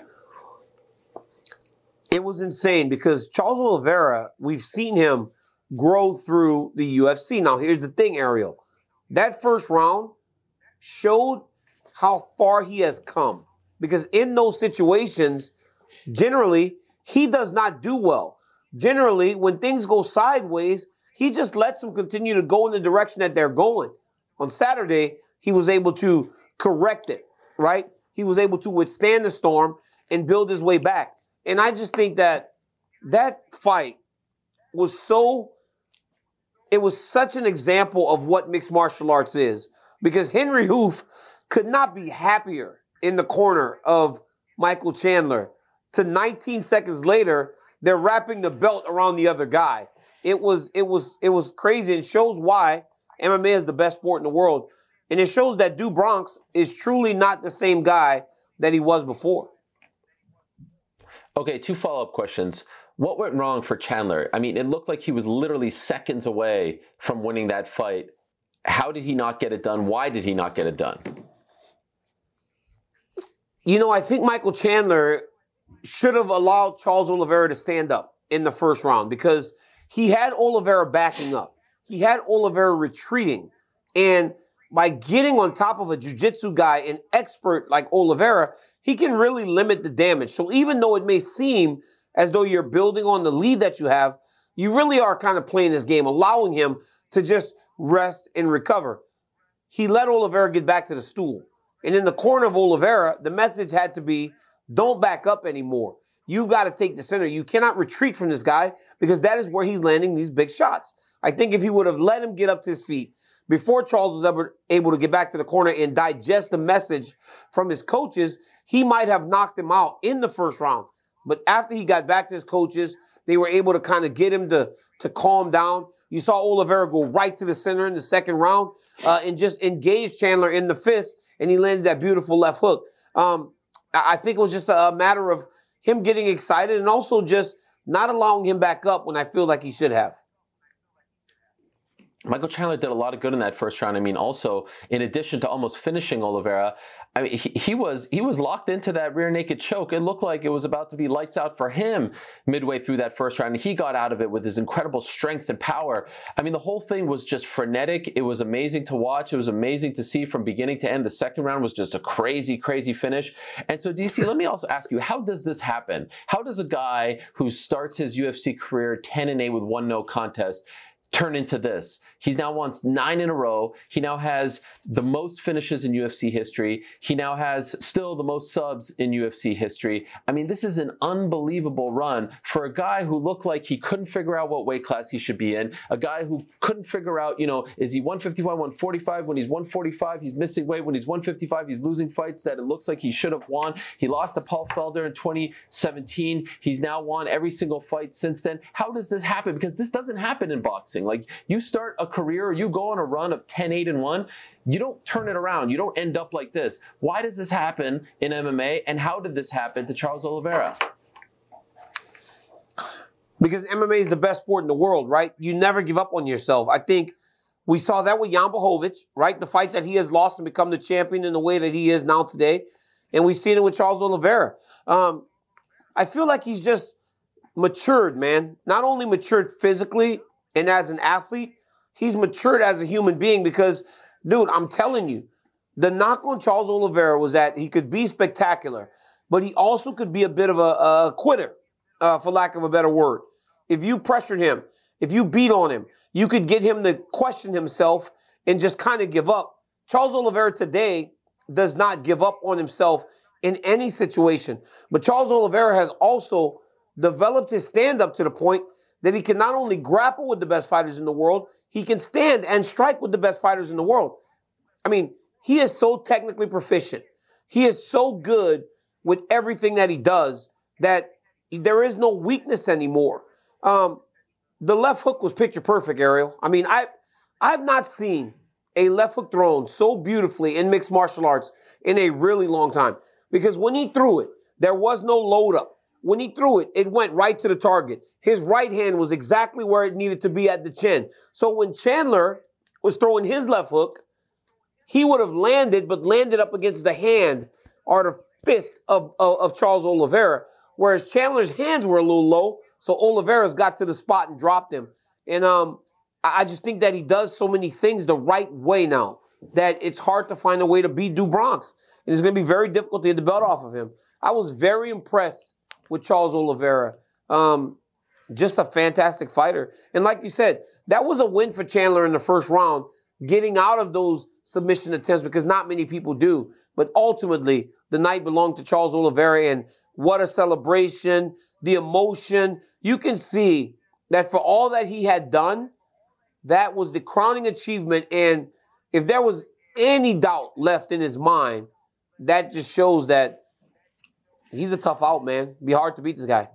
it 2.11 2.23
was 2.23 2.41
insane 2.41 2.89
because 2.89 3.27
Charles 3.27 3.59
Oliveira, 3.59 4.29
we've 4.39 4.61
seen 4.61 4.95
him 4.95 5.31
grow 5.75 6.13
through 6.13 6.71
the 6.75 6.99
UFC. 6.99 7.41
Now, 7.41 7.57
here's 7.57 7.79
the 7.79 7.87
thing, 7.87 8.17
Ariel. 8.17 8.64
That 9.09 9.41
first 9.41 9.69
round 9.69 10.11
showed 10.79 11.43
how 11.93 12.27
far 12.37 12.63
he 12.63 12.79
has 12.79 12.99
come. 12.99 13.45
Because 13.79 14.05
in 14.11 14.35
those 14.35 14.59
situations, 14.59 15.51
generally, 16.11 16.77
he 17.03 17.27
does 17.27 17.53
not 17.53 17.81
do 17.81 17.95
well. 17.95 18.39
Generally, 18.77 19.35
when 19.35 19.59
things 19.59 19.85
go 19.85 20.01
sideways, 20.01 20.87
he 21.13 21.31
just 21.31 21.55
lets 21.55 21.81
them 21.81 21.93
continue 21.93 22.33
to 22.33 22.41
go 22.41 22.67
in 22.67 22.73
the 22.73 22.79
direction 22.79 23.21
that 23.21 23.35
they're 23.35 23.47
going. 23.47 23.91
On 24.37 24.49
Saturday, 24.49 25.17
he 25.39 25.51
was 25.51 25.69
able 25.69 25.93
to 25.93 26.29
correct 26.57 27.09
it, 27.09 27.25
right? 27.57 27.87
He 28.13 28.23
was 28.23 28.37
able 28.37 28.57
to 28.59 28.69
withstand 28.69 29.23
the 29.23 29.31
storm 29.31 29.75
and 30.09 30.27
build 30.27 30.49
his 30.49 30.61
way 30.61 30.77
back. 30.77 31.13
And 31.45 31.61
I 31.61 31.71
just 31.71 31.95
think 31.95 32.17
that 32.17 32.53
that 33.03 33.43
fight 33.51 33.97
was 34.73 34.99
so, 34.99 35.51
it 36.71 36.81
was 36.81 37.01
such 37.01 37.35
an 37.35 37.45
example 37.45 38.09
of 38.09 38.23
what 38.23 38.49
mixed 38.49 38.71
martial 38.71 39.11
arts 39.11 39.35
is. 39.35 39.67
Because 40.01 40.31
Henri 40.31 40.67
Hooft 40.67 41.03
could 41.49 41.65
not 41.65 41.95
be 41.95 42.09
happier 42.09 42.79
in 43.01 43.15
the 43.15 43.23
corner 43.23 43.79
of 43.85 44.19
Michael 44.57 44.93
Chandler. 44.93 45.49
To 45.93 46.03
19 46.03 46.61
seconds 46.61 47.05
later, 47.05 47.53
they're 47.81 47.97
wrapping 47.97 48.41
the 48.41 48.51
belt 48.51 48.85
around 48.87 49.15
the 49.15 49.27
other 49.27 49.45
guy. 49.45 49.87
It 50.23 50.39
was 50.39 50.71
it 50.73 50.87
was 50.87 51.15
it 51.21 51.29
was 51.29 51.51
crazy 51.55 51.93
and 51.93 52.05
shows 52.05 52.39
why 52.39 52.83
MMA 53.21 53.49
is 53.49 53.65
the 53.65 53.73
best 53.73 53.99
sport 53.99 54.19
in 54.19 54.23
the 54.23 54.29
world. 54.29 54.69
And 55.09 55.19
it 55.19 55.27
shows 55.27 55.57
that 55.57 55.77
Do 55.77 55.91
Bronx 55.91 56.39
is 56.53 56.73
truly 56.73 57.13
not 57.13 57.43
the 57.43 57.51
same 57.51 57.83
guy 57.83 58.23
that 58.59 58.73
he 58.73 58.79
was 58.79 59.03
before. 59.03 59.49
Okay, 61.37 61.59
two 61.59 61.75
follow 61.75 62.03
up 62.03 62.13
questions. 62.13 62.63
What 62.97 63.19
went 63.19 63.33
wrong 63.35 63.61
for 63.61 63.75
Chandler? 63.75 64.29
I 64.33 64.39
mean, 64.39 64.55
it 64.55 64.67
looked 64.67 64.87
like 64.87 65.01
he 65.01 65.11
was 65.11 65.25
literally 65.25 65.69
seconds 65.69 66.25
away 66.25 66.79
from 66.97 67.23
winning 67.23 67.47
that 67.49 67.67
fight. 67.67 68.07
How 68.63 68.91
did 68.91 69.03
he 69.03 69.13
not 69.13 69.39
get 69.39 69.51
it 69.51 69.63
done? 69.63 69.85
Why 69.85 70.09
did 70.09 70.23
he 70.23 70.33
not 70.33 70.55
get 70.55 70.65
it 70.65 70.77
done? 70.77 70.99
You 73.65 73.79
know, 73.79 73.91
I 73.91 73.99
think 73.99 74.23
Michael 74.23 74.53
Chandler 74.53 75.23
should 75.83 76.15
have 76.15 76.29
allowed 76.29 76.77
Charles 76.79 77.09
Oliveira 77.09 77.49
to 77.49 77.55
stand 77.55 77.91
up 77.91 78.13
in 78.29 78.43
the 78.43 78.51
first 78.51 78.83
round 78.83 79.09
because 79.09 79.53
he 79.89 80.09
had 80.09 80.33
Oliveira 80.33 80.89
backing 80.89 81.35
up. 81.35 81.55
He 81.83 81.99
had 81.99 82.21
Oliveira 82.27 82.73
retreating. 82.73 83.49
And 83.95 84.33
by 84.71 84.89
getting 84.89 85.37
on 85.37 85.53
top 85.53 85.79
of 85.79 85.89
a 85.89 85.97
jiu-jitsu 85.97 86.53
guy, 86.53 86.77
an 86.79 86.99
expert 87.13 87.69
like 87.69 87.91
Oliveira, 87.91 88.53
he 88.81 88.95
can 88.95 89.13
really 89.13 89.45
limit 89.45 89.83
the 89.83 89.89
damage. 89.89 90.31
So 90.31 90.51
even 90.51 90.79
though 90.79 90.95
it 90.95 91.05
may 91.05 91.19
seem 91.19 91.81
as 92.15 92.31
though 92.31 92.43
you're 92.43 92.63
building 92.63 93.05
on 93.05 93.23
the 93.23 93.31
lead 93.31 93.59
that 93.59 93.79
you 93.79 93.87
have, 93.87 94.17
you 94.55 94.75
really 94.75 94.99
are 94.99 95.17
kind 95.17 95.37
of 95.37 95.47
playing 95.47 95.71
this 95.71 95.83
game, 95.83 96.05
allowing 96.05 96.53
him 96.53 96.77
to 97.11 97.21
just 97.21 97.55
rest 97.77 98.29
and 98.35 98.49
recover. 98.49 99.01
He 99.67 99.87
let 99.87 100.07
Oliveira 100.07 100.51
get 100.51 100.65
back 100.65 100.87
to 100.87 100.95
the 100.95 101.01
stool. 101.01 101.41
And 101.83 101.93
in 101.93 102.05
the 102.05 102.13
corner 102.13 102.45
of 102.45 102.55
Oliveira, 102.55 103.17
the 103.21 103.29
message 103.29 103.71
had 103.71 103.95
to 103.95 104.01
be 104.01 104.31
don't 104.73 105.01
back 105.01 105.27
up 105.27 105.45
anymore. 105.45 105.97
You've 106.27 106.49
got 106.49 106.63
to 106.63 106.71
take 106.71 106.95
the 106.95 107.03
center. 107.03 107.25
You 107.25 107.43
cannot 107.43 107.77
retreat 107.77 108.15
from 108.15 108.29
this 108.29 108.41
guy 108.41 108.73
because 108.99 109.21
that 109.21 109.37
is 109.37 109.49
where 109.49 109.65
he's 109.65 109.81
landing 109.81 110.15
these 110.15 110.31
big 110.31 110.49
shots. 110.49 110.93
I 111.21 111.31
think 111.31 111.53
if 111.53 111.61
he 111.61 111.69
would 111.69 111.85
have 111.85 111.99
let 111.99 112.23
him 112.23 112.35
get 112.35 112.49
up 112.49 112.63
to 112.63 112.71
his 112.71 112.83
feet 112.85 113.13
before 113.47 113.83
Charles 113.83 114.15
was 114.15 114.25
ever 114.25 114.55
able 114.69 114.91
to 114.91 114.97
get 114.97 115.11
back 115.11 115.31
to 115.31 115.37
the 115.37 115.43
corner 115.43 115.71
and 115.71 115.95
digest 115.95 116.51
the 116.51 116.57
message 116.57 117.13
from 117.53 117.69
his 117.69 117.83
coaches, 117.83 118.39
he 118.65 118.83
might 118.83 119.07
have 119.07 119.27
knocked 119.27 119.59
him 119.59 119.71
out 119.71 119.97
in 120.01 120.21
the 120.21 120.29
first 120.29 120.59
round. 120.59 120.87
But 121.25 121.41
after 121.47 121.75
he 121.75 121.85
got 121.85 122.07
back 122.07 122.29
to 122.29 122.35
his 122.35 122.43
coaches, 122.43 122.95
they 123.25 123.37
were 123.37 123.47
able 123.47 123.73
to 123.73 123.79
kind 123.79 124.05
of 124.05 124.13
get 124.13 124.31
him 124.31 124.49
to, 124.49 124.69
to 124.99 125.09
calm 125.09 125.51
down. 125.51 125.87
You 126.09 126.21
saw 126.21 126.35
Oliveira 126.35 126.89
go 126.89 127.05
right 127.05 127.35
to 127.37 127.45
the 127.45 127.55
center 127.55 127.87
in 127.87 127.93
the 127.95 128.01
second 128.01 128.35
round 128.35 128.71
uh, 129.03 129.21
and 129.23 129.37
just 129.37 129.61
engage 129.63 130.17
Chandler 130.17 130.51
in 130.51 130.67
the 130.67 130.75
fist, 130.75 131.17
and 131.39 131.49
he 131.49 131.57
landed 131.57 131.85
that 131.85 131.99
beautiful 131.99 132.37
left 132.37 132.59
hook. 132.59 132.83
Um, 133.15 133.53
I 133.93 134.17
think 134.17 134.37
it 134.37 134.41
was 134.41 134.51
just 134.51 134.69
a 134.69 134.93
matter 134.95 135.31
of 135.31 135.45
him 135.81 136.03
getting 136.03 136.27
excited 136.27 136.79
and 136.79 136.89
also 136.89 137.21
just 137.21 137.55
not 137.85 138.09
allowing 138.09 138.45
him 138.45 138.59
back 138.59 138.85
up 138.85 139.05
when 139.05 139.15
I 139.15 139.23
feel 139.23 139.45
like 139.45 139.63
he 139.63 139.71
should 139.71 139.91
have. 139.91 140.15
Michael 142.25 142.47
Chandler 142.47 142.77
did 142.77 142.89
a 142.89 142.93
lot 142.93 143.13
of 143.13 143.19
good 143.19 143.33
in 143.33 143.39
that 143.39 143.55
first 143.55 143.81
round. 143.81 143.95
I 143.95 143.99
mean, 143.99 144.17
also 144.17 144.67
in 144.89 145.03
addition 145.03 145.39
to 145.41 145.47
almost 145.47 145.77
finishing 145.77 146.23
Oliveira, 146.23 146.75
I 147.17 147.21
mean, 147.21 147.37
he, 147.37 147.51
he, 147.55 147.75
was 147.75 148.09
he 148.11 148.19
was 148.19 148.39
locked 148.39 148.67
into 148.67 148.91
that 148.91 149.15
rear 149.15 149.31
naked 149.31 149.61
choke. 149.61 149.93
It 149.93 150.01
looked 150.01 150.21
like 150.21 150.43
it 150.43 150.49
was 150.49 150.65
about 150.65 150.89
to 150.89 150.97
be 150.97 151.07
lights 151.07 151.37
out 151.37 151.57
for 151.57 151.69
him 151.69 152.11
midway 152.45 152.77
through 152.77 152.97
that 152.97 153.15
first 153.15 153.39
round. 153.39 153.55
He 153.55 153.73
got 153.73 153.95
out 153.95 154.11
of 154.11 154.19
it 154.19 154.29
with 154.29 154.43
his 154.43 154.57
incredible 154.57 154.99
strength 154.99 155.49
and 155.49 155.57
power. 155.57 156.09
I 156.37 156.41
mean, 156.41 156.51
the 156.51 156.59
whole 156.59 156.81
thing 156.81 157.07
was 157.07 157.23
just 157.23 157.45
frenetic. 157.45 158.11
It 158.17 158.21
was 158.21 158.41
amazing 158.41 158.85
to 158.87 158.95
watch. 158.95 159.31
It 159.31 159.37
was 159.37 159.47
amazing 159.47 159.93
to 159.93 160.03
see 160.03 160.25
from 160.25 160.43
beginning 160.43 160.79
to 160.79 160.91
end. 160.91 161.05
The 161.05 161.09
second 161.09 161.45
round 161.45 161.63
was 161.63 161.71
just 161.71 161.95
a 161.95 161.99
crazy, 161.99 162.57
crazy 162.57 162.93
finish. 162.93 163.33
And 163.69 163.81
so, 163.81 163.93
DC, 163.93 164.25
let 164.27 164.35
me 164.35 164.45
also 164.45 164.67
ask 164.67 164.91
you, 164.91 164.99
how 164.99 165.21
does 165.21 165.45
this 165.45 165.61
happen? 165.61 166.09
How 166.27 166.43
does 166.43 166.59
a 166.59 166.65
guy 166.65 167.19
who 167.35 167.49
starts 167.49 167.95
his 167.95 168.17
UFC 168.17 168.59
career 168.59 168.97
10 168.97 169.29
and 169.29 169.41
8 169.41 169.49
with 169.49 169.63
one 169.63 169.87
no 169.87 170.03
contest 170.03 170.65
turn 171.11 171.35
into 171.35 171.57
this. 171.57 171.99
He's 172.19 172.37
now 172.37 172.51
won 172.51 172.73
nine 172.83 173.21
in 173.21 173.29
a 173.29 173.33
row. 173.33 173.73
He 173.87 174.01
now 174.01 174.17
has 174.17 174.61
the 174.83 175.01
most 175.01 175.41
finishes 175.41 175.85
in 175.85 175.91
UFC 175.91 176.31
history. 176.31 176.83
He 176.99 177.15
now 177.15 177.35
has 177.35 177.75
still 177.85 178.15
the 178.15 178.23
most 178.23 178.51
subs 178.51 178.89
in 178.97 179.11
UFC 179.11 179.55
history. 179.55 180.07
I 180.27 180.31
mean, 180.31 180.47
this 180.47 180.63
is 180.63 180.77
an 180.77 180.91
unbelievable 181.01 181.91
run 181.93 182.31
for 182.43 182.65
a 182.65 182.73
guy 182.73 183.05
who 183.05 183.17
looked 183.17 183.45
like 183.45 183.65
he 183.65 183.77
couldn't 183.77 184.07
figure 184.07 184.37
out 184.37 184.49
what 184.49 184.65
weight 184.65 184.83
class 184.83 185.09
he 185.09 185.19
should 185.19 185.37
be 185.37 185.55
in. 185.55 185.73
A 185.89 185.97
guy 185.97 186.25
who 186.25 186.45
couldn't 186.59 186.85
figure 186.85 187.19
out, 187.19 187.39
you 187.39 187.47
know, 187.47 187.67
is 187.77 187.91
he 187.93 188.01
155, 188.01 188.45
145? 188.45 189.27
When 189.27 189.37
he's 189.37 189.47
145, 189.47 190.21
he's 190.21 190.35
missing 190.35 190.65
weight. 190.67 190.83
When 190.83 190.95
he's 190.95 191.07
155, 191.07 191.67
he's 191.67 191.81
losing 191.81 192.09
fights 192.09 192.43
that 192.43 192.57
it 192.57 192.63
looks 192.63 192.87
like 192.87 192.99
he 192.99 193.11
should 193.11 193.31
have 193.31 193.47
won. 193.47 193.75
He 193.97 194.07
lost 194.07 194.35
to 194.35 194.41
Paul 194.41 194.67
Felder 194.71 195.05
in 195.05 195.13
2017. 195.13 196.47
He's 196.59 196.79
now 196.79 197.01
won 197.01 197.27
every 197.27 197.51
single 197.51 197.81
fight 197.81 198.15
since 198.15 198.41
then. 198.41 198.59
How 198.73 198.91
does 198.91 199.09
this 199.09 199.23
happen? 199.23 199.53
Because 199.53 199.75
this 199.75 199.91
doesn't 199.91 200.17
happen 200.17 200.51
in 200.51 200.61
boxing. 200.61 200.94
Like 201.03 201.25
you 201.47 201.59
start 201.59 201.95
a 201.99 202.07
career, 202.07 202.51
you 202.51 202.69
go 202.69 202.91
on 202.91 202.97
a 202.97 203.03
run 203.03 203.33
of 203.33 203.45
10, 203.47 203.71
8, 203.71 203.87
and 203.87 204.01
1, 204.01 204.27
you 204.65 204.79
don't 204.79 205.03
turn 205.05 205.27
it 205.27 205.35
around. 205.35 205.69
You 205.69 205.77
don't 205.77 205.97
end 205.97 206.17
up 206.17 206.33
like 206.33 206.53
this. 206.53 206.79
Why 206.99 207.21
does 207.21 207.37
this 207.37 207.49
happen 207.49 208.07
in 208.21 208.31
MMA? 208.31 208.81
And 208.87 208.99
how 208.99 209.19
did 209.19 209.35
this 209.35 209.51
happen 209.51 209.85
to 209.87 209.93
Charles 209.93 210.25
Oliveira? 210.25 210.77
Because 213.41 213.63
MMA 213.65 213.99
is 213.99 214.09
the 214.09 214.15
best 214.15 214.43
sport 214.43 214.63
in 214.63 214.67
the 214.67 214.73
world, 214.73 215.09
right? 215.09 215.33
You 215.37 215.53
never 215.53 215.81
give 215.81 215.97
up 215.97 216.11
on 216.13 216.25
yourself. 216.25 216.69
I 216.69 216.79
think 216.79 217.11
we 217.65 217.79
saw 217.79 218.01
that 218.03 218.19
with 218.19 218.31
Jan 218.31 218.51
Blachowicz, 218.51 218.99
right? 219.15 219.39
The 219.39 219.47
fights 219.47 219.73
that 219.73 219.83
he 219.83 219.95
has 219.95 220.11
lost 220.11 220.39
and 220.39 220.45
become 220.45 220.69
the 220.69 220.77
champion 220.77 221.25
in 221.25 221.33
the 221.33 221.39
way 221.39 221.57
that 221.57 221.73
he 221.73 221.89
is 221.89 222.03
now 222.03 222.23
today. 222.23 222.63
And 223.11 223.25
we've 223.25 223.35
seen 223.35 223.57
it 223.57 223.63
with 223.63 223.75
Charles 223.75 224.01
Oliveira. 224.01 224.53
Um, 224.87 225.25
I 225.95 226.05
feel 226.05 226.27
like 226.27 226.43
he's 226.43 226.63
just 226.63 226.95
matured, 227.55 228.17
man. 228.17 228.57
Not 228.65 228.83
only 228.83 229.05
matured 229.05 229.51
physically 229.59 230.21
and 230.55 230.69
as 230.69 230.89
an 230.89 230.99
athlete, 230.99 231.55
he's 231.93 232.15
matured 232.15 232.61
as 232.61 232.81
a 232.81 232.85
human 232.85 233.19
being 233.19 233.43
because, 233.43 233.83
dude, 234.25 234.49
I'm 234.49 234.67
telling 234.67 235.09
you, 235.09 235.27
the 235.77 235.91
knock 235.91 236.25
on 236.25 236.39
Charles 236.39 236.69
Oliveira 236.69 237.19
was 237.19 237.33
that 237.33 237.57
he 237.57 237.67
could 237.67 237.89
be 237.89 238.07
spectacular, 238.07 238.89
but 239.29 239.43
he 239.43 239.53
also 239.55 239.91
could 239.91 240.13
be 240.13 240.23
a 240.23 240.29
bit 240.29 240.49
of 240.49 240.57
a, 240.57 240.61
a 240.61 241.13
quitter, 241.15 241.53
uh, 241.99 242.19
for 242.19 242.31
lack 242.31 242.55
of 242.55 242.63
a 242.63 242.69
better 242.69 242.89
word. 242.89 243.21
If 243.67 243.83
you 243.83 243.97
pressured 243.97 244.39
him, 244.39 244.63
if 245.01 245.11
you 245.11 245.25
beat 245.25 245.51
on 245.51 245.71
him, 245.71 245.85
you 246.13 246.27
could 246.29 246.47
get 246.47 246.61
him 246.61 246.83
to 246.83 246.93
question 247.11 247.53
himself 247.53 248.09
and 248.47 248.59
just 248.59 248.77
kind 248.77 249.01
of 249.01 249.11
give 249.11 249.29
up. 249.29 249.55
Charles 249.87 250.13
Oliveira 250.13 250.55
today 250.55 251.11
does 251.53 251.75
not 251.75 252.03
give 252.03 252.23
up 252.23 252.39
on 252.43 252.57
himself 252.57 253.03
in 253.43 253.57
any 253.63 253.89
situation. 253.89 254.59
But 254.89 255.03
Charles 255.03 255.31
Oliveira 255.31 255.75
has 255.75 255.89
also 255.99 256.61
developed 256.97 257.51
his 257.51 257.67
stand 257.67 258.01
up 258.01 258.15
to 258.15 258.23
the 258.23 258.31
point 258.31 258.63
that 259.05 259.13
he 259.13 259.21
can 259.21 259.37
not 259.37 259.53
only 259.53 259.77
grapple 259.77 260.27
with 260.27 260.39
the 260.39 260.47
best 260.47 260.67
fighters 260.67 260.97
in 260.97 261.05
the 261.05 261.11
world, 261.11 261.45
he 261.69 261.83
can 261.83 261.99
stand 261.99 262.43
and 262.43 262.65
strike 262.65 263.03
with 263.03 263.11
the 263.11 263.19
best 263.19 263.39
fighters 263.39 263.69
in 263.69 263.77
the 263.77 263.83
world. 263.83 264.15
I 264.83 264.89
mean, 264.89 265.13
he 265.43 265.59
is 265.59 265.77
so 265.77 265.97
technically 265.97 266.47
proficient. 266.47 267.03
He 267.47 267.65
is 267.65 267.87
so 267.87 268.13
good 268.13 268.63
with 269.03 269.19
everything 269.29 269.75
that 269.75 269.91
he 269.91 269.97
does 269.97 270.49
that 270.79 271.11
there 271.51 271.83
is 271.83 271.97
no 271.97 272.15
weakness 272.15 272.67
anymore. 272.67 273.21
Um, 273.61 273.99
the 274.59 274.75
left 274.75 275.03
hook 275.03 275.21
was 275.21 275.33
picture 275.33 275.61
perfect, 275.61 275.99
Ariel. 275.99 276.35
I 276.41 276.49
mean, 276.49 276.65
I 276.67 276.87
I've 277.39 277.63
not 277.63 277.87
seen 277.87 278.33
a 278.75 278.89
left 278.89 279.13
hook 279.13 279.31
thrown 279.31 279.67
so 279.67 279.95
beautifully 279.95 280.57
in 280.57 280.71
mixed 280.71 280.91
martial 280.91 281.27
arts 281.27 281.51
in 281.83 281.99
a 281.99 282.09
really 282.09 282.47
long 282.47 282.71
time. 282.71 282.95
Because 283.31 283.55
when 283.55 283.75
he 283.75 283.89
threw 283.89 284.21
it, 284.21 284.29
there 284.57 284.73
was 284.73 285.03
no 285.03 285.19
load 285.19 285.55
up. 285.55 285.74
When 286.05 286.19
he 286.19 286.27
threw 286.29 286.59
it, 286.59 286.69
it 286.75 286.91
went 286.91 287.13
right 287.13 287.37
to 287.39 287.47
the 287.47 287.55
target. 287.55 288.03
His 288.21 288.39
right 288.39 288.71
hand 288.71 288.99
was 288.99 289.11
exactly 289.11 289.63
where 289.63 289.85
it 289.85 289.95
needed 289.95 290.21
to 290.21 290.29
be 290.29 290.47
at 290.47 290.63
the 290.63 290.69
chin. 290.69 291.09
So 291.31 291.49
when 291.49 291.73
Chandler 291.73 292.41
was 292.83 292.95
throwing 292.95 293.25
his 293.25 293.49
left 293.49 293.71
hook, 293.71 294.01
he 294.85 295.03
would 295.03 295.19
have 295.19 295.33
landed, 295.33 295.87
but 295.87 296.05
landed 296.05 296.39
up 296.39 296.53
against 296.53 296.83
the 296.83 296.93
hand 296.93 297.47
or 297.85 298.03
the 298.03 298.51
fist 298.51 298.77
of, 298.87 299.15
of, 299.19 299.39
of 299.39 299.57
Charles 299.57 299.83
Oliveira. 299.83 300.43
Whereas 300.75 301.09
Chandler's 301.09 301.49
hands 301.49 301.87
were 301.87 301.97
a 301.97 302.03
little 302.03 302.29
low, 302.29 302.59
so 302.77 302.93
Oliveira's 302.93 303.55
got 303.55 303.79
to 303.79 303.85
the 303.85 303.95
spot 303.95 304.29
and 304.29 304.37
dropped 304.37 304.71
him. 304.71 304.89
And 305.27 305.43
um, 305.43 305.79
I 306.23 306.45
just 306.45 306.63
think 306.63 306.81
that 306.81 306.93
he 306.93 307.01
does 307.01 307.35
so 307.35 307.47
many 307.47 307.71
things 307.71 308.05
the 308.05 308.15
right 308.15 308.53
way 308.53 308.85
now 308.85 309.21
that 309.55 309.79
it's 309.81 309.99
hard 309.99 310.29
to 310.29 310.35
find 310.35 310.61
a 310.61 310.67
way 310.67 310.83
to 310.83 310.89
beat 310.89 311.15
Do 311.15 311.25
Bronx. 311.25 311.73
And 312.05 312.13
it's 312.13 312.21
going 312.21 312.35
to 312.35 312.39
be 312.39 312.45
very 312.45 312.69
difficult 312.69 313.01
to 313.01 313.09
get 313.09 313.15
the 313.15 313.23
belt 313.23 313.41
off 313.41 313.63
of 313.63 313.73
him. 313.73 313.89
I 314.21 314.29
was 314.33 314.51
very 314.51 314.91
impressed 314.91 315.54
with 315.89 316.03
Charles 316.03 316.33
Oliveira. 316.33 316.95
Um, 317.29 317.77
just 318.33 318.57
a 318.57 318.65
fantastic 318.65 319.29
fighter. 319.29 319.71
And 319.93 320.03
like 320.03 320.23
you 320.23 320.29
said, 320.29 320.61
that 320.87 321.05
was 321.05 321.19
a 321.19 321.25
win 321.25 321.51
for 321.51 321.63
Chandler 321.63 322.05
in 322.05 322.13
the 322.13 322.19
first 322.19 322.49
round, 322.49 322.85
getting 323.25 323.57
out 323.57 323.79
of 323.79 323.93
those 323.93 324.27
submission 324.43 324.93
attempts 324.93 325.23
because 325.23 325.43
not 325.43 325.67
many 325.67 325.85
people 325.85 326.13
do. 326.13 326.51
But 326.75 326.91
ultimately, 326.95 327.69
the 327.91 327.99
night 327.99 328.23
belonged 328.23 328.57
to 328.57 328.63
Charles 328.63 328.93
Oliveira, 328.93 329.45
and 329.45 329.65
what 329.93 330.21
a 330.21 330.27
celebration, 330.27 331.35
the 331.61 331.75
emotion. 331.75 332.61
You 332.81 332.97
can 332.97 333.15
see 333.15 333.75
that 334.09 334.29
for 334.29 334.39
all 334.39 334.71
that 334.71 334.87
he 334.87 335.05
had 335.05 335.31
done, 335.31 335.71
that 336.43 336.75
was 336.75 336.91
the 336.91 336.99
crowning 336.99 337.47
achievement. 337.47 338.07
And 338.11 338.47
if 338.91 339.07
there 339.07 339.21
was 339.21 339.45
any 339.77 340.13
doubt 340.13 340.51
left 340.57 340.91
in 340.91 341.01
his 341.01 341.17
mind, 341.17 341.67
that 342.19 342.51
just 342.51 342.73
shows 342.73 343.07
that 343.07 343.44
he's 344.51 344.71
a 344.71 344.77
tough 344.77 345.01
out, 345.03 345.25
man. 345.25 345.55
Be 345.63 345.73
hard 345.73 345.95
to 345.97 346.01
beat 346.01 346.17
this 346.17 346.25
guy. 346.25 346.49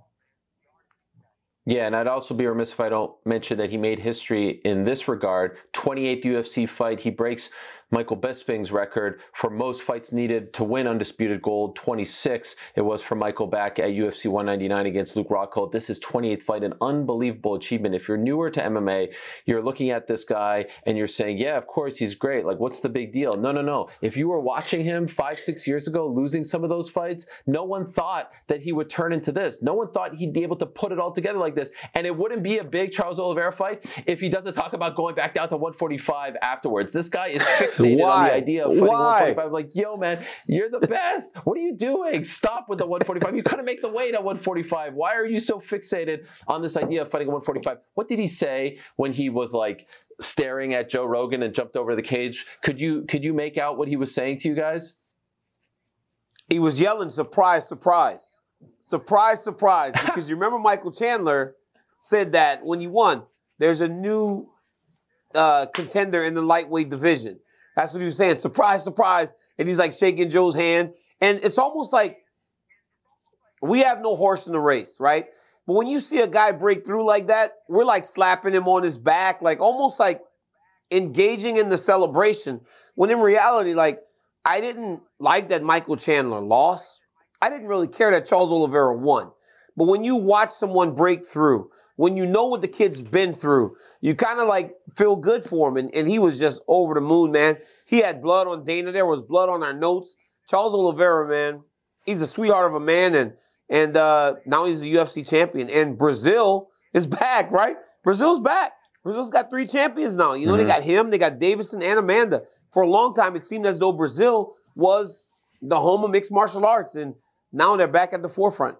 Yeah, 1.65 1.85
and 1.85 1.95
I'd 1.95 2.07
also 2.07 2.33
be 2.33 2.47
remiss 2.47 2.71
if 2.71 2.79
I 2.79 2.89
don't 2.89 3.13
mention 3.23 3.57
that 3.59 3.69
he 3.69 3.77
made 3.77 3.99
history 3.99 4.61
in 4.65 4.83
this 4.83 5.07
regard. 5.07 5.57
28th 5.73 6.23
UFC 6.23 6.67
fight, 6.67 7.01
he 7.01 7.11
breaks 7.11 7.49
Michael 7.93 8.15
Bisping's 8.15 8.71
record 8.71 9.19
for 9.33 9.49
most 9.49 9.81
fights 9.81 10.13
needed 10.13 10.53
to 10.53 10.63
win 10.63 10.87
undisputed 10.87 11.41
gold. 11.41 11.75
26 11.75 12.55
it 12.75 12.81
was 12.81 13.01
for 13.01 13.15
Michael 13.15 13.47
back 13.47 13.79
at 13.79 13.89
UFC 13.89 14.31
199 14.31 14.85
against 14.85 15.17
Luke 15.17 15.27
Rockhold. 15.27 15.73
This 15.73 15.89
is 15.89 15.99
28th 15.99 16.41
fight, 16.41 16.63
an 16.63 16.73
unbelievable 16.79 17.55
achievement. 17.55 17.93
If 17.93 18.07
you're 18.07 18.15
newer 18.17 18.49
to 18.49 18.61
MMA, 18.61 19.09
you're 19.45 19.61
looking 19.61 19.89
at 19.89 20.07
this 20.07 20.23
guy 20.23 20.67
and 20.85 20.97
you're 20.97 21.07
saying, 21.07 21.37
yeah, 21.37 21.57
of 21.57 21.67
course 21.67 21.97
he's 21.97 22.15
great. 22.15 22.45
Like, 22.45 22.59
what's 22.59 22.79
the 22.79 22.87
big 22.87 23.11
deal? 23.11 23.35
No, 23.35 23.51
no, 23.51 23.61
no. 23.61 23.89
If 24.01 24.15
you 24.15 24.29
were 24.29 24.39
watching 24.39 24.85
him 24.85 25.05
five, 25.07 25.37
six 25.37 25.67
years 25.67 25.85
ago, 25.85 26.07
losing 26.07 26.45
some 26.45 26.63
of 26.63 26.69
those 26.69 26.89
fights, 26.89 27.25
no 27.45 27.65
one 27.65 27.85
thought 27.85 28.31
that 28.47 28.61
he 28.61 28.71
would 28.71 28.89
turn 28.89 29.11
into 29.11 29.33
this. 29.33 29.61
No 29.61 29.73
one 29.73 29.91
thought 29.91 30.15
he'd 30.15 30.31
be 30.31 30.43
able 30.43 30.55
to 30.57 30.65
put 30.65 30.93
it 30.93 30.99
all 30.99 31.11
together 31.11 31.39
like 31.39 31.55
this. 31.55 31.71
And 31.93 32.07
it 32.07 32.15
wouldn't 32.15 32.41
be 32.41 32.59
a 32.59 32.63
big 32.63 32.93
Charles 32.93 33.19
Oliveira 33.19 33.51
fight 33.51 33.83
if 34.05 34.21
he 34.21 34.29
doesn't 34.29 34.53
talk 34.53 34.71
about 34.71 34.95
going 34.95 35.15
back 35.15 35.33
down 35.33 35.49
to 35.49 35.57
145 35.57 36.37
afterwards. 36.41 36.93
This 36.93 37.09
guy 37.09 37.27
is 37.27 37.43
fixed 37.43 37.80
fixated 37.83 37.99
Why? 37.99 38.11
on 38.11 38.23
the 38.25 38.33
idea 38.33 38.65
of 38.65 38.71
fighting 38.71 38.87
Why? 38.87 39.33
145. 39.33 39.45
I'm 39.45 39.51
like, 39.51 39.75
yo, 39.75 39.97
man, 39.97 40.25
you're 40.47 40.69
the 40.69 40.79
best. 40.79 41.35
what 41.43 41.57
are 41.57 41.61
you 41.61 41.75
doing? 41.75 42.23
Stop 42.23 42.69
with 42.69 42.79
the 42.79 42.85
145. 42.85 43.35
You 43.35 43.43
couldn't 43.43 43.65
make 43.65 43.81
the 43.81 43.89
weight 43.89 44.13
at 44.13 44.23
145. 44.23 44.93
Why 44.93 45.15
are 45.15 45.25
you 45.25 45.39
so 45.39 45.59
fixated 45.59 46.25
on 46.47 46.61
this 46.61 46.77
idea 46.77 47.01
of 47.01 47.11
fighting 47.11 47.27
at 47.27 47.33
145? 47.33 47.77
What 47.93 48.07
did 48.07 48.19
he 48.19 48.27
say 48.27 48.79
when 48.95 49.13
he 49.13 49.29
was 49.29 49.53
like 49.53 49.87
staring 50.19 50.73
at 50.73 50.89
Joe 50.89 51.05
Rogan 51.05 51.43
and 51.43 51.53
jumped 51.53 51.75
over 51.75 51.95
the 51.95 52.01
cage? 52.01 52.45
Could 52.61 52.79
you 52.79 53.05
could 53.07 53.23
you 53.23 53.33
make 53.33 53.57
out 53.57 53.77
what 53.77 53.87
he 53.87 53.95
was 53.95 54.13
saying 54.13 54.39
to 54.39 54.47
you 54.47 54.55
guys? 54.55 54.95
He 56.49 56.59
was 56.59 56.81
yelling, 56.81 57.09
surprise, 57.09 57.67
surprise. 57.67 58.39
Surprise, 58.81 59.43
surprise. 59.43 59.93
Because 60.05 60.29
you 60.29 60.35
remember 60.35 60.59
Michael 60.59 60.91
Chandler 60.91 61.55
said 61.97 62.33
that 62.33 62.65
when 62.65 62.79
he 62.79 62.87
won, 62.87 63.23
there's 63.59 63.81
a 63.81 63.87
new 63.87 64.49
uh, 65.33 65.67
contender 65.67 66.23
in 66.23 66.33
the 66.33 66.41
lightweight 66.41 66.89
division. 66.89 67.39
That's 67.75 67.93
what 67.93 67.99
he 67.99 68.05
was 68.05 68.17
saying. 68.17 68.39
Surprise, 68.39 68.83
surprise. 68.83 69.29
And 69.57 69.67
he's 69.67 69.77
like 69.77 69.93
shaking 69.93 70.29
Joe's 70.29 70.55
hand. 70.55 70.91
And 71.19 71.39
it's 71.43 71.57
almost 71.57 71.93
like 71.93 72.17
we 73.61 73.79
have 73.79 74.01
no 74.01 74.15
horse 74.15 74.47
in 74.47 74.53
the 74.53 74.59
race, 74.59 74.97
right? 74.99 75.25
But 75.67 75.73
when 75.73 75.87
you 75.87 75.99
see 75.99 76.19
a 76.19 76.27
guy 76.27 76.51
break 76.51 76.85
through 76.85 77.05
like 77.05 77.27
that, 77.27 77.53
we're 77.69 77.85
like 77.85 78.05
slapping 78.05 78.53
him 78.53 78.67
on 78.67 78.83
his 78.83 78.97
back, 78.97 79.41
like 79.41 79.59
almost 79.59 79.99
like 79.99 80.21
engaging 80.91 81.57
in 81.57 81.69
the 81.69 81.77
celebration. 81.77 82.61
When 82.95 83.09
in 83.09 83.19
reality, 83.19 83.73
like, 83.73 83.99
I 84.43 84.59
didn't 84.59 85.01
like 85.19 85.49
that 85.49 85.63
Michael 85.63 85.97
Chandler 85.97 86.41
lost. 86.41 87.01
I 87.41 87.49
didn't 87.49 87.67
really 87.67 87.87
care 87.87 88.11
that 88.11 88.25
Charles 88.25 88.51
Oliveira 88.51 88.97
won. 88.97 89.31
But 89.77 89.85
when 89.85 90.03
you 90.03 90.15
watch 90.15 90.51
someone 90.51 90.95
break 90.95 91.25
through, 91.25 91.69
when 92.01 92.17
you 92.17 92.25
know 92.25 92.47
what 92.47 92.61
the 92.61 92.67
kid's 92.67 93.03
been 93.03 93.31
through, 93.31 93.75
you 94.01 94.15
kind 94.15 94.39
of 94.39 94.47
like 94.47 94.73
feel 94.95 95.15
good 95.15 95.45
for 95.45 95.69
him. 95.69 95.77
And, 95.77 95.93
and 95.93 96.07
he 96.07 96.17
was 96.17 96.39
just 96.39 96.63
over 96.67 96.95
the 96.95 96.99
moon, 96.99 97.31
man. 97.31 97.57
He 97.85 97.99
had 97.99 98.23
blood 98.23 98.47
on 98.47 98.65
Dana. 98.65 98.91
There 98.91 99.05
was 99.05 99.21
blood 99.21 99.49
on 99.49 99.61
our 99.61 99.71
notes. 99.71 100.15
Charles 100.49 100.73
Oliveira, 100.73 101.29
man, 101.29 101.61
he's 102.03 102.19
a 102.21 102.25
sweetheart 102.25 102.65
of 102.65 102.73
a 102.73 102.79
man, 102.79 103.13
and 103.13 103.33
and 103.69 103.95
uh, 103.95 104.33
now 104.47 104.65
he's 104.65 104.81
a 104.81 104.85
UFC 104.85 105.29
champion. 105.29 105.69
And 105.69 105.95
Brazil 105.95 106.69
is 106.91 107.05
back, 107.05 107.51
right? 107.51 107.75
Brazil's 108.03 108.39
back. 108.39 108.71
Brazil's 109.03 109.29
got 109.29 109.51
three 109.51 109.67
champions 109.67 110.17
now. 110.17 110.33
You 110.33 110.47
know, 110.47 110.53
mm-hmm. 110.53 110.63
they 110.63 110.67
got 110.67 110.83
him, 110.83 111.11
they 111.11 111.19
got 111.19 111.37
Deiveson 111.37 111.83
and 111.83 111.99
Amanda. 111.99 112.41
For 112.73 112.81
a 112.81 112.89
long 112.89 113.13
time, 113.13 113.35
it 113.35 113.43
seemed 113.43 113.67
as 113.67 113.77
though 113.77 113.91
Brazil 113.91 114.55
was 114.73 115.23
the 115.61 115.79
home 115.79 116.03
of 116.03 116.09
mixed 116.09 116.31
martial 116.31 116.65
arts, 116.65 116.95
and 116.95 117.13
now 117.51 117.75
they're 117.75 117.87
back 117.87 118.11
at 118.11 118.23
the 118.23 118.29
forefront. 118.29 118.77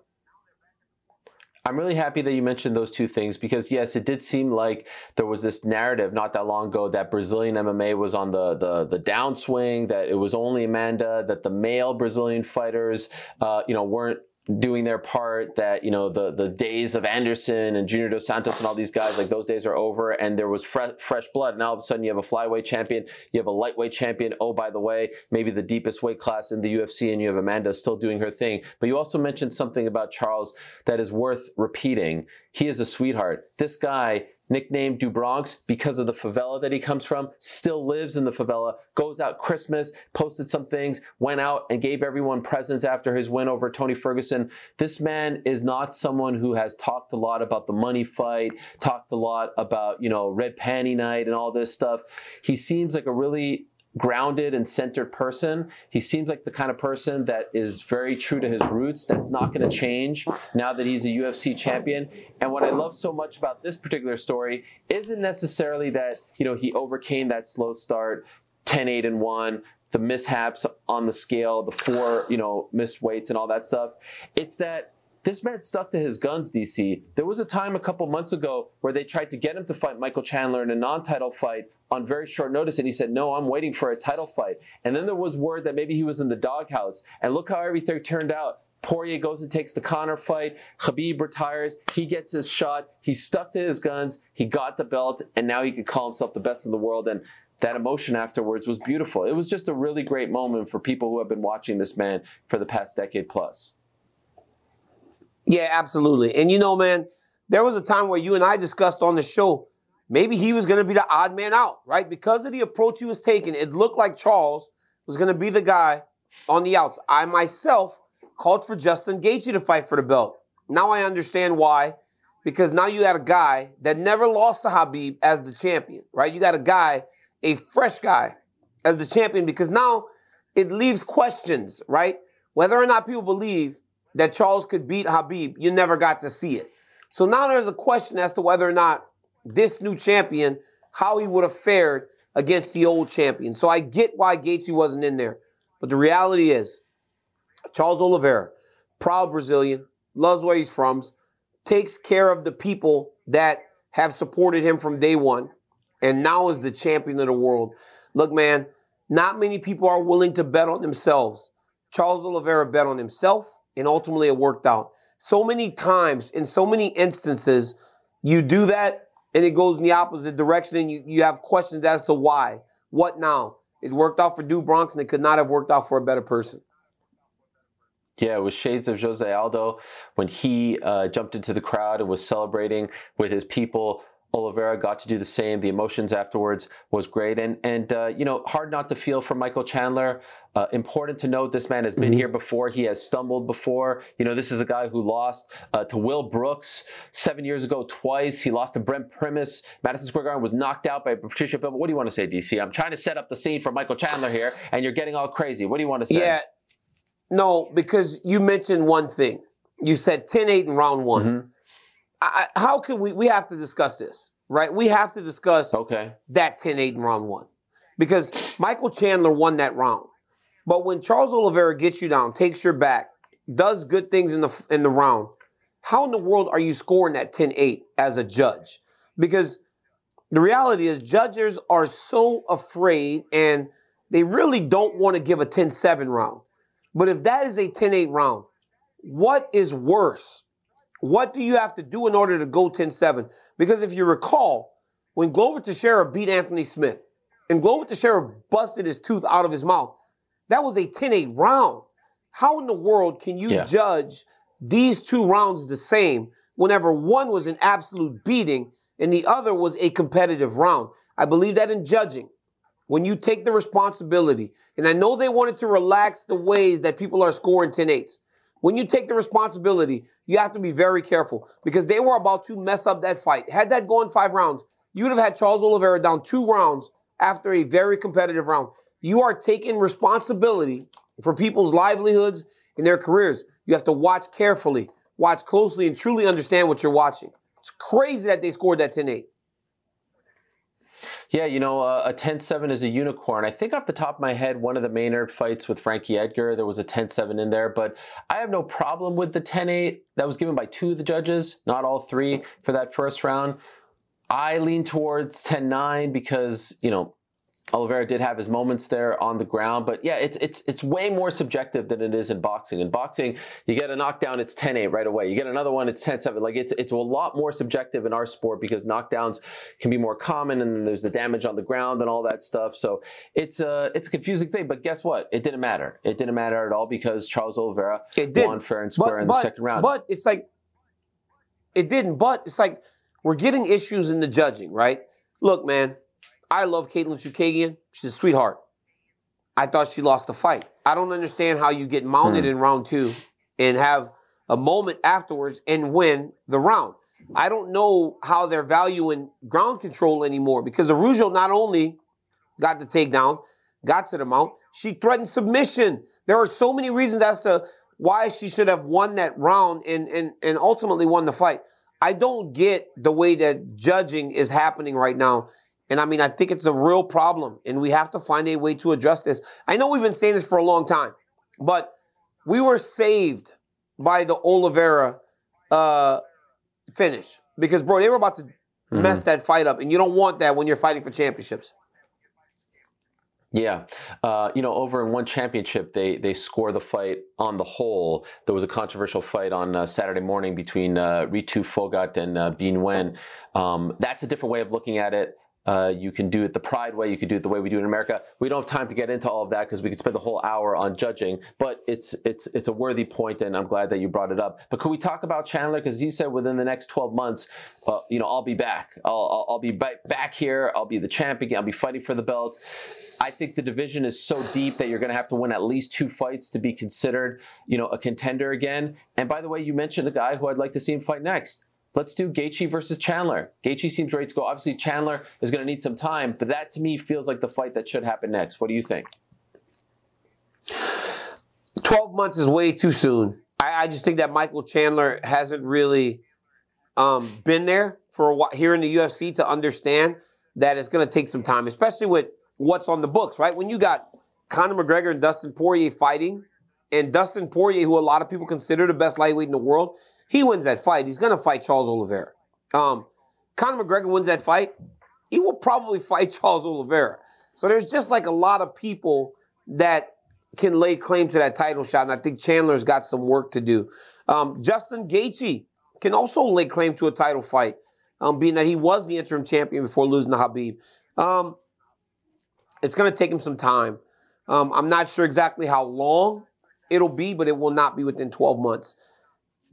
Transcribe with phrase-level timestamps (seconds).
[1.63, 4.87] I'm really happy that you mentioned those two things because yes, it did seem like
[5.15, 8.85] there was this narrative not that long ago that Brazilian MMA was on the the,
[8.85, 13.09] the downswing, that it was only Amanda, that the male Brazilian fighters,
[13.41, 14.19] uh, you know, weren't
[14.59, 18.57] doing their part that you know the the days of Anderson and Junior Dos Santos
[18.57, 21.53] and all these guys like those days are over and there was fre- fresh blood.
[21.53, 24.33] And all of a sudden you have a flyweight champion you have a lightweight champion.
[24.41, 27.37] Oh by the way maybe the deepest weight class in the UFC and you have
[27.37, 28.61] Amanda still doing her thing.
[28.79, 30.53] But you also mentioned something about Charles
[30.85, 32.25] that is worth repeating.
[32.51, 33.51] He is a sweetheart.
[33.57, 38.17] This guy nicknamed Do Bronx because of the favela that he comes from, still lives
[38.17, 42.85] in the favela, goes out Christmas, posted some things, went out and gave everyone presents
[42.85, 44.51] after his win over Tony Ferguson.
[44.77, 49.11] This man is not someone who has talked a lot about the money fight, talked
[49.11, 52.01] a lot about, you know, red panty night and all this stuff.
[52.43, 53.67] He seems like a really
[53.97, 55.69] grounded and centered person.
[55.89, 59.05] He seems like the kind of person that is very true to his roots.
[59.05, 62.09] That's not going to change now that he's a UFC champion.
[62.39, 66.55] And what I love so much about this particular story isn't necessarily that, you know,
[66.55, 68.25] he overcame that slow start,
[68.65, 73.37] 10-8 and 1, the mishaps on the scale, the four, you know, missed weights and
[73.37, 73.91] all that stuff.
[74.35, 74.90] It's that
[75.23, 77.03] this man stuck to his guns, DC.
[77.15, 79.73] There was a time a couple months ago where they tried to get him to
[79.73, 83.11] fight Michael Chandler in a non title fight on very short notice, and he said,
[83.11, 84.57] No, I'm waiting for a title fight.
[84.83, 87.03] And then there was word that maybe he was in the doghouse.
[87.21, 88.61] And look how everything turned out.
[88.81, 90.57] Poirier goes and takes the Conor fight.
[90.79, 91.75] Khabib retires.
[91.93, 92.87] He gets his shot.
[93.01, 94.19] He stuck to his guns.
[94.33, 97.07] He got the belt, and now he could call himself the best in the world.
[97.07, 97.21] And
[97.59, 99.25] that emotion afterwards was beautiful.
[99.25, 102.23] It was just a really great moment for people who have been watching this man
[102.49, 103.73] for the past decade plus.
[105.51, 106.33] Yeah, absolutely.
[106.35, 107.07] And you know, man,
[107.49, 109.67] there was a time where you and I discussed on the show
[110.09, 112.09] maybe he was going to be the odd man out, right?
[112.09, 114.69] Because of the approach he was taking, it looked like Charles
[115.07, 116.03] was going to be the guy
[116.47, 116.99] on the outs.
[117.09, 117.99] I myself
[118.37, 120.37] called for Justin Gaethje to fight for the belt.
[120.69, 121.95] Now I understand why,
[122.45, 126.33] because now you had a guy that never lost to Khabib as the champion, right?
[126.33, 127.03] You got a guy,
[127.43, 128.35] a fresh guy,
[128.85, 130.05] as the champion, because now
[130.55, 132.17] it leaves questions, right?
[132.53, 133.75] Whether or not people believe
[134.15, 136.71] that Charles could beat Khabib, you never got to see it.
[137.09, 139.05] So now there's a question as to whether or not
[139.45, 140.59] this new champion,
[140.91, 143.55] how he would have fared against the old champion.
[143.55, 145.37] So I get why Gaethje wasn't in there.
[145.79, 146.81] But the reality is,
[147.73, 148.49] Charles Oliveira,
[148.99, 151.03] proud Brazilian, loves where he's from,
[151.65, 153.59] takes care of the people that
[153.91, 155.49] have supported him from day one,
[156.01, 157.73] and now is the champion of the world.
[158.13, 158.67] Look, man,
[159.09, 161.51] not many people are willing to bet on themselves.
[161.91, 164.91] Charles Oliveira bet on himself, and ultimately it worked out.
[165.19, 167.75] So many times, in so many instances,
[168.23, 171.85] you do that and it goes in the opposite direction and you, you have questions
[171.85, 172.59] as to why.
[172.89, 173.57] What now?
[173.81, 176.01] It worked out for Do Bronx and it could not have worked out for a
[176.01, 176.61] better person.
[178.17, 179.79] Yeah, it was shades of Jose Aldo
[180.15, 184.03] when he uh, jumped into the crowd and was celebrating with his people
[184.33, 185.59] Oliveira got to do the same.
[185.59, 189.35] The emotions afterwards was great, and and uh, you know hard not to feel for
[189.35, 190.21] Michael Chandler.
[190.53, 192.13] Uh, important to note, this man has been mm-hmm.
[192.13, 192.69] here before.
[192.69, 194.03] He has stumbled before.
[194.17, 197.85] You know, this is a guy who lost uh, to Will Brooks seven years ago
[197.89, 198.41] twice.
[198.41, 199.63] He lost to Brent Primus.
[199.83, 202.27] Madison Square Garden was knocked out by Patricky But What do you want to say,
[202.27, 202.61] DC?
[202.61, 205.29] I'm trying to set up the scene for Michael Chandler here, and you're getting all
[205.29, 205.65] crazy.
[205.65, 206.19] What do you want to say?
[206.19, 206.41] Yeah,
[207.29, 209.41] no, because you mentioned one thing.
[209.81, 211.23] You said 10-8 in round one.
[211.25, 211.47] Mm-hmm
[212.21, 213.13] I, how can we?
[213.13, 214.73] We have to discuss this, right?
[214.73, 216.13] We have to discuss okay.
[216.29, 217.45] that 10-8 in round one
[217.97, 220.05] because Michael Chandler won that round.
[220.65, 223.09] But when Charles Oliveira gets you down, takes your back,
[223.53, 225.27] does good things in the in the round,
[225.81, 228.79] how in the world are you scoring that 10-8 as a judge?
[229.17, 229.57] Because
[230.29, 233.67] the reality is judges are so afraid and
[234.09, 236.41] they really don't want to give a 10-7 round.
[236.93, 238.45] But if that is a 10-8 round,
[238.97, 240.43] what is worse?
[241.01, 243.27] What do you have to do in order to go 10 7?
[243.57, 244.77] Because if you recall,
[245.15, 246.99] when Glover Teixeira beat Anthony Smith
[247.49, 249.95] and Glover Teixeira busted his tooth out of his mouth,
[250.49, 251.81] that was a 10 8 round.
[252.29, 253.65] How in the world can you yeah.
[253.65, 254.25] judge
[254.61, 259.75] these two rounds the same whenever one was an absolute beating and the other was
[259.77, 260.89] a competitive round?
[261.17, 262.29] I believe that in judging,
[262.85, 266.97] when you take the responsibility, and I know they wanted to relax the ways that
[266.97, 268.17] people are scoring 10 8s,
[268.61, 272.45] when you take the responsibility, you have to be very careful because they were about
[272.45, 273.49] to mess up that fight.
[273.49, 277.53] Had that gone five rounds, you would have had Charles Oliveira down two rounds after
[277.53, 278.69] a very competitive round.
[279.01, 280.87] You are taking responsibility
[281.21, 282.45] for people's livelihoods
[282.77, 283.43] and their careers.
[283.65, 287.31] You have to watch carefully, watch closely, and truly understand what you're watching.
[287.59, 289.25] It's crazy that they scored that 10 8.
[291.31, 293.45] Yeah, you know, uh, a 10-7 is a unicorn.
[293.45, 296.17] I think off the top of my head, one of the Maynard fights with Frankie
[296.17, 297.95] Edgar, there was a 10-7 in there, but
[298.29, 301.61] I have no problem with the 10-8 that was given by two of the judges,
[301.65, 303.55] not all three for that first round.
[304.29, 307.15] I lean towards 10-9 because, you know,
[307.73, 311.09] Oliveira did have his moments there on the ground, but yeah, it's it's it's way
[311.09, 312.79] more subjective than it is in boxing.
[312.81, 315.29] In boxing, you get a knockdown, it's 10-8 right away.
[315.29, 316.41] You get another one, it's 10-7.
[316.41, 319.39] Like it's it's a lot more subjective in our sport because knockdowns
[319.79, 322.75] can be more common and there's the damage on the ground and all that stuff.
[322.75, 323.01] So
[323.35, 324.67] it's a it's a confusing thing.
[324.67, 325.29] But guess what?
[325.31, 325.99] It didn't matter.
[326.03, 328.01] It didn't matter at all because Charles Oliveira
[328.35, 329.81] won fair and square But- in but- the second round.
[329.81, 330.49] But it's like,
[331.73, 332.15] it didn't.
[332.17, 332.81] But it's like,
[333.23, 335.01] we're getting issues in the judging, right?
[335.41, 335.95] Look, man,
[336.51, 337.77] I love Kaitlyn Chookagian.
[337.91, 338.57] She's a sweetheart.
[339.55, 340.65] I thought she lost the fight.
[340.85, 342.51] I don't understand how you get mounted Hmm.
[342.51, 343.13] in round two
[343.57, 344.11] and have
[344.49, 346.95] a moment afterwards and win the round.
[347.35, 351.97] I don't know how they're valuing ground control anymore because Araujo not only
[352.59, 353.39] got the takedown,
[353.85, 356.03] got to the mount, she threatened submission.
[356.27, 357.63] There are so many reasons as to
[357.97, 361.61] why she should have won that round and, and, and ultimately won the fight.
[362.01, 365.49] I don't get the way that judging is happening right now.
[365.91, 368.55] And I mean, I think it's a real problem, and we have to find a
[368.55, 369.41] way to address this.
[369.67, 371.11] I know we've been saying this for a long time,
[371.59, 371.93] but
[372.45, 373.51] we were saved
[373.99, 375.19] by the Oliveira
[375.69, 376.21] uh,
[376.93, 379.01] finish because, bro, they were about to Mhm.
[379.01, 381.73] mess that fight up, and you don't want that when you're fighting for championships.
[383.53, 383.83] Yeah,
[384.23, 388.25] uh, you know, over in one championship, they they score the fight on the whole.
[388.45, 392.51] There was a controversial fight on uh, Saturday morning between uh, Ritu Phogat and uh,
[392.51, 393.17] Bin Wen.
[393.53, 395.37] Um, that's a different way of looking at it.
[395.65, 397.09] Uh, you can do it the Pride way.
[397.09, 398.21] You can do it the way we do it in America.
[398.39, 400.19] We don't have time to get into all of that because we could spend the
[400.19, 401.39] whole hour on judging.
[401.59, 404.59] But it's it's it's a worthy point, and I'm glad that you brought it up.
[404.69, 405.79] But could we talk about Chandler?
[405.79, 407.47] Because he said within the next 12 months,
[407.85, 408.97] uh, you know, I'll be back.
[409.05, 410.71] I'll I'll, I'll be ba- back here.
[410.75, 411.57] I'll be the champ again.
[411.57, 412.57] I'll be fighting for the belt.
[413.21, 415.61] I think the division is so deep that you're going to have to win at
[415.61, 418.95] least two fights to be considered, you know, a contender again.
[419.15, 421.21] And by the way, you mentioned the guy who I'd like to see him fight
[421.21, 421.65] next.
[421.93, 423.51] Let's do Gaethje versus Chandler.
[423.65, 424.43] Gaethje seems ready to go.
[424.43, 427.49] Obviously, Chandler is going to need some time, but that to me feels like the
[427.49, 428.61] fight that should happen next.
[428.61, 429.07] What do you think?
[431.83, 433.41] 12 months is way too soon.
[433.59, 436.21] I, I just think that Michael Chandler hasn't really
[436.95, 440.15] um, been there for a while here in the UFC to understand
[440.55, 442.27] that it's going to take some time, especially with
[442.57, 443.55] what's on the books, right?
[443.55, 444.09] When you got
[444.47, 446.43] Conor McGregor and Dustin Poirier fighting,
[446.91, 449.97] and Dustin Poirier, who a lot of people consider the best lightweight in the world,
[450.31, 451.07] he wins that fight.
[451.07, 452.31] He's going to fight Charles Oliveira.
[452.73, 453.05] Um,
[453.57, 454.71] Conor McGregor wins that fight.
[455.29, 457.17] He will probably fight Charles Oliveira.
[457.57, 459.33] So there's just like a lot of people
[459.67, 460.13] that
[460.55, 463.59] can lay claim to that title shot, and I think Chandler's got some work to
[463.59, 463.89] do.
[464.29, 465.65] Um, Justin Gaethje
[465.99, 467.75] can also lay claim to a title fight,
[468.21, 470.77] um, being that he was the interim champion before losing to Khabib.
[471.17, 471.57] Um,
[472.81, 473.99] it's going to take him some time.
[474.47, 476.45] Um, I'm not sure exactly how long
[476.89, 478.95] it'll be, but it will not be within 12 months.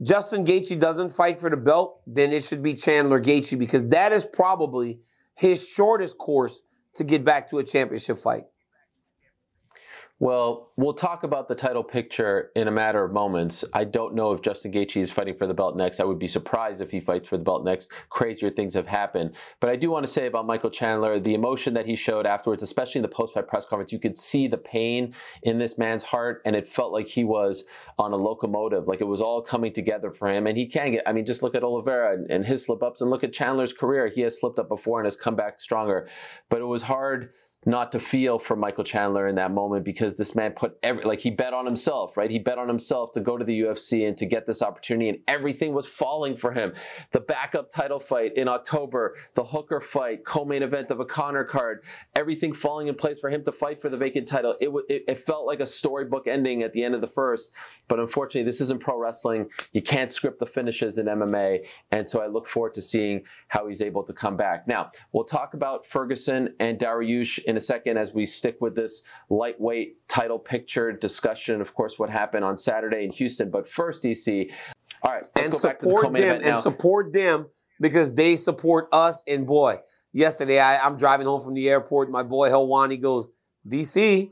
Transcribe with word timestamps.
Justin 0.01 0.45
Gaethje 0.45 0.79
doesn't 0.79 1.11
fight 1.11 1.39
for 1.39 1.49
the 1.49 1.57
belt, 1.57 2.01
then 2.07 2.31
it 2.31 2.43
should 2.45 2.63
be 2.63 2.73
Chandler 2.73 3.21
Gaethje 3.21 3.59
because 3.59 3.85
that 3.89 4.13
is 4.13 4.25
probably 4.25 5.01
his 5.35 5.67
shortest 5.67 6.17
course 6.17 6.61
to 6.95 7.03
get 7.03 7.25
back 7.25 7.49
to 7.49 7.59
a 7.59 7.63
championship 7.63 8.17
fight. 8.17 8.45
Well, 10.21 10.73
we'll 10.75 10.95
talk 10.95 11.23
about 11.23 11.47
the 11.47 11.55
title 11.55 11.81
picture 11.81 12.51
in 12.53 12.67
a 12.67 12.71
matter 12.71 13.05
of 13.05 13.13
moments. 13.13 13.63
I 13.73 13.85
don't 13.85 14.15
know 14.15 14.33
if 14.33 14.41
Justin 14.41 14.73
Gaethje 14.73 15.01
is 15.01 15.09
fighting 15.09 15.37
for 15.37 15.47
the 15.47 15.53
belt 15.53 15.77
next. 15.77 16.01
I 16.01 16.03
would 16.03 16.19
be 16.19 16.27
surprised 16.27 16.81
if 16.81 16.91
he 16.91 16.99
fights 16.99 17.29
for 17.29 17.37
the 17.37 17.43
belt 17.45 17.63
next. 17.63 17.89
Crazier 18.09 18.49
things 18.49 18.73
have 18.73 18.87
happened. 18.87 19.31
But 19.61 19.69
I 19.69 19.77
do 19.77 19.89
want 19.89 20.05
to 20.05 20.11
say 20.11 20.27
about 20.27 20.45
Michael 20.45 20.71
Chandler, 20.71 21.21
the 21.21 21.35
emotion 21.35 21.73
that 21.75 21.85
he 21.85 21.95
showed 21.95 22.25
afterwards, 22.25 22.61
especially 22.61 22.99
in 22.99 23.03
the 23.03 23.07
post-fight 23.07 23.47
press 23.47 23.63
conference, 23.63 23.93
you 23.93 23.99
could 23.99 24.17
see 24.17 24.49
the 24.49 24.57
pain 24.57 25.15
in 25.43 25.57
this 25.57 25.77
man's 25.77 26.03
heart, 26.03 26.41
and 26.43 26.53
it 26.53 26.67
felt 26.67 26.91
like 26.91 27.07
he 27.07 27.23
was 27.23 27.63
on 27.97 28.11
a 28.11 28.17
locomotive, 28.17 28.89
like 28.89 28.99
it 28.99 29.05
was 29.05 29.21
all 29.21 29.41
coming 29.41 29.73
together 29.73 30.11
for 30.11 30.27
him. 30.27 30.47
And 30.47 30.57
he 30.57 30.65
can 30.65 30.91
get, 30.91 31.03
I 31.07 31.13
mean, 31.13 31.25
just 31.25 31.43
look 31.43 31.55
at 31.55 31.63
Oliveira 31.63 32.13
and, 32.13 32.29
and 32.29 32.45
his 32.45 32.65
slip-ups, 32.65 32.99
and 32.99 33.09
look 33.09 33.23
at 33.23 33.31
Chandler's 33.31 33.71
career. 33.71 34.09
He 34.09 34.19
has 34.21 34.37
slipped 34.37 34.59
up 34.59 34.67
before 34.67 34.99
and 34.99 35.05
has 35.05 35.15
come 35.15 35.37
back 35.37 35.61
stronger. 35.61 36.09
But 36.49 36.59
it 36.59 36.65
was 36.65 36.83
hard 36.83 37.29
not 37.65 37.91
to 37.91 37.99
feel 37.99 38.39
for 38.39 38.55
Michael 38.55 38.85
Chandler 38.85 39.27
in 39.27 39.35
that 39.35 39.51
moment 39.51 39.83
because 39.83 40.15
this 40.15 40.33
man 40.33 40.51
put 40.51 40.77
every 40.81 41.03
like 41.03 41.19
he 41.19 41.29
bet 41.29 41.53
on 41.53 41.65
himself, 41.65 42.15
right? 42.15 42.31
He 42.31 42.39
bet 42.39 42.57
on 42.57 42.69
himself 42.69 43.11
to 43.13 43.19
go 43.19 43.37
to 43.37 43.43
the 43.43 43.61
UFC 43.61 44.07
and 44.07 44.17
to 44.17 44.25
get 44.25 44.47
this 44.47 44.61
opportunity, 44.61 45.09
and 45.09 45.19
everything 45.27 45.73
was 45.73 45.85
falling 45.85 46.37
for 46.37 46.53
him. 46.53 46.73
The 47.11 47.19
backup 47.19 47.69
title 47.69 47.99
fight 47.99 48.37
in 48.37 48.47
October, 48.47 49.15
the 49.35 49.43
Hooker 49.43 49.81
fight, 49.81 50.25
co-main 50.25 50.63
event 50.63 50.89
of 50.89 51.01
a 51.01 51.05
Conor 51.05 51.43
card, 51.43 51.83
everything 52.15 52.53
falling 52.53 52.87
in 52.87 52.95
place 52.95 53.19
for 53.19 53.29
him 53.29 53.43
to 53.43 53.51
fight 53.51 53.81
for 53.81 53.89
the 53.89 53.97
vacant 53.97 54.27
title. 54.27 54.55
It 54.61 54.69
it, 54.87 55.03
it 55.07 55.19
felt 55.19 55.45
like 55.45 55.59
a 55.59 55.67
storybook 55.67 56.27
ending 56.27 56.63
at 56.63 56.71
the 56.71 56.83
end 56.83 56.95
of 56.95 57.01
the 57.01 57.07
first, 57.07 57.51
but 57.89 57.99
unfortunately, 57.99 58.49
this 58.49 58.61
isn't 58.61 58.81
pro 58.81 58.97
wrestling. 58.97 59.49
You 59.73 59.81
can't 59.81 60.13
script 60.13 60.39
the 60.39 60.45
finishes 60.45 60.97
in 60.97 61.07
MMA, 61.07 61.65
and 61.91 62.07
so 62.07 62.21
I 62.21 62.27
look 62.27 62.47
forward 62.47 62.73
to 62.75 62.81
seeing 62.81 63.23
how 63.49 63.67
he's 63.67 63.81
able 63.81 64.03
to 64.03 64.13
come 64.13 64.37
back. 64.37 64.65
Now, 64.65 64.91
we'll 65.11 65.25
talk 65.25 65.53
about 65.53 65.85
Ferguson 65.85 66.53
and 66.59 66.79
Dariush 66.79 67.39
in 67.49 67.57
a 67.57 67.61
second 67.61 67.97
as 67.97 68.13
we 68.13 68.25
stick 68.25 68.57
with 68.61 68.75
this 68.75 69.01
lightweight 69.29 70.07
title 70.07 70.39
picture 70.39 70.91
discussion. 70.91 71.61
Of 71.61 71.73
course, 71.73 71.97
what 71.97 72.09
happened 72.09 72.45
on 72.45 72.57
Saturday 72.57 73.03
in 73.03 73.11
Houston. 73.11 73.49
But 73.49 73.67
first, 73.67 74.03
DC. 74.03 74.51
All 75.01 75.11
right, 75.11 75.27
let's 75.35 75.41
and 75.41 75.51
go 75.51 75.61
back 75.61 75.79
to 75.79 75.85
the 75.85 75.91
support 75.91 76.13
them 76.13 76.35
and 76.35 76.43
now. 76.43 76.59
support 76.59 77.13
them 77.13 77.47
because 77.81 78.13
they 78.13 78.35
support 78.35 78.87
us. 78.91 79.23
And 79.27 79.47
boy, 79.47 79.79
yesterday 80.13 80.59
I, 80.59 80.77
I'm 80.77 80.95
driving 80.95 81.25
home 81.25 81.41
from 81.43 81.55
the 81.55 81.69
airport. 81.69 82.11
My 82.11 82.23
boy 82.23 82.49
Helwani 82.49 83.01
goes, 83.01 83.29
DC, 83.67 84.31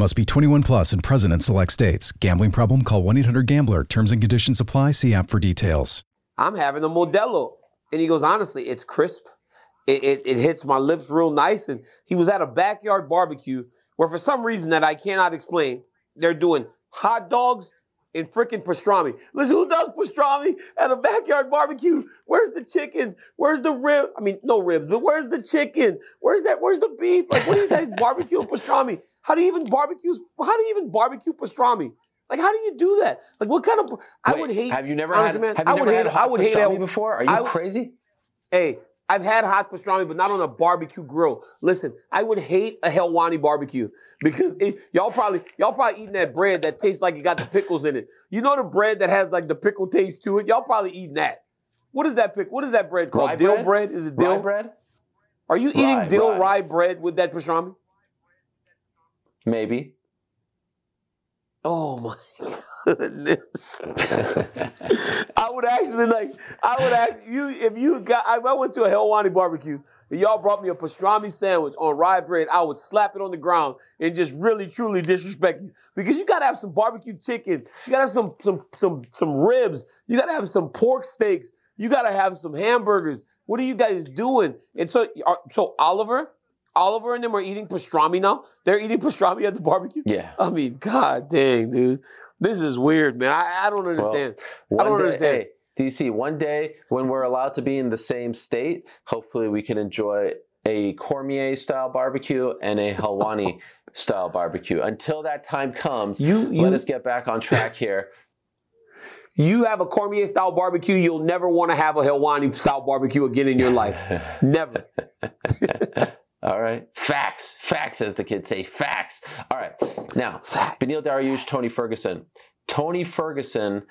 Must 0.00 0.16
be 0.16 0.24
21 0.24 0.62
plus 0.62 0.94
and 0.94 1.02
present 1.02 1.30
in 1.30 1.40
select 1.40 1.70
states. 1.72 2.10
Gambling 2.10 2.52
problem? 2.52 2.84
Call 2.84 3.02
1 3.02 3.18
800 3.18 3.46
GAMBLER. 3.46 3.84
Terms 3.84 4.10
and 4.10 4.18
conditions 4.18 4.58
apply. 4.58 4.92
See 4.92 5.12
app 5.12 5.28
for 5.28 5.38
details. 5.38 6.04
I'm 6.38 6.54
having 6.54 6.82
a 6.82 6.88
Modelo. 6.88 7.56
And 7.92 8.00
he 8.00 8.06
goes, 8.06 8.22
honestly, 8.22 8.62
it's 8.62 8.82
crisp. 8.82 9.26
It, 9.86 10.02
it, 10.02 10.22
it, 10.24 10.36
hits 10.38 10.64
my 10.64 10.78
lips 10.78 11.10
real 11.10 11.30
nice. 11.30 11.68
And 11.68 11.84
he 12.06 12.14
was 12.14 12.30
at 12.30 12.40
a 12.40 12.46
backyard 12.46 13.10
barbecue 13.10 13.64
where, 13.96 14.08
for 14.08 14.16
some 14.16 14.42
reason 14.42 14.70
that 14.70 14.82
I 14.82 14.94
cannot 14.94 15.34
explain, 15.34 15.82
they're 16.16 16.32
doing 16.32 16.64
hot 16.88 17.28
dogs 17.28 17.70
and 18.14 18.30
freaking 18.30 18.62
pastrami. 18.64 19.16
Listen, 19.34 19.56
who 19.56 19.68
does 19.68 19.88
pastrami 19.90 20.54
at 20.76 20.90
a 20.90 20.96
backyard 20.96 21.50
barbecue? 21.50 22.04
Where's 22.26 22.50
the 22.52 22.64
chicken? 22.64 23.14
Where's 23.36 23.62
the 23.62 23.72
rib? 23.72 24.10
I 24.16 24.20
mean, 24.20 24.38
no 24.42 24.60
ribs, 24.60 24.86
but 24.88 25.00
where's 25.02 25.28
the 25.28 25.42
chicken? 25.42 25.98
Where's 26.20 26.42
that? 26.44 26.60
Where's 26.60 26.78
the 26.80 26.94
beef? 27.00 27.26
Like, 27.30 27.46
what 27.46 27.54
do 27.54 27.60
you 27.60 27.68
guys 27.68 27.88
barbecue 27.96 28.40
pastrami? 28.42 29.00
How 29.22 29.34
do 29.34 29.40
you 29.42 29.48
even 29.48 29.68
barbecue? 29.70 30.14
How 30.38 30.56
do 30.56 30.62
you 30.64 30.74
even 30.76 30.90
barbecue 30.90 31.32
pastrami? 31.32 31.92
Like, 32.28 32.40
how 32.40 32.50
do 32.52 32.58
you 32.58 32.74
do 32.78 33.00
that? 33.02 33.20
Like, 33.40 33.48
what 33.48 33.64
kind 33.64 33.80
of? 33.80 33.98
I 34.24 34.32
Wait, 34.34 34.40
would 34.40 34.50
hate. 34.52 34.72
Have 34.72 34.86
you 34.88 34.94
never 34.94 35.14
honestly, 35.14 35.40
had? 35.40 35.40
man, 35.42 35.56
Have 35.56 35.66
you 35.66 35.72
I 35.72 35.74
would 35.74 35.86
never 35.86 35.90
hate. 35.90 36.06
had 36.06 36.12
hot 36.12 36.22
I 36.22 36.26
would 36.30 36.40
hate 36.40 36.56
pastrami 36.56 36.78
before? 36.78 37.14
Are 37.14 37.24
you 37.24 37.30
I- 37.30 37.42
crazy? 37.42 37.92
Hey, 38.50 38.78
I've 39.10 39.24
had 39.24 39.44
hot 39.44 39.72
pastrami, 39.72 40.06
but 40.06 40.16
not 40.16 40.30
on 40.30 40.40
a 40.40 40.46
barbecue 40.46 41.02
grill. 41.02 41.42
Listen, 41.62 41.92
I 42.12 42.22
would 42.22 42.38
hate 42.38 42.78
a 42.84 42.88
Helwani 42.88 43.42
barbecue 43.42 43.88
because 44.20 44.56
it, 44.58 44.78
y'all 44.92 45.10
probably 45.10 45.42
y'all 45.58 45.72
probably 45.72 46.02
eating 46.02 46.12
that 46.12 46.32
bread 46.32 46.62
that 46.62 46.78
tastes 46.78 47.02
like 47.02 47.16
it 47.16 47.22
got 47.22 47.36
the 47.36 47.46
pickles 47.46 47.84
in 47.84 47.96
it. 47.96 48.08
You 48.30 48.40
know 48.40 48.54
the 48.54 48.62
bread 48.62 49.00
that 49.00 49.10
has 49.10 49.30
like 49.30 49.48
the 49.48 49.56
pickle 49.56 49.88
taste 49.88 50.22
to 50.24 50.38
it. 50.38 50.46
Y'all 50.46 50.62
probably 50.62 50.92
eating 50.92 51.14
that. 51.14 51.42
What 51.90 52.06
is 52.06 52.14
that 52.14 52.36
pick? 52.36 52.52
What 52.52 52.62
is 52.62 52.70
that 52.70 52.88
bread 52.88 53.10
called? 53.10 53.30
Rye 53.30 53.36
dill 53.36 53.54
bread? 53.54 53.64
bread? 53.64 53.90
Is 53.90 54.06
it 54.06 54.16
dill? 54.16 54.36
Rye 54.36 54.42
bread? 54.42 54.70
Are 55.48 55.56
you 55.56 55.70
eating 55.70 55.96
Rye, 55.96 56.08
dill 56.08 56.30
rye. 56.30 56.38
rye 56.38 56.60
bread 56.60 57.02
with 57.02 57.16
that 57.16 57.34
pastrami? 57.34 57.74
Maybe. 59.44 59.94
Oh 61.64 61.98
my 61.98 62.14
I 65.36 65.50
would 65.50 65.64
actually 65.64 66.06
like, 66.06 66.32
I 66.62 66.76
would 66.78 66.92
ask 66.92 67.14
you 67.28 67.48
if 67.48 67.76
you 67.76 68.00
got, 68.00 68.24
I 68.26 68.36
I 68.36 68.52
went 68.54 68.74
to 68.74 68.84
a 68.84 68.90
Helwani 68.90 69.32
barbecue 69.32 69.78
and 70.10 70.18
y'all 70.20 70.38
brought 70.38 70.62
me 70.62 70.68
a 70.68 70.74
pastrami 70.74 71.30
sandwich 71.30 71.74
on 71.78 71.96
rye 71.96 72.20
bread, 72.20 72.48
I 72.52 72.62
would 72.62 72.78
slap 72.78 73.14
it 73.14 73.22
on 73.22 73.30
the 73.30 73.36
ground 73.36 73.76
and 74.00 74.14
just 74.14 74.32
really 74.32 74.66
truly 74.66 75.02
disrespect 75.02 75.62
you. 75.62 75.70
Because 75.94 76.18
you 76.18 76.26
gotta 76.26 76.44
have 76.44 76.58
some 76.58 76.72
barbecue 76.72 77.16
chicken, 77.18 77.64
you 77.86 77.90
gotta 77.90 78.02
have 78.02 78.10
some 78.10 78.34
some 78.42 78.64
some 78.76 79.02
some 79.10 79.34
ribs, 79.34 79.86
you 80.06 80.18
gotta 80.18 80.32
have 80.32 80.48
some 80.48 80.68
pork 80.68 81.04
steaks, 81.04 81.50
you 81.76 81.88
gotta 81.88 82.12
have 82.12 82.36
some 82.36 82.54
hamburgers. 82.54 83.24
What 83.46 83.60
are 83.60 83.64
you 83.64 83.74
guys 83.74 84.04
doing? 84.04 84.54
And 84.76 84.88
so 84.88 85.06
are- 85.26 85.40
so 85.52 85.74
Oliver, 85.78 86.30
Oliver 86.76 87.14
and 87.14 87.24
them 87.24 87.34
are 87.34 87.40
eating 87.40 87.66
pastrami 87.66 88.20
now. 88.20 88.44
They're 88.64 88.78
eating 88.78 89.00
pastrami 89.00 89.44
at 89.44 89.54
the 89.54 89.60
barbecue. 89.60 90.02
Yeah. 90.06 90.32
I 90.38 90.50
mean, 90.50 90.76
god 90.78 91.28
dang, 91.30 91.72
dude. 91.72 92.00
This 92.40 92.60
is 92.60 92.78
weird, 92.78 93.18
man. 93.18 93.32
I, 93.32 93.66
I 93.66 93.70
don't 93.70 93.86
understand. 93.86 94.34
I 94.72 94.82
don't 94.84 94.98
day, 94.98 95.04
understand. 95.04 95.46
Hey, 95.76 95.86
DC, 95.86 96.10
one 96.10 96.38
day 96.38 96.76
when 96.88 97.08
we're 97.08 97.22
allowed 97.22 97.54
to 97.54 97.62
be 97.62 97.78
in 97.78 97.90
the 97.90 97.96
same 97.96 98.34
state, 98.34 98.84
hopefully 99.04 99.48
we 99.48 99.62
can 99.62 99.78
enjoy 99.78 100.32
a 100.66 100.94
Cormier 100.94 101.56
style 101.56 101.90
barbecue 101.90 102.52
and 102.62 102.80
a 102.80 102.94
Helwani 102.94 103.58
style 103.92 104.28
barbecue. 104.28 104.80
Until 104.80 105.22
that 105.22 105.44
time 105.44 105.72
comes, 105.72 106.20
You- 106.20 106.48
let 106.62 106.72
us 106.72 106.84
get 106.84 107.04
back 107.04 107.28
on 107.28 107.40
track 107.40 107.76
here. 107.76 108.08
You 109.36 109.64
have 109.64 109.80
a 109.80 109.86
Cormier 109.86 110.26
style 110.26 110.50
barbecue, 110.50 110.96
you'll 110.96 111.24
never 111.24 111.48
want 111.48 111.70
to 111.70 111.76
have 111.76 111.96
a 111.96 112.00
Helwani 112.00 112.54
style 112.54 112.80
barbecue 112.80 113.24
again 113.24 113.48
in 113.48 113.58
your 113.58 113.70
life. 113.70 113.96
Never. 114.42 114.84
All 116.50 116.60
right. 116.60 116.84
Facts. 116.94 117.56
Facts, 117.60 118.00
as 118.00 118.16
the 118.16 118.24
kids 118.24 118.48
say. 118.48 118.64
Facts. 118.64 119.22
All 119.52 119.56
right. 119.56 119.74
Now, 120.16 120.40
Facts. 120.42 120.84
Beneil 120.84 121.00
Dariush, 121.00 121.46
Tony 121.46 121.68
Ferguson. 121.68 122.26
Tony 122.66 123.04
Ferguson 123.04 123.84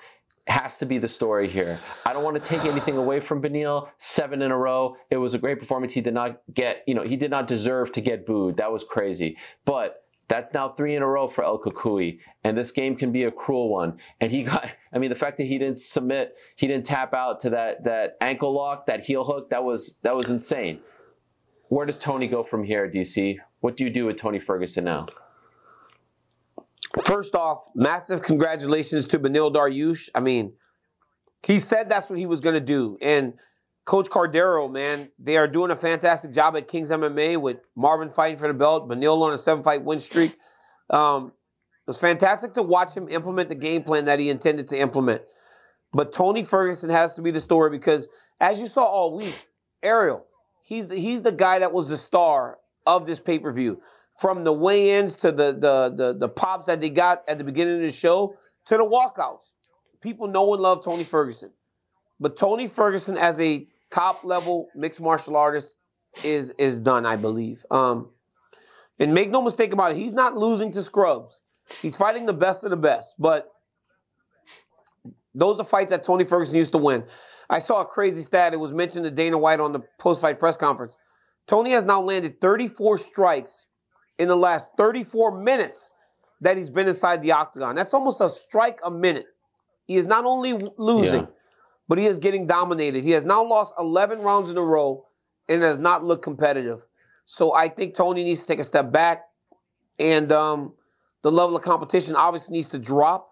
has 0.46 0.76
to 0.76 0.84
be 0.84 0.98
the 0.98 1.08
story 1.08 1.48
here. 1.48 1.78
I 2.04 2.12
don't 2.12 2.22
want 2.22 2.36
to 2.36 2.42
take 2.42 2.66
anything 2.66 2.98
away 2.98 3.20
from 3.20 3.40
Beneil. 3.40 3.88
Seven 3.96 4.42
in 4.42 4.50
a 4.50 4.58
row. 4.58 4.96
It 5.10 5.16
was 5.16 5.32
a 5.32 5.38
great 5.38 5.58
performance. 5.58 5.94
He 5.94 6.02
did 6.02 6.12
not 6.12 6.42
get, 6.52 6.82
you 6.86 6.94
know, 6.94 7.02
he 7.02 7.16
did 7.16 7.30
not 7.30 7.46
deserve 7.48 7.92
to 7.92 8.02
get 8.02 8.26
booed. 8.26 8.58
That 8.58 8.70
was 8.70 8.84
crazy. 8.84 9.38
But 9.64 10.02
that's 10.28 10.52
now 10.52 10.68
three 10.68 10.94
in 10.94 11.02
a 11.02 11.06
row 11.06 11.28
for 11.28 11.42
El 11.42 11.62
Cucuy. 11.62 12.18
And 12.44 12.58
this 12.58 12.72
game 12.72 12.94
can 12.94 13.10
be 13.10 13.24
a 13.24 13.30
cruel 13.30 13.70
one. 13.70 13.96
And 14.20 14.30
he 14.30 14.42
got, 14.42 14.68
I 14.92 14.98
mean, 14.98 15.08
the 15.08 15.16
fact 15.16 15.38
that 15.38 15.46
he 15.46 15.56
didn't 15.56 15.78
submit, 15.78 16.34
he 16.56 16.66
didn't 16.66 16.84
tap 16.84 17.14
out 17.14 17.40
to 17.40 17.50
that 17.50 17.84
that 17.84 18.18
ankle 18.20 18.54
lock, 18.54 18.84
that 18.84 19.00
heel 19.00 19.24
hook, 19.24 19.48
that 19.48 19.64
was 19.64 19.98
that 20.02 20.14
was 20.14 20.28
insane. 20.28 20.80
Where 21.70 21.86
does 21.86 21.98
Tony 21.98 22.26
go 22.26 22.42
from 22.42 22.64
here, 22.64 22.90
DC? 22.90 23.36
What 23.60 23.76
do 23.76 23.84
you 23.84 23.90
do 23.90 24.06
with 24.06 24.16
Tony 24.16 24.40
Ferguson 24.40 24.82
now? 24.82 25.06
First 27.04 27.36
off, 27.36 27.62
massive 27.76 28.22
congratulations 28.22 29.06
to 29.06 29.20
Beneil 29.20 29.54
Dariush. 29.54 30.08
I 30.12 30.18
mean, 30.18 30.54
he 31.44 31.60
said 31.60 31.88
that's 31.88 32.10
what 32.10 32.18
he 32.18 32.26
was 32.26 32.40
going 32.40 32.54
to 32.54 32.60
do. 32.60 32.98
And 33.00 33.34
Coach 33.84 34.08
Cordeiro, 34.08 34.68
man, 34.68 35.10
they 35.16 35.36
are 35.36 35.46
doing 35.46 35.70
a 35.70 35.76
fantastic 35.76 36.32
job 36.32 36.56
at 36.56 36.66
Kings 36.66 36.90
MMA 36.90 37.40
with 37.40 37.58
Marvin 37.76 38.10
fighting 38.10 38.38
for 38.38 38.48
the 38.48 38.54
belt, 38.54 38.88
Beneil 38.88 39.22
on 39.22 39.32
a 39.32 39.38
seven 39.38 39.62
fight 39.62 39.84
win 39.84 40.00
streak. 40.00 40.36
Um, 40.90 41.26
it 41.26 41.86
was 41.86 41.98
fantastic 41.98 42.52
to 42.54 42.64
watch 42.64 42.94
him 42.94 43.08
implement 43.08 43.48
the 43.48 43.54
game 43.54 43.84
plan 43.84 44.06
that 44.06 44.18
he 44.18 44.28
intended 44.28 44.66
to 44.68 44.76
implement. 44.76 45.22
But 45.92 46.12
Tony 46.12 46.44
Ferguson 46.44 46.90
has 46.90 47.14
to 47.14 47.22
be 47.22 47.30
the 47.30 47.40
story 47.40 47.70
because, 47.70 48.08
as 48.40 48.60
you 48.60 48.66
saw 48.66 48.82
all 48.82 49.16
week, 49.16 49.46
Ariel, 49.84 50.26
he's 50.62 50.86
the, 50.86 50.96
he's 50.96 51.22
the 51.22 51.32
guy 51.32 51.58
that 51.58 51.72
was 51.72 51.88
the 51.88 51.96
star 51.96 52.58
of 52.86 53.06
this 53.06 53.20
pay 53.20 53.38
per 53.38 53.52
view. 53.52 53.80
From 54.18 54.44
the 54.44 54.52
weigh-ins 54.52 55.16
to 55.16 55.32
the, 55.32 55.52
the 55.52 55.94
the 55.96 56.16
the 56.18 56.28
pops 56.28 56.66
that 56.66 56.80
they 56.80 56.90
got 56.90 57.22
at 57.26 57.38
the 57.38 57.44
beginning 57.44 57.76
of 57.76 57.80
the 57.80 57.90
show 57.90 58.36
to 58.66 58.76
the 58.76 58.84
walkouts, 58.84 59.52
people 60.00 60.28
know 60.28 60.52
and 60.52 60.62
love 60.62 60.84
Tony 60.84 61.04
Ferguson. 61.04 61.52
But 62.18 62.36
Tony 62.36 62.66
Ferguson, 62.66 63.16
as 63.16 63.40
a 63.40 63.66
top 63.90 64.24
level 64.24 64.68
mixed 64.74 65.00
martial 65.00 65.36
artist, 65.36 65.74
is 66.22 66.50
is 66.58 66.78
done, 66.78 67.06
I 67.06 67.16
believe. 67.16 67.64
Um, 67.70 68.10
and 68.98 69.14
make 69.14 69.30
no 69.30 69.40
mistake 69.40 69.72
about 69.72 69.92
it, 69.92 69.96
he's 69.96 70.12
not 70.12 70.36
losing 70.36 70.70
to 70.72 70.82
scrubs. 70.82 71.40
He's 71.80 71.96
fighting 71.96 72.26
the 72.26 72.34
best 72.34 72.64
of 72.64 72.70
the 72.70 72.76
best. 72.76 73.14
But 73.18 73.50
those 75.34 75.58
are 75.60 75.64
fights 75.64 75.90
that 75.90 76.04
Tony 76.04 76.24
Ferguson 76.24 76.56
used 76.56 76.72
to 76.72 76.78
win. 76.78 77.04
I 77.50 77.58
saw 77.58 77.80
a 77.80 77.84
crazy 77.84 78.22
stat. 78.22 78.54
It 78.54 78.60
was 78.60 78.72
mentioned 78.72 79.04
to 79.04 79.10
Dana 79.10 79.36
White 79.36 79.58
on 79.60 79.72
the 79.72 79.80
post-fight 79.98 80.38
press 80.38 80.56
conference. 80.56 80.96
Tony 81.48 81.72
has 81.72 81.84
now 81.84 82.00
landed 82.00 82.40
34 82.40 82.98
strikes 82.98 83.66
in 84.18 84.28
the 84.28 84.36
last 84.36 84.70
34 84.76 85.42
minutes 85.42 85.90
that 86.40 86.56
he's 86.56 86.70
been 86.70 86.86
inside 86.86 87.22
the 87.22 87.32
octagon. 87.32 87.74
That's 87.74 87.92
almost 87.92 88.20
a 88.20 88.30
strike 88.30 88.78
a 88.84 88.90
minute. 88.90 89.26
He 89.86 89.96
is 89.96 90.06
not 90.06 90.24
only 90.24 90.52
losing, 90.78 91.22
Yeah. 91.22 91.26
but 91.88 91.98
he 91.98 92.06
is 92.06 92.18
getting 92.20 92.46
dominated. 92.46 93.02
He 93.02 93.10
has 93.10 93.24
now 93.24 93.42
lost 93.42 93.74
11 93.78 94.20
rounds 94.20 94.48
in 94.50 94.56
a 94.56 94.62
row 94.62 95.04
and 95.48 95.62
has 95.62 95.78
not 95.78 96.04
looked 96.04 96.22
competitive. 96.22 96.82
So 97.26 97.52
I 97.52 97.68
think 97.68 97.94
Tony 97.94 98.22
needs 98.22 98.42
to 98.42 98.46
take 98.46 98.60
a 98.60 98.64
step 98.64 98.92
back, 98.92 99.24
and 99.98 100.30
um, 100.30 100.74
the 101.22 101.32
level 101.32 101.56
of 101.56 101.62
competition 101.62 102.14
obviously 102.14 102.52
needs 102.56 102.68
to 102.68 102.78
drop 102.78 103.29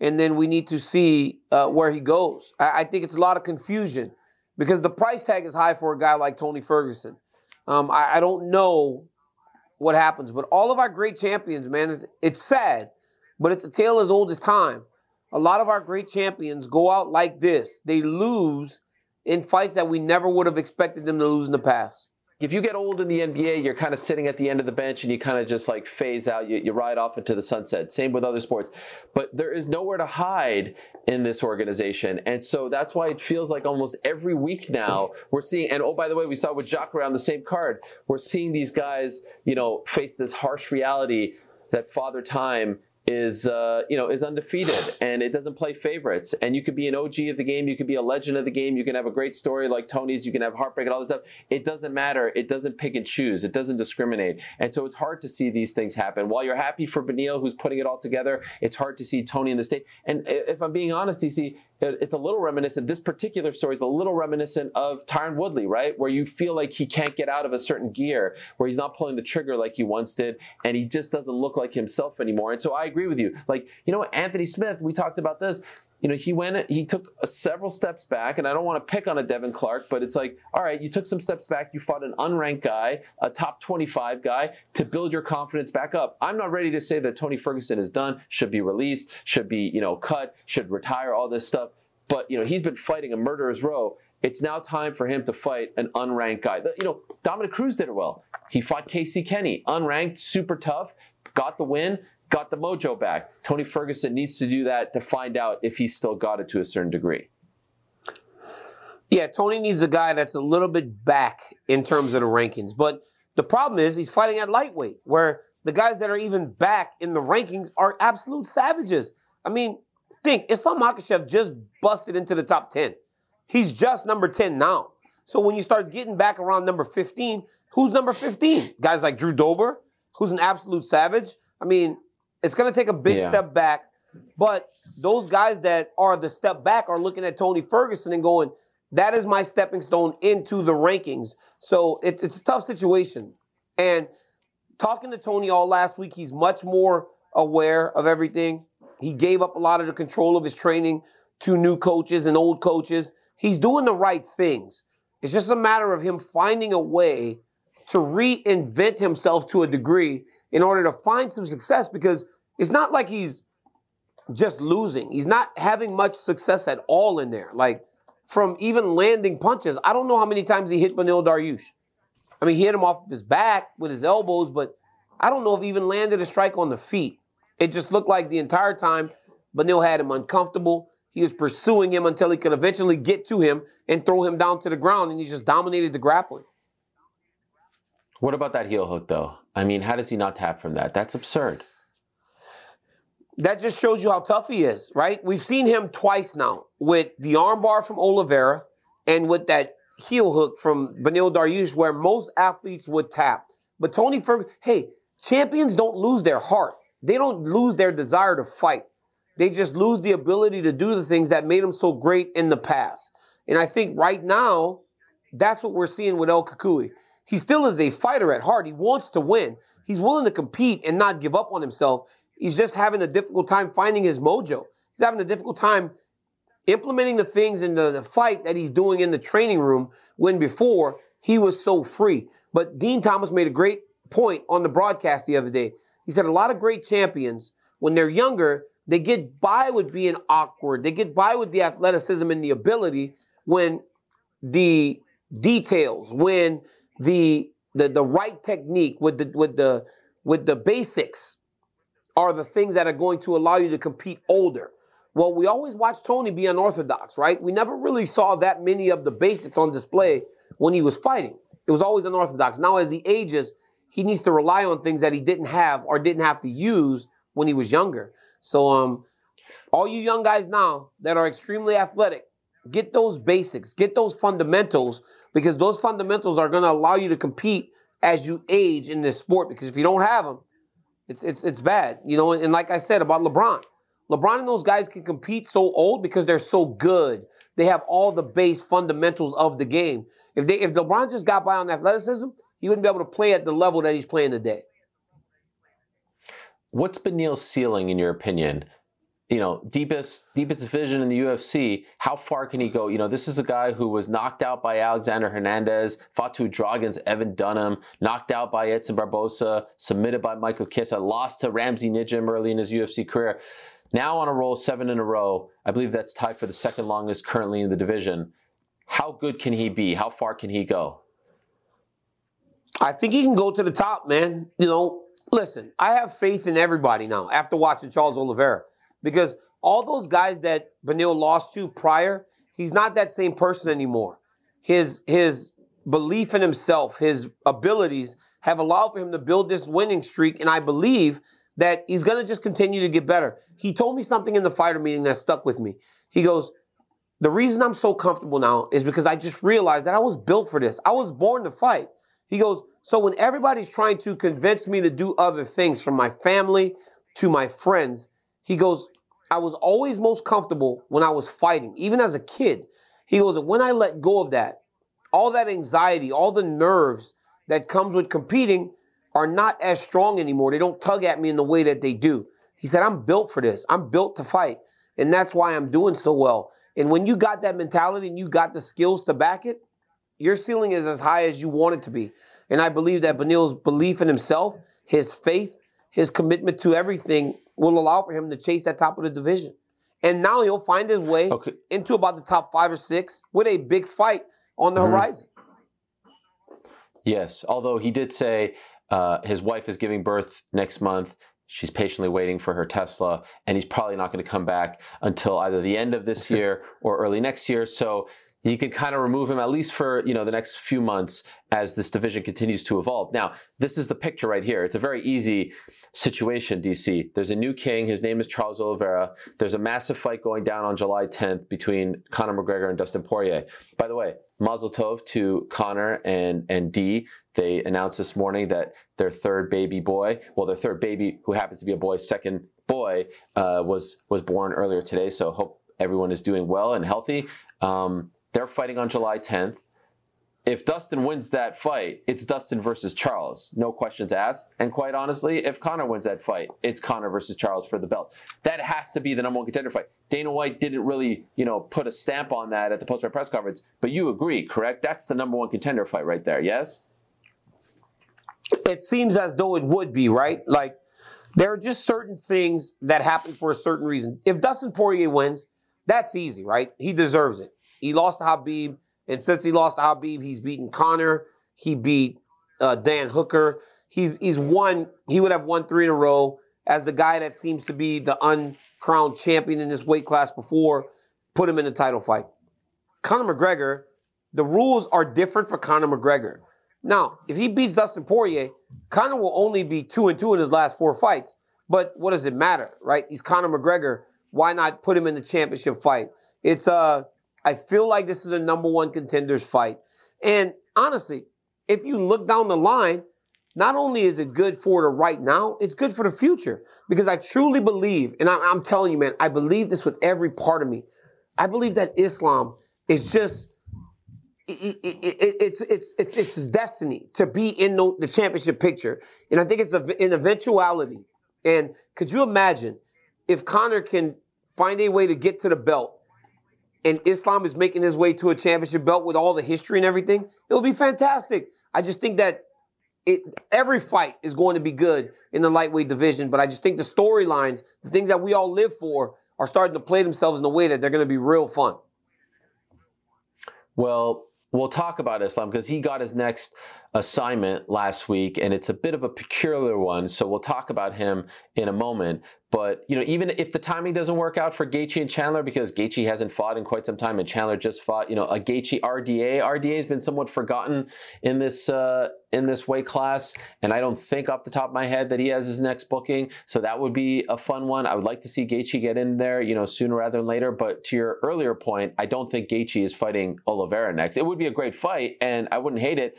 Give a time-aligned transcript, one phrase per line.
[0.00, 2.52] and then we need to see uh, where he goes.
[2.58, 4.12] I, I think it's a lot of confusion
[4.56, 7.16] because the price tag is high for a guy like Tony Ferguson.
[7.66, 9.04] Um, I, I don't know
[9.78, 12.90] what happens, but all of our great champions, man, it's- it's sad,
[13.38, 14.82] but it's a tale as old as time.
[15.32, 17.78] A lot of our great champions go out like this.
[17.84, 18.80] They lose
[19.26, 22.08] in fights that we never would have expected them to lose in the past.
[22.40, 24.66] If you get old in the NBA, you're kind of sitting at the end of
[24.66, 26.48] the bench and you kind of just like phase out.
[26.48, 27.90] You, you ride off into the sunset.
[27.90, 28.70] Same with other sports.
[29.12, 30.76] But there is nowhere to hide
[31.08, 32.20] in this organization.
[32.26, 35.94] And so that's why it feels like almost every week now we're seeing, and oh,
[35.94, 39.22] by the way, we saw with Jacare on the same card, we're seeing these guys,
[39.44, 41.32] you know, face this harsh reality
[41.72, 46.34] that Father Time is uh, you know is undefeated and it doesn't play favorites.
[46.42, 48.44] And you could be an OG of the game, you could be a legend of
[48.44, 50.92] the game, you can have a great story like Tony's, you can have heartbreak and
[50.92, 51.22] all this stuff.
[51.48, 52.30] It doesn't matter.
[52.36, 53.44] It doesn't pick and choose.
[53.44, 54.40] It doesn't discriminate.
[54.58, 56.28] And so it's hard to see these things happen.
[56.28, 59.50] While you're happy for Beneil, who's putting it all together, it's hard to see Tony
[59.50, 59.86] in the state.
[60.04, 62.86] And if I'm being honest, DC, it's a little reminiscent.
[62.86, 65.98] This particular story is a little reminiscent of Tyron Woodley, right?
[65.98, 68.96] Where you feel like he can't get out of a certain gear, where he's not
[68.96, 72.52] pulling the trigger like he once did, and he just doesn't look like himself anymore.
[72.52, 73.36] And so I agree with you.
[73.46, 75.62] Like, you know, Anthony Smith, we talked about this
[76.00, 79.08] you know, he went, he took several steps back, and I don't want to pick
[79.08, 81.80] on a Devin Clark, but it's like, all right, you took some steps back, you
[81.80, 86.16] fought an unranked guy, a top 25 guy, to build your confidence back up.
[86.20, 89.70] I'm not ready to say that Tony Ferguson is done, should be released, should be,
[89.74, 91.70] you know, cut, should retire, all this stuff.
[92.06, 93.98] But, you know, he's been fighting a murderer's row.
[94.22, 96.62] It's now time for him to fight an unranked guy.
[96.78, 98.24] You know, Dominick Cruz did it well.
[98.50, 100.94] He fought Casey Kenney, unranked, super tough,
[101.34, 101.98] got the win
[102.30, 103.30] got the mojo back.
[103.42, 106.60] Tony Ferguson needs to do that to find out if he's still got it to
[106.60, 107.28] a certain degree.
[109.10, 112.76] Yeah, Tony needs a guy that's a little bit back in terms of the rankings.
[112.76, 113.02] But
[113.36, 117.14] the problem is he's fighting at lightweight, where the guys that are even back in
[117.14, 119.12] the rankings are absolute savages.
[119.44, 119.78] I mean,
[120.22, 122.94] think Islam Makhachev just busted into the top 10.
[123.46, 124.88] He's just number 10 now.
[125.24, 128.74] So when you start getting back around number 15, who's number 15?
[128.80, 129.80] Guys like Drew Dober,
[130.16, 131.30] who's an absolute savage.
[131.60, 131.96] I mean,
[132.42, 133.28] it's going to take a big yeah.
[133.28, 133.82] step back.
[134.36, 138.50] But those guys that are the step back are looking at Tony Ferguson and going,
[138.92, 141.34] that is my stepping stone into the rankings.
[141.58, 143.34] So it, it's a tough situation.
[143.76, 144.08] And
[144.78, 148.64] talking to Tony all last week, he's much more aware of everything.
[149.00, 151.02] He gave up a lot of the control of his training
[151.40, 153.12] to new coaches and old coaches.
[153.36, 154.82] He's doing the right things.
[155.22, 157.40] It's just a matter of him finding a way
[157.90, 162.24] to reinvent himself to a degree in order to find some success because
[162.58, 163.42] it's not like he's
[164.32, 165.10] just losing.
[165.10, 167.50] He's not having much success at all in there.
[167.54, 167.84] Like
[168.26, 171.64] from even landing punches, I don't know how many times he hit Beneil Dariush.
[172.40, 174.76] I mean, he hit him off of his back with his elbows, but
[175.18, 177.18] I don't know if he even landed a strike on the feet.
[177.58, 179.10] It just looked like the entire time
[179.56, 180.90] Beneil had him uncomfortable.
[181.12, 184.60] He was pursuing him until he could eventually get to him and throw him down
[184.60, 186.44] to the ground, and he just dominated the grappling.
[188.20, 189.34] What about that heel hook, though?
[189.58, 190.94] I mean, how does he not tap from that?
[190.94, 191.62] That's absurd.
[193.38, 195.18] That just shows you how tough he is, right?
[195.24, 198.62] We've seen him twice now with the armbar from Oliveira
[199.08, 203.46] and with that heel hook from Beneil Dariush, where most athletes would tap.
[203.80, 204.90] But Tony Ferguson, hey,
[205.24, 206.74] champions don't lose their heart.
[207.02, 208.84] They don't lose their desire to fight.
[209.38, 212.48] They just lose the ability to do the things that made them so great in
[212.48, 213.10] the past.
[213.48, 214.82] And I think right now,
[215.32, 216.90] that's what we're seeing with El Cucuy.
[217.28, 218.66] He still is a fighter at heart.
[218.66, 219.58] He wants to win.
[219.84, 222.08] He's willing to compete and not give up on himself.
[222.38, 224.64] He's just having a difficult time finding his mojo.
[224.96, 225.90] He's having a difficult time
[226.66, 230.38] implementing the things in the, the fight that he's doing in the training room when
[230.38, 232.28] before he was so free.
[232.54, 235.72] But Dean Thomas made a great point on the broadcast the other day.
[236.06, 240.16] He said a lot of great champions, when they're younger, they get by with being
[240.30, 240.82] awkward.
[240.82, 243.80] They get by with the athleticism and the ability when
[244.42, 245.00] the
[245.32, 246.62] details, when
[246.98, 249.84] the the the right technique with the with the
[250.24, 251.36] with the basics
[252.16, 254.70] are the things that are going to allow you to compete older.
[255.14, 257.40] Well, we always watch Tony be unorthodox, right?
[257.40, 260.22] We never really saw that many of the basics on display
[260.58, 261.36] when he was fighting.
[261.66, 262.58] It was always unorthodox.
[262.58, 263.52] Now, as he ages,
[263.88, 267.08] he needs to rely on things that he didn't have or didn't have to use
[267.34, 268.12] when he was younger.
[268.40, 269.04] So, um,
[269.72, 272.24] all you young guys now that are extremely athletic,
[272.70, 275.02] get those basics, get those fundamentals
[275.34, 277.70] because those fundamentals are going to allow you to compete
[278.02, 279.48] as you age in this sport.
[279.48, 280.38] Because if you don't have them,
[281.08, 281.98] it's it's it's bad.
[282.06, 283.62] You know, and like I said about LeBron,
[284.10, 287.26] LeBron and those guys can compete so old because they're so good.
[287.56, 290.06] They have all the base fundamentals of the game.
[290.36, 292.28] If they if LeBron just got by on athleticism,
[292.60, 294.62] he wouldn't be able to play at the level that he's playing today.
[296.70, 298.66] What's Beneil's ceiling, in your opinion?
[299.28, 302.88] You know, deepest deepest division in the UFC, how far can he go?
[302.88, 306.50] You know, this is a guy who was knocked out by Alexander Hernandez, fought to
[306.72, 311.90] against Evan Dunham, knocked out by Edson Barbosa, submitted by Michael Chiesa, lost to Ramsey
[311.90, 313.40] Nijem early in his UFC career.
[313.92, 315.50] Now on a roll, seven in a row.
[315.64, 318.32] I believe that's tied for the second longest currently in the division.
[318.86, 319.94] How good can he be?
[319.94, 321.00] How far can he go?
[322.80, 324.46] I think he can go to the top, man.
[324.58, 328.62] You know, listen, I have faith in everybody now after watching Charles Oliveira
[329.02, 334.18] because all those guys that Beneil lost to prior, he's not that same person anymore.
[334.62, 335.52] His his
[335.88, 340.48] belief in himself, his abilities have allowed for him to build this winning streak, and
[340.48, 341.20] I believe
[341.56, 343.36] that he's to just continue to get better.
[343.56, 345.74] He told me something in the fighter meeting that stuck with me.
[346.08, 346.52] He goes,
[347.20, 350.50] The reason I'm so comfortable now is because I just realized that I was built
[350.50, 350.78] for this.
[350.86, 351.88] I was born to fight.
[352.28, 356.10] He goes, So when everybody's trying to convince me to do other things from my
[356.10, 356.74] family
[357.16, 358.08] to my friends,
[358.48, 358.88] he goes,
[359.30, 362.66] I was always most comfortable when I was fighting, even as a kid.
[363.04, 364.62] He goes, when I let go of that,
[365.12, 367.12] all that anxiety, all the nerves
[367.48, 368.72] that comes with competing,
[369.14, 370.50] are not as strong anymore.
[370.50, 372.26] They don't tug at me in the way that they do.
[372.56, 373.66] He said, I'm built for this.
[373.68, 374.56] I'm built to fight.
[374.96, 376.50] And that's why I'm doing so well.
[376.74, 379.60] And when you got that mentality and you got the skills to back it,
[380.18, 382.12] your ceiling is as high as you want it to be.
[382.48, 385.54] And I believe that Beneil's belief in himself, his faith,
[385.90, 389.54] his commitment to everything will allow for him to chase that top of the division.
[390.02, 391.52] And now he'll find his way okay.
[391.70, 394.22] into about the top five or six with a big fight
[394.56, 394.92] on the mm-hmm.
[394.92, 395.26] horizon.
[397.04, 398.54] Yes, although he did say
[398.90, 401.16] uh, his wife is giving birth next month.
[401.46, 405.38] She's patiently waiting for her Tesla, and he's probably not going to come back until
[405.38, 407.66] either the end of this year or early next year.
[407.66, 408.08] So
[408.44, 411.22] you can kind of remove him at least for you know the next few months
[411.50, 413.12] as this division continues to evolve.
[413.12, 414.64] Now, this is the picture right here.
[414.64, 415.52] It's a very easy
[415.92, 417.10] situation, DC.
[417.14, 417.88] There's a new king.
[417.88, 419.12] His name is Charles Oliveira.
[419.38, 423.44] There's a massive fight going down on July 10th between Conor McGregor and Dustin Poirier.
[423.76, 427.06] By the way, Mazel Tov to Conor and and D.
[427.34, 431.60] They announced this morning that their third baby boy, well, their third baby, who happens
[431.60, 435.10] to be a boy, second boy, uh, was was born earlier today.
[435.10, 437.26] So hope everyone is doing well and healthy.
[437.60, 439.56] Um, they're fighting on July 10th.
[440.44, 443.50] If Dustin wins that fight, it's Dustin versus Charles.
[443.54, 444.48] No questions asked.
[444.58, 448.14] And quite honestly, if Conor wins that fight, it's Conor versus Charles for the belt.
[448.44, 449.88] That has to be the number one contender fight.
[450.08, 453.28] Dana White didn't really, you know, put a stamp on that at the post-fight press
[453.28, 454.82] conference, but you agree, correct?
[454.82, 456.80] That's the number one contender fight right there, yes?
[458.66, 460.40] It seems as though it would be, right?
[460.46, 460.76] Like,
[461.36, 464.20] there are just certain things that happen for a certain reason.
[464.24, 465.46] If Dustin Poirier wins,
[465.86, 466.70] that's easy, right?
[466.78, 467.52] He deserves it.
[467.80, 468.76] He lost to Khabib,
[469.06, 471.26] and since he lost to Khabib, he's beaten Conor.
[471.54, 472.18] He beat
[472.60, 473.60] uh, Dan Hooker.
[473.88, 474.88] He's he's won.
[475.08, 477.98] He would have won three in a row as the guy that seems to be
[477.98, 480.86] the uncrowned champion in this weight class before.
[481.34, 482.26] Put him in the title fight.
[483.02, 483.82] Conor McGregor.
[484.34, 486.40] The rules are different for Conor McGregor.
[486.82, 488.50] Now, if he beats Dustin Poirier,
[488.90, 491.32] Conor will only be two and two in his last four fights.
[491.68, 493.04] But what does it matter, right?
[493.08, 494.02] He's Conor McGregor.
[494.30, 496.08] Why not put him in the championship fight?
[496.42, 497.04] It's uh
[497.44, 499.78] I feel like this is a number one contenders fight.
[500.22, 501.24] And honestly,
[501.66, 503.02] if you look down the line,
[503.54, 506.62] not only is it good for the right now, it's good for the future.
[506.88, 510.62] Because I truly believe, and I'm, telling you, man, I believe this with every part
[510.62, 510.84] of me.
[511.36, 512.54] I believe that Islam
[512.88, 513.56] is just
[514.48, 518.58] it, it, it, it's, it's, it's, it's his destiny to be in the, the championship
[518.58, 519.00] picture.
[519.30, 521.04] And I think it's a, an eventuality.
[521.44, 522.78] And could you imagine
[523.26, 524.14] if Conor can
[524.56, 525.97] find a way to get to the belt
[526.84, 529.84] and Islam is making his way to a championship belt with all the history and
[529.84, 531.48] everything, it'll be fantastic.
[531.74, 532.44] I just think that
[533.04, 536.62] it, every fight is going to be good in the lightweight division, but I just
[536.62, 540.38] think the storylines, the things that we all live for, are starting to play themselves
[540.38, 541.76] in a way that they're going to be real fun.
[543.76, 546.54] Well, we'll talk about Islam because he got his next
[546.94, 550.08] assignment last week, and it's a bit of a peculiar one.
[550.08, 552.22] So we'll talk about him in a moment.
[552.50, 555.70] But you know, even if the timing doesn't work out for Gaethje and Chandler, because
[555.70, 558.80] Gaethje hasn't fought in quite some time, and Chandler just fought, you know, a Gaethje
[558.80, 559.42] RDA.
[559.42, 560.86] RDA has been somewhat forgotten
[561.22, 564.72] in this uh, in this weight class, and I don't think off the top of
[564.72, 566.30] my head that he has his next booking.
[566.46, 567.84] So that would be a fun one.
[567.84, 570.50] I would like to see Gaethje get in there, you know, sooner rather than later.
[570.50, 574.16] But to your earlier point, I don't think Gaethje is fighting Oliveira next.
[574.16, 576.16] It would be a great fight, and I wouldn't hate it.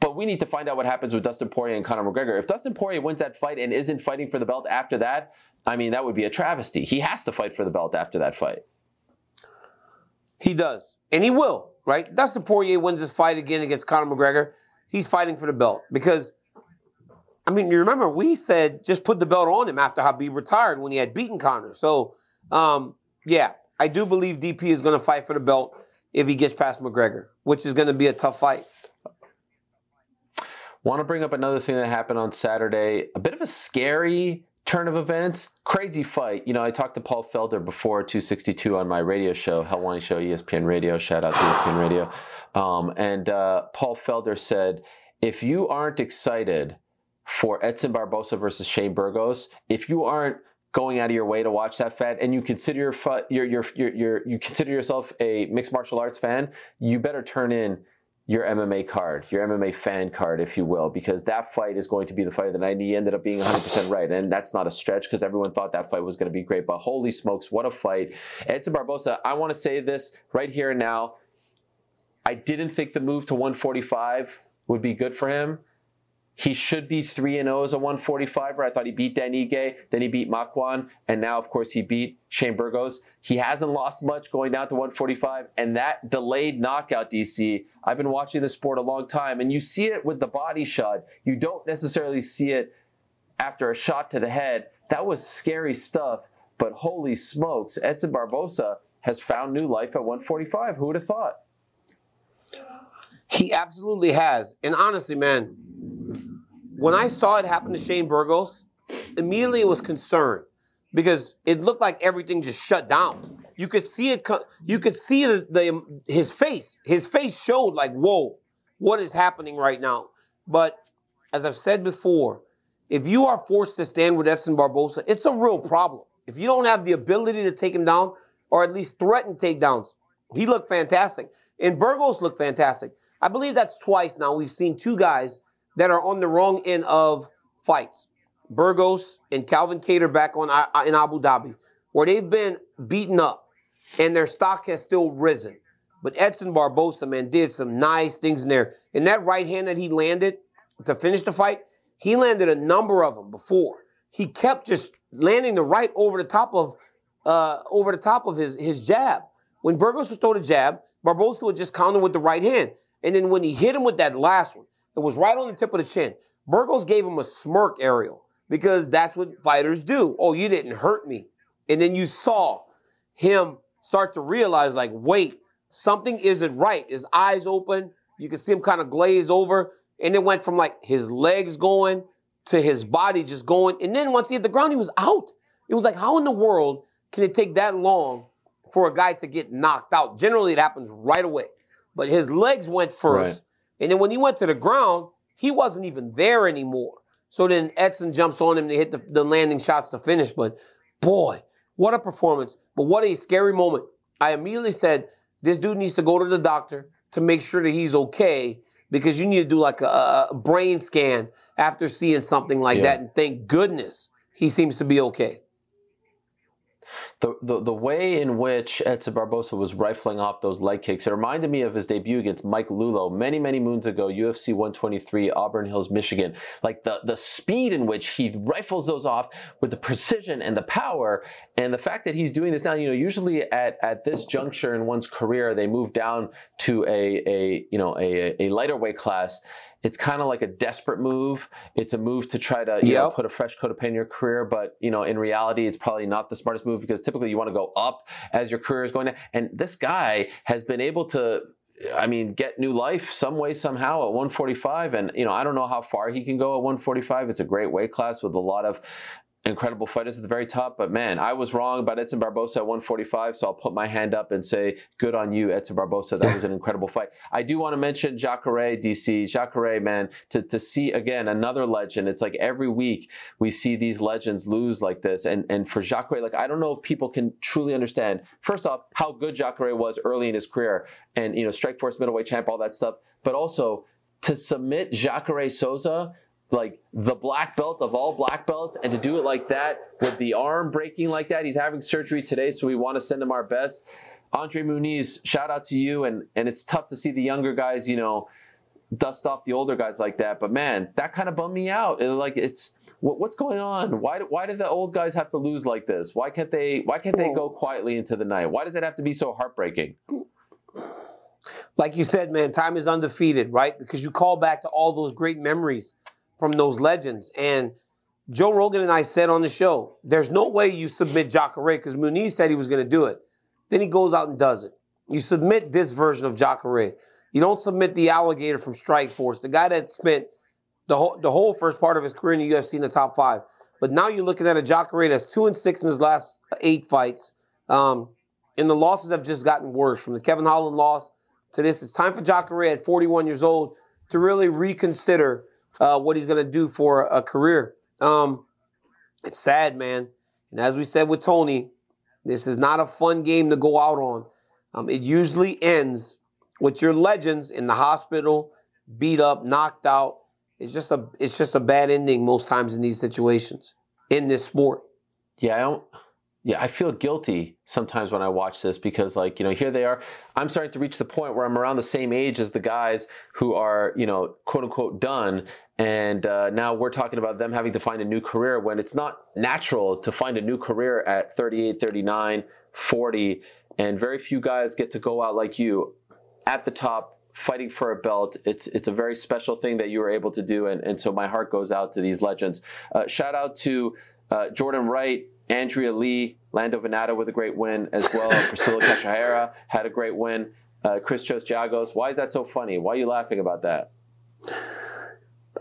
[0.00, 2.38] But we need to find out what happens with Dustin Poirier and Conor McGregor.
[2.38, 5.32] If Dustin Poirier wins that fight and isn't fighting for the belt after that,
[5.66, 6.84] I mean, that would be a travesty.
[6.84, 8.60] He has to fight for the belt after that fight.
[10.40, 10.96] He does.
[11.10, 12.14] And he will, right?
[12.14, 14.52] Dustin Poirier wins his fight again against Conor McGregor.
[14.88, 16.32] He's fighting for the belt because,
[17.46, 20.80] I mean, you remember we said just put the belt on him after Khabib retired
[20.80, 21.74] when he had beaten Conor.
[21.74, 22.14] So,
[22.52, 22.94] um,
[23.26, 25.76] yeah, I do believe DP is going to fight for the belt
[26.12, 28.64] if he gets past McGregor, which is going to be a tough fight.
[30.88, 33.08] Want to bring up another thing that happened on Saturday?
[33.14, 35.50] A bit of a scary turn of events.
[35.64, 36.44] Crazy fight.
[36.46, 40.18] You know, I talked to Paul Felder before 262 on my radio show, Helwani Show,
[40.18, 40.96] ESPN Radio.
[40.96, 42.10] Shout out to ESPN Radio.
[42.54, 44.80] Um, and uh, Paul Felder said,
[45.20, 46.76] if you aren't excited
[47.26, 50.38] for Edson Barbosa versus Shane Burgos, if you aren't
[50.72, 52.94] going out of your way to watch that fight and you consider your,
[53.28, 57.52] your, your, your, your, you consider yourself a mixed martial arts fan, you better turn
[57.52, 57.76] in
[58.28, 62.06] your MMA card, your MMA fan card, if you will, because that fight is going
[62.06, 62.72] to be the fight of the night.
[62.72, 64.10] And he ended up being 100% right.
[64.10, 66.66] And that's not a stretch because everyone thought that fight was going to be great.
[66.66, 68.12] But holy smokes, what a fight.
[68.46, 71.14] Edson Barbosa, I want to say this right here and now.
[72.26, 74.30] I didn't think the move to 145
[74.66, 75.60] would be good for him.
[76.40, 78.64] He should be 3 0 as a 145er.
[78.64, 81.82] I thought he beat Dan Ige, then he beat Makwan, and now, of course, he
[81.82, 83.00] beat Shane Burgos.
[83.20, 87.64] He hasn't lost much going down to 145, and that delayed knockout, DC.
[87.82, 90.64] I've been watching the sport a long time, and you see it with the body
[90.64, 91.00] shot.
[91.24, 92.72] You don't necessarily see it
[93.40, 94.68] after a shot to the head.
[94.90, 100.76] That was scary stuff, but holy smokes, Edson Barbosa has found new life at 145.
[100.76, 101.38] Who would have thought?
[103.26, 104.56] He absolutely has.
[104.62, 105.56] And honestly, man,
[106.78, 108.64] when I saw it happen to Shane Burgos,
[109.16, 110.44] immediately it was concern
[110.94, 113.44] because it looked like everything just shut down.
[113.56, 114.26] You could see it.
[114.64, 116.78] You could see the, the his face.
[116.84, 118.38] His face showed like, "Whoa,
[118.78, 120.10] what is happening right now?"
[120.46, 120.76] But
[121.32, 122.42] as I've said before,
[122.88, 126.04] if you are forced to stand with Edson Barbosa, it's a real problem.
[126.26, 128.12] If you don't have the ability to take him down
[128.50, 129.94] or at least threaten takedowns,
[130.34, 131.28] he looked fantastic.
[131.58, 132.92] And Burgos looked fantastic.
[133.20, 134.34] I believe that's twice now.
[134.34, 135.40] We've seen two guys
[135.78, 137.28] that are on the wrong end of
[137.62, 138.08] fights.
[138.50, 141.54] Burgos and Calvin Kattar back on uh, in Abu Dhabi,
[141.92, 143.46] where they've been beaten up
[143.98, 145.58] and their stock has still risen.
[146.02, 148.74] But Edson Barbosa, man, did some nice things in there.
[148.94, 150.38] And that right hand that he landed
[150.84, 151.60] to finish the fight,
[151.96, 153.76] he landed a number of them before.
[154.10, 156.74] He kept just landing the right over the top of
[157.26, 159.22] uh, over the top of his his jab.
[159.62, 162.72] When Burgos would throw the jab, Barbosa would just counter with the right hand.
[163.02, 164.66] And then when he hit him with that last one,
[164.98, 166.14] it was right on the tip of the chin.
[166.46, 170.16] Burgos gave him a smirk, Ariel, because that's what fighters do.
[170.18, 171.26] Oh, you didn't hurt me.
[171.68, 172.62] And then you saw
[173.14, 175.38] him start to realize, like, wait,
[175.70, 176.84] something isn't right.
[176.88, 177.92] His eyes open.
[178.18, 179.72] You can see him kind of glaze over.
[180.02, 182.02] And it went from like his legs going
[182.46, 183.76] to his body just going.
[183.80, 185.30] And then once he hit the ground, he was out.
[185.68, 188.26] It was like, how in the world can it take that long
[188.72, 190.18] for a guy to get knocked out?
[190.18, 191.44] Generally, it happens right away
[191.98, 193.32] but his legs went first.
[193.32, 193.47] Right.
[193.80, 196.94] And then when he went to the ground, he wasn't even there anymore.
[197.30, 200.32] So then Edson jumps on him to hit the, the landing shots to finish.
[200.32, 200.56] But
[201.00, 201.42] boy,
[201.76, 202.56] what a performance.
[202.74, 203.84] But what a scary moment.
[204.20, 205.08] I immediately said,
[205.42, 208.60] this dude needs to go to the doctor to make sure that he's okay
[208.90, 212.84] because you need to do like a, a brain scan after seeing something like yeah.
[212.84, 213.00] that.
[213.00, 215.42] And thank goodness he seems to be okay
[217.20, 221.10] the, the, the way in which Edson Barbosa was rifling off those leg kicks, it
[221.10, 225.66] reminded me of his debut against Mike Lullo many, many moons ago, UFC 123, Auburn
[225.66, 226.34] Hills, Michigan.
[226.62, 229.28] Like the, the speed in which he rifles those off
[229.60, 231.24] with the precision and the power,
[231.56, 234.74] and the fact that he's doing this now, you know, usually at, at this juncture
[234.74, 236.28] in one's career, they move down
[236.58, 239.40] to a, a you know, a, a lighter weight class
[239.82, 241.48] it's kind of like a desperate move.
[241.76, 243.02] It's a move to try to you yep.
[243.02, 245.66] know, put a fresh coat of paint in your career, but you know, in reality,
[245.66, 248.60] it's probably not the smartest move because typically you want to go up as your
[248.60, 249.16] career is going down.
[249.32, 251.42] And this guy has been able to
[251.94, 254.94] I mean, get new life some way, somehow at 145.
[254.94, 257.30] And, you know, I don't know how far he can go at 145.
[257.30, 258.80] It's a great weight class with a lot of
[259.44, 260.76] incredible fighters at the very top.
[260.76, 264.14] But man, I was wrong about Edson Barbosa at 145, so I'll put my hand
[264.14, 266.18] up and say, good on you, Edson Barbosa.
[266.18, 267.08] That was an incredible fight.
[267.32, 269.28] I do want to mention Jacare, DC.
[269.28, 272.08] Jacare, man, to, to see again another legend.
[272.08, 275.24] It's like every week we see these legends lose like this.
[275.24, 278.82] And, and for Jacare, like, I don't know if people can truly understand, first off,
[278.94, 280.86] how good Jacare was early in his career
[281.16, 282.96] and, you know, Strikeforce middleweight champ, all that stuff.
[283.24, 283.84] But also
[284.22, 286.12] to submit Jacare Souza
[286.50, 290.16] like the black belt of all black belts and to do it like that with
[290.18, 291.44] the arm breaking like that.
[291.44, 293.84] He's having surgery today, so we want to send him our best.
[294.32, 296.04] Andre Muniz, shout out to you.
[296.04, 298.28] And and it's tough to see the younger guys, you know,
[298.96, 300.40] dust off the older guys like that.
[300.40, 302.00] But man, that kind of bummed me out.
[302.00, 304.00] It, like it's what, what's going on?
[304.00, 306.14] Why why did the old guys have to lose like this?
[306.14, 308.46] Why can't they why can't they go quietly into the night?
[308.46, 309.96] Why does it have to be so heartbreaking?
[311.76, 313.78] Like you said, man, time is undefeated, right?
[313.78, 315.94] Because you call back to all those great memories
[316.38, 317.30] from those legends.
[317.36, 317.72] And
[318.30, 321.94] Joe Rogan and I said on the show, there's no way you submit Jacare because
[321.94, 323.18] Muniz said he was going to do it.
[323.70, 324.72] Then he goes out and does it.
[325.08, 326.92] You submit this version of Jacare.
[327.32, 330.26] You don't submit the alligator from Strikeforce, the guy that spent
[330.86, 333.16] the whole, the whole first part of his career in the UFC in the top
[333.16, 333.42] five.
[333.80, 336.86] But now you're looking at a Jacare that's two and six in his last eight
[336.86, 337.32] fights.
[337.68, 338.08] Um,
[338.56, 341.10] and the losses have just gotten worse from the Kevin Holland loss
[341.52, 341.82] to this.
[341.82, 343.74] It's time for Jacare at 41 years old
[344.10, 345.44] to really reconsider
[345.80, 347.74] uh, what he's going to do for a career.
[348.00, 348.44] Um,
[349.24, 350.08] it's sad, man.
[350.50, 351.70] And as we said with Tony,
[352.24, 354.26] this is not a fun game to go out on.
[354.74, 356.18] Um, it usually ends
[356.60, 358.52] with your legends in the hospital,
[358.98, 360.18] beat up, knocked out.
[360.58, 363.74] It's just a it's just a bad ending most times in these situations
[364.10, 364.82] in this sport.
[365.38, 365.84] Yeah, I don't.
[366.44, 369.84] Yeah, I feel guilty sometimes when I watch this because, like, you know, here they
[369.84, 370.00] are.
[370.36, 373.06] I'm starting to reach the point where I'm around the same age as the guys
[373.34, 375.46] who are, you know, quote unquote done.
[375.78, 378.94] And uh, now we're talking about them having to find a new career when it's
[378.94, 383.42] not natural to find a new career at 38, 39, 40.
[383.78, 385.94] And very few guys get to go out like you
[386.46, 388.36] at the top fighting for a belt.
[388.44, 391.12] It's it's a very special thing that you were able to do, and, and so
[391.12, 392.60] my heart goes out to these legends.
[392.92, 393.94] Uh, shout out to
[394.30, 398.30] uh, Jordan Wright, Andrea Lee, Lando Vannata with a great win as well.
[398.48, 400.52] Priscilla Cachoeira had a great win.
[400.84, 401.94] Uh, Christos Giagos.
[401.94, 402.78] Why is that so funny?
[402.78, 403.90] Why are you laughing about that?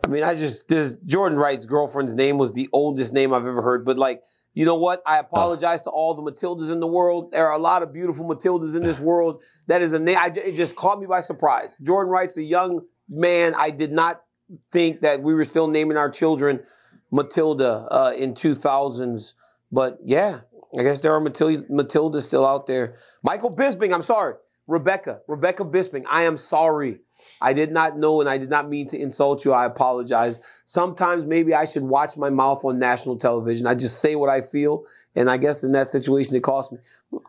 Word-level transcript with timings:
I 0.04 0.08
mean, 0.08 0.24
I 0.24 0.36
just 0.36 0.68
this 0.68 0.98
Jordan 1.06 1.38
Wright's 1.38 1.66
girlfriend's 1.66 2.14
name 2.14 2.38
was 2.38 2.54
the 2.54 2.70
oldest 2.72 3.14
name 3.14 3.34
I've 3.34 3.46
ever 3.46 3.62
heard, 3.62 3.84
but 3.84 3.98
like 3.98 4.22
you 4.54 4.66
know 4.66 4.76
what? 4.76 5.04
I 5.06 5.20
apologize 5.20 5.84
to 5.84 5.92
all 5.92 6.16
the 6.16 6.24
Matildas 6.24 6.72
in 6.72 6.80
the 6.80 6.88
world. 6.88 7.32
There 7.32 7.46
are 7.46 7.54
a 7.54 7.62
lot 7.62 7.84
of 7.84 7.94
beautiful 7.94 8.26
Matildas 8.26 8.76
in 8.76 8.82
this 8.82 9.00
world. 9.00 9.44
That 9.68 9.84
is 9.84 9.94
a 9.94 10.00
name. 10.00 10.18
I, 10.18 10.32
it 10.36 10.56
just 10.56 10.76
caught 10.76 11.00
me 11.00 11.06
by 11.06 11.22
surprise. 11.22 11.78
Jordan 11.84 12.12
Wright's 12.12 12.38
a 12.38 12.44
young 12.44 12.82
man. 13.08 13.54
I 13.56 13.70
did 13.70 13.92
not 13.92 14.24
think 14.72 15.02
that 15.02 15.22
we 15.22 15.36
were 15.36 15.44
still 15.44 15.68
naming 15.68 15.96
our 15.96 16.10
children 16.10 16.64
Matilda 17.12 17.88
uh, 17.92 18.14
in 18.18 18.34
2000s. 18.34 19.34
But 19.72 20.00
yeah, 20.04 20.42
I 20.78 20.84
guess 20.84 21.02
there 21.02 21.14
are 21.14 21.20
Matilda, 21.20 21.64
Matildas 21.70 22.24
still 22.24 22.46
out 22.46 22.68
there. 22.68 22.96
Michael 23.24 23.52
Bisping, 23.52 23.94
I'm 23.94 24.02
sorry. 24.02 24.36
Rebecca, 24.68 25.22
Rebecca 25.28 25.64
Bisping, 25.64 26.04
I 26.10 26.24
am 26.24 26.38
sorry. 26.38 27.00
I 27.42 27.54
did 27.54 27.72
not 27.72 27.98
know 27.98 28.20
and 28.22 28.30
I 28.30 28.38
did 28.38 28.50
not 28.50 28.70
mean 28.70 28.88
to 28.90 29.00
insult 29.00 29.46
you. 29.46 29.54
I 29.54 29.66
apologize. 29.66 30.40
Sometimes 30.66 31.26
maybe 31.26 31.54
I 31.54 31.66
should 31.66 31.84
watch 31.84 32.18
my 32.18 32.30
mouth 32.30 32.64
on 32.64 32.80
national 32.80 33.18
television. 33.18 33.66
I 33.66 33.76
just 33.76 34.00
say 34.00 34.16
what 34.16 34.30
I 34.30 34.42
feel. 34.42 34.84
And 35.16 35.30
I 35.30 35.38
guess 35.38 35.64
in 35.64 35.72
that 35.72 35.88
situation, 35.88 36.36
it 36.36 36.44
cost 36.44 36.72
me. 36.72 36.80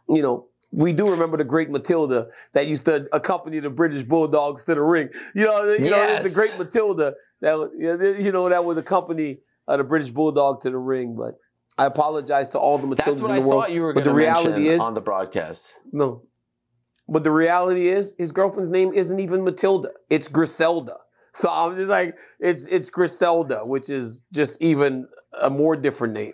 You 0.08 0.22
know, 0.22 0.46
we 0.70 0.92
do 0.92 1.10
remember 1.10 1.36
the 1.36 1.44
great 1.44 1.70
Matilda 1.70 2.28
that 2.52 2.66
used 2.66 2.84
to 2.84 3.08
accompany 3.12 3.60
the 3.60 3.70
British 3.70 4.02
Bulldogs 4.02 4.64
to 4.64 4.74
the 4.74 4.82
ring. 4.82 5.08
You 5.34 5.46
know, 5.46 5.64
you 5.72 5.86
yes. 5.86 6.22
know 6.22 6.28
the 6.28 6.34
great 6.34 6.58
Matilda 6.58 7.14
that 7.40 7.70
you 8.20 8.32
know 8.32 8.48
that 8.48 8.64
would 8.64 8.76
accompany 8.76 9.38
uh, 9.66 9.76
the 9.78 9.84
British 9.84 10.10
Bulldog 10.10 10.60
to 10.62 10.70
the 10.70 10.76
ring. 10.76 11.16
But 11.16 11.38
I 11.78 11.86
apologize 11.86 12.48
to 12.50 12.58
all 12.58 12.78
the 12.78 12.86
Matildas 12.86 12.96
That's 12.96 13.20
what 13.20 13.30
in 13.30 13.36
the 13.36 13.42
I 13.42 13.44
world. 13.46 13.62
Thought 13.62 13.72
you 13.72 13.82
were 13.82 13.94
but 13.94 14.04
the 14.04 14.12
reality 14.12 14.68
is 14.68 14.80
on 14.80 14.94
the 14.94 15.00
broadcast. 15.00 15.76
No, 15.92 16.22
but 17.08 17.24
the 17.24 17.30
reality 17.30 17.88
is, 17.88 18.14
his 18.18 18.32
girlfriend's 18.32 18.70
name 18.70 18.92
isn't 18.92 19.18
even 19.18 19.44
Matilda. 19.44 19.90
It's 20.10 20.28
Griselda. 20.28 20.96
So 21.32 21.48
I'm 21.48 21.76
just 21.76 21.88
like, 21.88 22.16
it's 22.40 22.66
it's 22.66 22.90
Griselda, 22.90 23.64
which 23.64 23.88
is 23.88 24.22
just 24.32 24.60
even 24.60 25.06
a 25.40 25.48
more 25.48 25.76
different 25.76 26.14
name. 26.14 26.32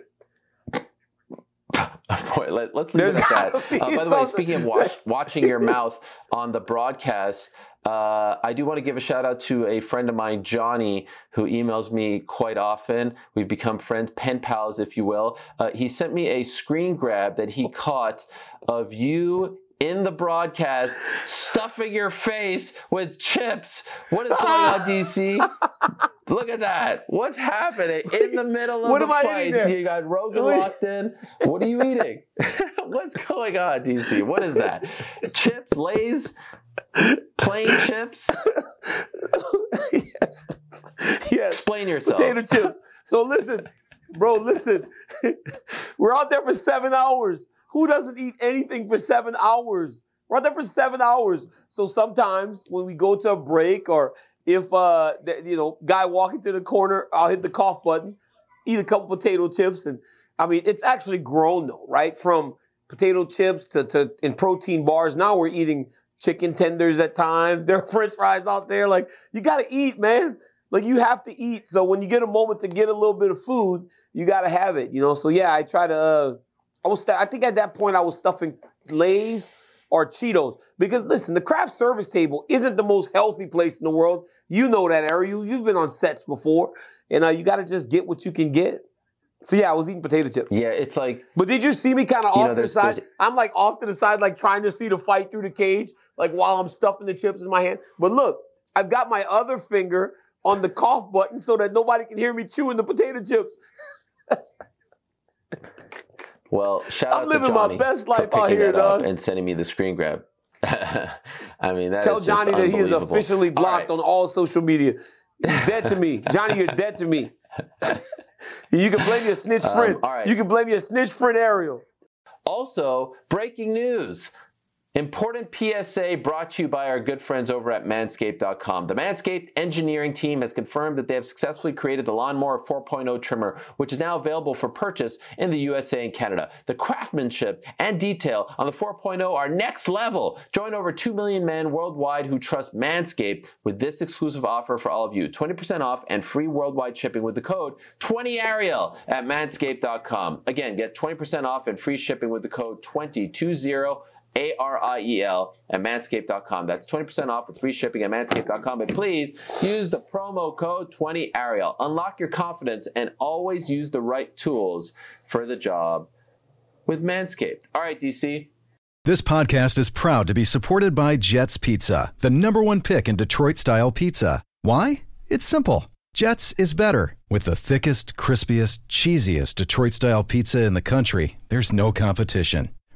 Boy, 2.35 2.51
let, 2.51 2.75
us 2.75 2.93
leave 2.93 3.07
it 3.07 3.15
at 3.15 3.29
that. 3.29 3.55
Uh, 3.55 3.95
by 3.95 4.03
the 4.03 4.09
way, 4.15 4.25
speaking 4.25 4.55
of 4.55 4.65
watch, 4.65 4.91
watching 5.05 5.47
your 5.47 5.59
mouth 5.59 5.99
on 6.31 6.51
the 6.51 6.59
broadcast, 6.59 7.51
uh, 7.85 8.37
I 8.43 8.53
do 8.53 8.65
want 8.65 8.77
to 8.77 8.81
give 8.81 8.97
a 8.97 9.01
shout 9.01 9.25
out 9.25 9.39
to 9.41 9.67
a 9.67 9.79
friend 9.79 10.09
of 10.09 10.15
mine, 10.15 10.43
Johnny, 10.43 11.07
who 11.31 11.45
emails 11.45 11.91
me 11.91 12.19
quite 12.19 12.57
often. 12.57 13.15
We've 13.35 13.47
become 13.47 13.77
friends, 13.77 14.11
pen 14.11 14.39
pals, 14.39 14.79
if 14.79 14.97
you 14.97 15.05
will. 15.05 15.37
Uh, 15.59 15.69
he 15.73 15.87
sent 15.87 16.13
me 16.13 16.27
a 16.27 16.43
screen 16.43 16.95
grab 16.95 17.37
that 17.37 17.49
he 17.51 17.69
caught 17.69 18.25
of 18.67 18.91
you 18.91 19.59
in 19.79 20.03
the 20.03 20.11
broadcast 20.11 20.95
stuffing 21.25 21.93
your 21.93 22.09
face 22.09 22.77
with 22.89 23.19
chips. 23.19 23.83
What 24.09 24.25
is 24.25 24.33
going 24.33 24.51
on, 24.51 24.79
DC? 24.81 26.09
Look 26.27 26.49
at 26.49 26.61
that. 26.61 27.05
What's 27.07 27.37
happening 27.37 28.01
in 28.13 28.35
the 28.35 28.43
middle 28.43 28.83
of 28.83 28.89
what 28.89 28.99
the 28.99 29.07
fights? 29.07 29.69
You 29.69 29.83
got 29.83 30.05
Rogan 30.07 30.43
locked 30.43 30.83
in. 30.83 31.13
What 31.43 31.61
are 31.61 31.67
you 31.67 31.83
eating? 31.83 32.23
What's 32.85 33.15
going 33.15 33.57
on, 33.57 33.83
DC? 33.83 34.23
What 34.23 34.43
is 34.43 34.55
that? 34.55 34.85
Chips, 35.33 35.75
Lay's, 35.75 36.33
plain 37.37 37.67
chips? 37.85 38.29
yes. 39.91 40.47
Yes. 41.31 41.53
Explain 41.53 41.87
yourself. 41.87 42.17
Potato 42.17 42.41
chips. 42.41 42.79
So 43.05 43.21
listen, 43.21 43.67
bro, 44.17 44.35
listen. 44.35 44.87
We're 45.97 46.15
out 46.15 46.29
there 46.29 46.41
for 46.41 46.53
seven 46.53 46.93
hours. 46.93 47.45
Who 47.71 47.87
doesn't 47.87 48.17
eat 48.17 48.35
anything 48.39 48.87
for 48.87 48.97
seven 48.97 49.35
hours? 49.39 50.01
We're 50.27 50.37
out 50.37 50.43
there 50.43 50.53
for 50.53 50.63
seven 50.63 51.01
hours. 51.01 51.47
So 51.69 51.87
sometimes 51.87 52.63
when 52.69 52.85
we 52.85 52.95
go 52.95 53.15
to 53.15 53.31
a 53.31 53.35
break 53.35 53.89
or 53.89 54.13
if 54.45 54.71
uh 54.73 55.13
you 55.43 55.55
know 55.55 55.77
guy 55.85 56.05
walking 56.05 56.41
to 56.43 56.51
the 56.51 56.61
corner, 56.61 57.07
I'll 57.11 57.29
hit 57.29 57.41
the 57.41 57.49
cough 57.49 57.83
button, 57.83 58.15
eat 58.65 58.79
a 58.79 58.83
couple 58.83 59.15
potato 59.15 59.49
chips, 59.49 59.85
and 59.85 59.99
I 60.37 60.47
mean 60.47 60.61
it's 60.65 60.83
actually 60.83 61.19
grown 61.19 61.67
though, 61.67 61.85
right? 61.87 62.17
From 62.17 62.55
potato 62.87 63.25
chips 63.25 63.67
to 63.69 63.83
to 63.85 64.11
in 64.21 64.33
protein 64.33 64.85
bars. 64.85 65.15
Now 65.15 65.35
we're 65.35 65.47
eating 65.47 65.87
chicken 66.19 66.53
tenders 66.53 66.99
at 66.99 67.15
times. 67.15 67.65
There 67.67 67.77
are 67.77 67.87
French 67.87 68.15
fries 68.15 68.45
out 68.45 68.69
there. 68.69 68.87
Like 68.87 69.09
you 69.31 69.41
gotta 69.41 69.65
eat, 69.69 69.99
man. 69.99 70.37
Like 70.71 70.83
you 70.83 70.99
have 70.99 71.23
to 71.25 71.39
eat. 71.39 71.69
So 71.69 71.83
when 71.83 72.01
you 72.01 72.07
get 72.07 72.23
a 72.23 72.27
moment 72.27 72.61
to 72.61 72.67
get 72.67 72.89
a 72.89 72.93
little 72.93 73.13
bit 73.13 73.31
of 73.31 73.41
food, 73.41 73.87
you 74.13 74.25
gotta 74.25 74.49
have 74.49 74.77
it. 74.77 74.91
You 74.91 75.01
know. 75.01 75.13
So 75.13 75.29
yeah, 75.29 75.53
I 75.53 75.63
try 75.63 75.87
to. 75.87 75.95
Uh, 75.95 76.35
I 76.83 76.87
was. 76.87 77.07
I 77.09 77.25
think 77.25 77.43
at 77.43 77.55
that 77.55 77.73
point 77.73 77.95
I 77.95 78.01
was 78.01 78.17
stuffing 78.17 78.57
Lay's 78.89 79.49
or 79.89 80.09
Cheetos 80.09 80.57
because 80.79 81.03
listen, 81.03 81.33
the 81.33 81.41
craft 81.41 81.77
service 81.77 82.07
table 82.07 82.45
isn't 82.49 82.75
the 82.75 82.83
most 82.83 83.09
healthy 83.13 83.47
place 83.47 83.79
in 83.79 83.85
the 83.85 83.91
world. 83.91 84.25
You 84.49 84.67
know 84.67 84.87
that, 84.89 85.11
Ari. 85.11 85.29
You 85.29 85.43
you've 85.43 85.65
been 85.65 85.77
on 85.77 85.91
sets 85.91 86.23
before, 86.23 86.71
and 87.09 87.23
uh, 87.23 87.29
you 87.29 87.43
got 87.43 87.57
to 87.57 87.65
just 87.65 87.89
get 87.89 88.05
what 88.05 88.25
you 88.25 88.31
can 88.31 88.51
get. 88.51 88.81
So 89.43 89.55
yeah, 89.55 89.69
I 89.69 89.73
was 89.73 89.87
eating 89.87 90.01
potato 90.01 90.29
chips. 90.29 90.47
Yeah, 90.51 90.69
it's 90.69 90.97
like. 90.97 91.23
But 91.35 91.47
did 91.47 91.61
you 91.61 91.73
see 91.73 91.93
me 91.93 92.05
kind 92.05 92.25
of 92.25 92.31
off 92.31 92.47
know, 92.47 92.55
to 92.55 92.61
the 92.63 92.67
side? 92.67 92.99
I'm 93.19 93.35
like 93.35 93.51
off 93.55 93.79
to 93.81 93.85
the 93.85 93.93
side, 93.93 94.19
like 94.19 94.37
trying 94.37 94.63
to 94.63 94.71
see 94.71 94.87
the 94.87 94.97
fight 94.97 95.29
through 95.29 95.43
the 95.43 95.51
cage, 95.51 95.91
like 96.17 96.31
while 96.31 96.59
I'm 96.59 96.69
stuffing 96.69 97.05
the 97.05 97.13
chips 97.13 97.43
in 97.43 97.49
my 97.49 97.61
hand. 97.61 97.79
But 97.99 98.11
look, 98.11 98.39
I've 98.75 98.89
got 98.89 99.09
my 99.09 99.23
other 99.29 99.59
finger 99.59 100.13
on 100.43 100.61
the 100.61 100.69
cough 100.69 101.11
button 101.11 101.39
so 101.39 101.57
that 101.57 101.73
nobody 101.73 102.05
can 102.05 102.17
hear 102.17 102.33
me 102.33 102.45
chewing 102.45 102.77
the 102.77 102.83
potato 102.83 103.23
chips. 103.23 103.55
Well, 106.55 106.83
shout 106.89 107.13
I'm 107.13 107.21
out 107.23 107.27
living 107.27 107.47
to 107.49 107.53
Johnny 107.53 107.77
my 107.77 107.83
best 107.83 108.07
life 108.07 108.29
out 108.33 108.49
here, 108.49 108.71
dog. 108.71 109.03
and 109.03 109.19
sending 109.19 109.43
me 109.43 109.53
the 109.53 109.65
screen 109.65 109.95
grab. 109.95 110.23
I 110.63 111.73
mean, 111.73 111.91
that 111.91 112.03
tell 112.03 112.19
Johnny 112.19 112.51
that 112.51 112.69
he 112.69 112.77
is 112.77 112.91
officially 112.91 113.49
blocked 113.49 113.89
all 113.89 113.97
right. 113.97 114.03
on 114.03 114.09
all 114.09 114.27
social 114.27 114.61
media. 114.61 114.93
He's 115.45 115.61
dead 115.65 115.87
to 115.89 115.95
me, 115.95 116.23
Johnny. 116.31 116.57
You're 116.57 116.67
dead 116.67 116.97
to 116.99 117.05
me. 117.05 117.31
you 118.71 118.89
can 118.89 119.03
blame 119.05 119.25
your 119.25 119.35
snitch 119.35 119.65
um, 119.65 119.77
friend. 119.77 119.97
Um, 120.03 120.21
You 120.25 120.35
can 120.35 120.47
blame 120.47 120.69
your 120.69 120.79
snitch 120.79 121.11
friend 121.11 121.37
Ariel. 121.37 121.81
Also, 122.45 123.15
breaking 123.29 123.73
news. 123.73 124.31
Important 124.95 125.53
PSA 125.53 126.21
brought 126.23 126.51
to 126.51 126.61
you 126.61 126.69
by 126.69 126.87
our 126.87 127.01
good 127.01 127.21
friends 127.21 127.51
over 127.51 127.69
at 127.69 127.83
manscaped.com. 127.83 128.87
The 128.87 128.95
Manscaped 128.95 129.49
engineering 129.57 130.13
team 130.13 130.39
has 130.39 130.53
confirmed 130.53 130.97
that 130.97 131.09
they 131.09 131.15
have 131.15 131.25
successfully 131.25 131.73
created 131.73 132.05
the 132.05 132.13
Lawnmower 132.13 132.63
4.0 132.65 133.21
trimmer, 133.21 133.59
which 133.75 133.91
is 133.91 133.99
now 133.99 134.15
available 134.15 134.55
for 134.55 134.69
purchase 134.69 135.17
in 135.37 135.51
the 135.51 135.59
USA 135.59 136.05
and 136.05 136.13
Canada. 136.13 136.49
The 136.67 136.75
craftsmanship 136.75 137.65
and 137.77 137.99
detail 137.99 138.55
on 138.57 138.67
the 138.67 138.71
4.0 138.71 139.29
are 139.33 139.49
next 139.49 139.89
level. 139.89 140.39
Join 140.53 140.73
over 140.73 140.93
2 140.93 141.13
million 141.13 141.45
men 141.45 141.71
worldwide 141.71 142.27
who 142.27 142.39
trust 142.39 142.73
Manscaped 142.73 143.47
with 143.65 143.79
this 143.79 143.99
exclusive 143.99 144.45
offer 144.45 144.77
for 144.77 144.89
all 144.89 145.03
of 145.03 145.13
you 145.13 145.27
20% 145.27 145.81
off 145.81 146.05
and 146.07 146.23
free 146.23 146.47
worldwide 146.47 146.97
shipping 146.97 147.21
with 147.21 147.35
the 147.35 147.41
code 147.41 147.73
20Ariel 147.99 148.95
at 149.09 149.25
manscaped.com. 149.25 150.43
Again, 150.47 150.77
get 150.77 150.95
20% 150.95 151.43
off 151.43 151.67
and 151.67 151.77
free 151.77 151.97
shipping 151.97 152.29
with 152.29 152.43
the 152.43 152.47
code 152.47 152.81
2020 152.81 153.27
a 154.35 154.53
R 154.59 154.83
I 154.83 154.99
E 155.01 155.23
L, 155.23 155.55
at 155.69 155.81
manscaped.com. 155.81 156.67
That's 156.67 156.85
20% 156.85 157.29
off 157.29 157.47
with 157.47 157.59
free 157.59 157.73
shipping 157.73 158.03
at 158.03 158.11
manscaped.com. 158.11 158.81
And 158.81 158.93
please 158.93 159.33
use 159.63 159.89
the 159.89 160.03
promo 160.11 160.55
code 160.55 160.93
20Ariel. 160.93 161.75
Unlock 161.79 162.19
your 162.19 162.29
confidence 162.29 162.87
and 162.95 163.11
always 163.19 163.69
use 163.69 163.91
the 163.91 164.01
right 164.01 164.35
tools 164.35 164.93
for 165.27 165.45
the 165.45 165.55
job 165.55 166.07
with 166.85 167.03
Manscaped. 167.03 167.61
All 167.73 167.81
right, 167.81 167.99
DC. 167.99 168.49
This 169.05 169.21
podcast 169.21 169.77
is 169.77 169.89
proud 169.89 170.25
to 170.27 170.33
be 170.33 170.43
supported 170.43 170.95
by 170.95 171.15
Jets 171.15 171.57
Pizza, 171.57 172.13
the 172.21 172.31
number 172.31 172.63
one 172.63 172.81
pick 172.81 173.07
in 173.07 173.15
Detroit 173.15 173.57
style 173.57 173.91
pizza. 173.91 174.41
Why? 174.63 175.03
It's 175.27 175.45
simple. 175.45 175.85
Jets 176.15 176.53
is 176.57 176.73
better. 176.73 177.15
With 177.29 177.43
the 177.43 177.55
thickest, 177.55 178.15
crispiest, 178.15 178.79
cheesiest 178.89 179.55
Detroit 179.55 179.93
style 179.93 180.23
pizza 180.23 180.63
in 180.63 180.73
the 180.73 180.81
country, 180.81 181.37
there's 181.49 181.71
no 181.71 181.91
competition. 181.91 182.69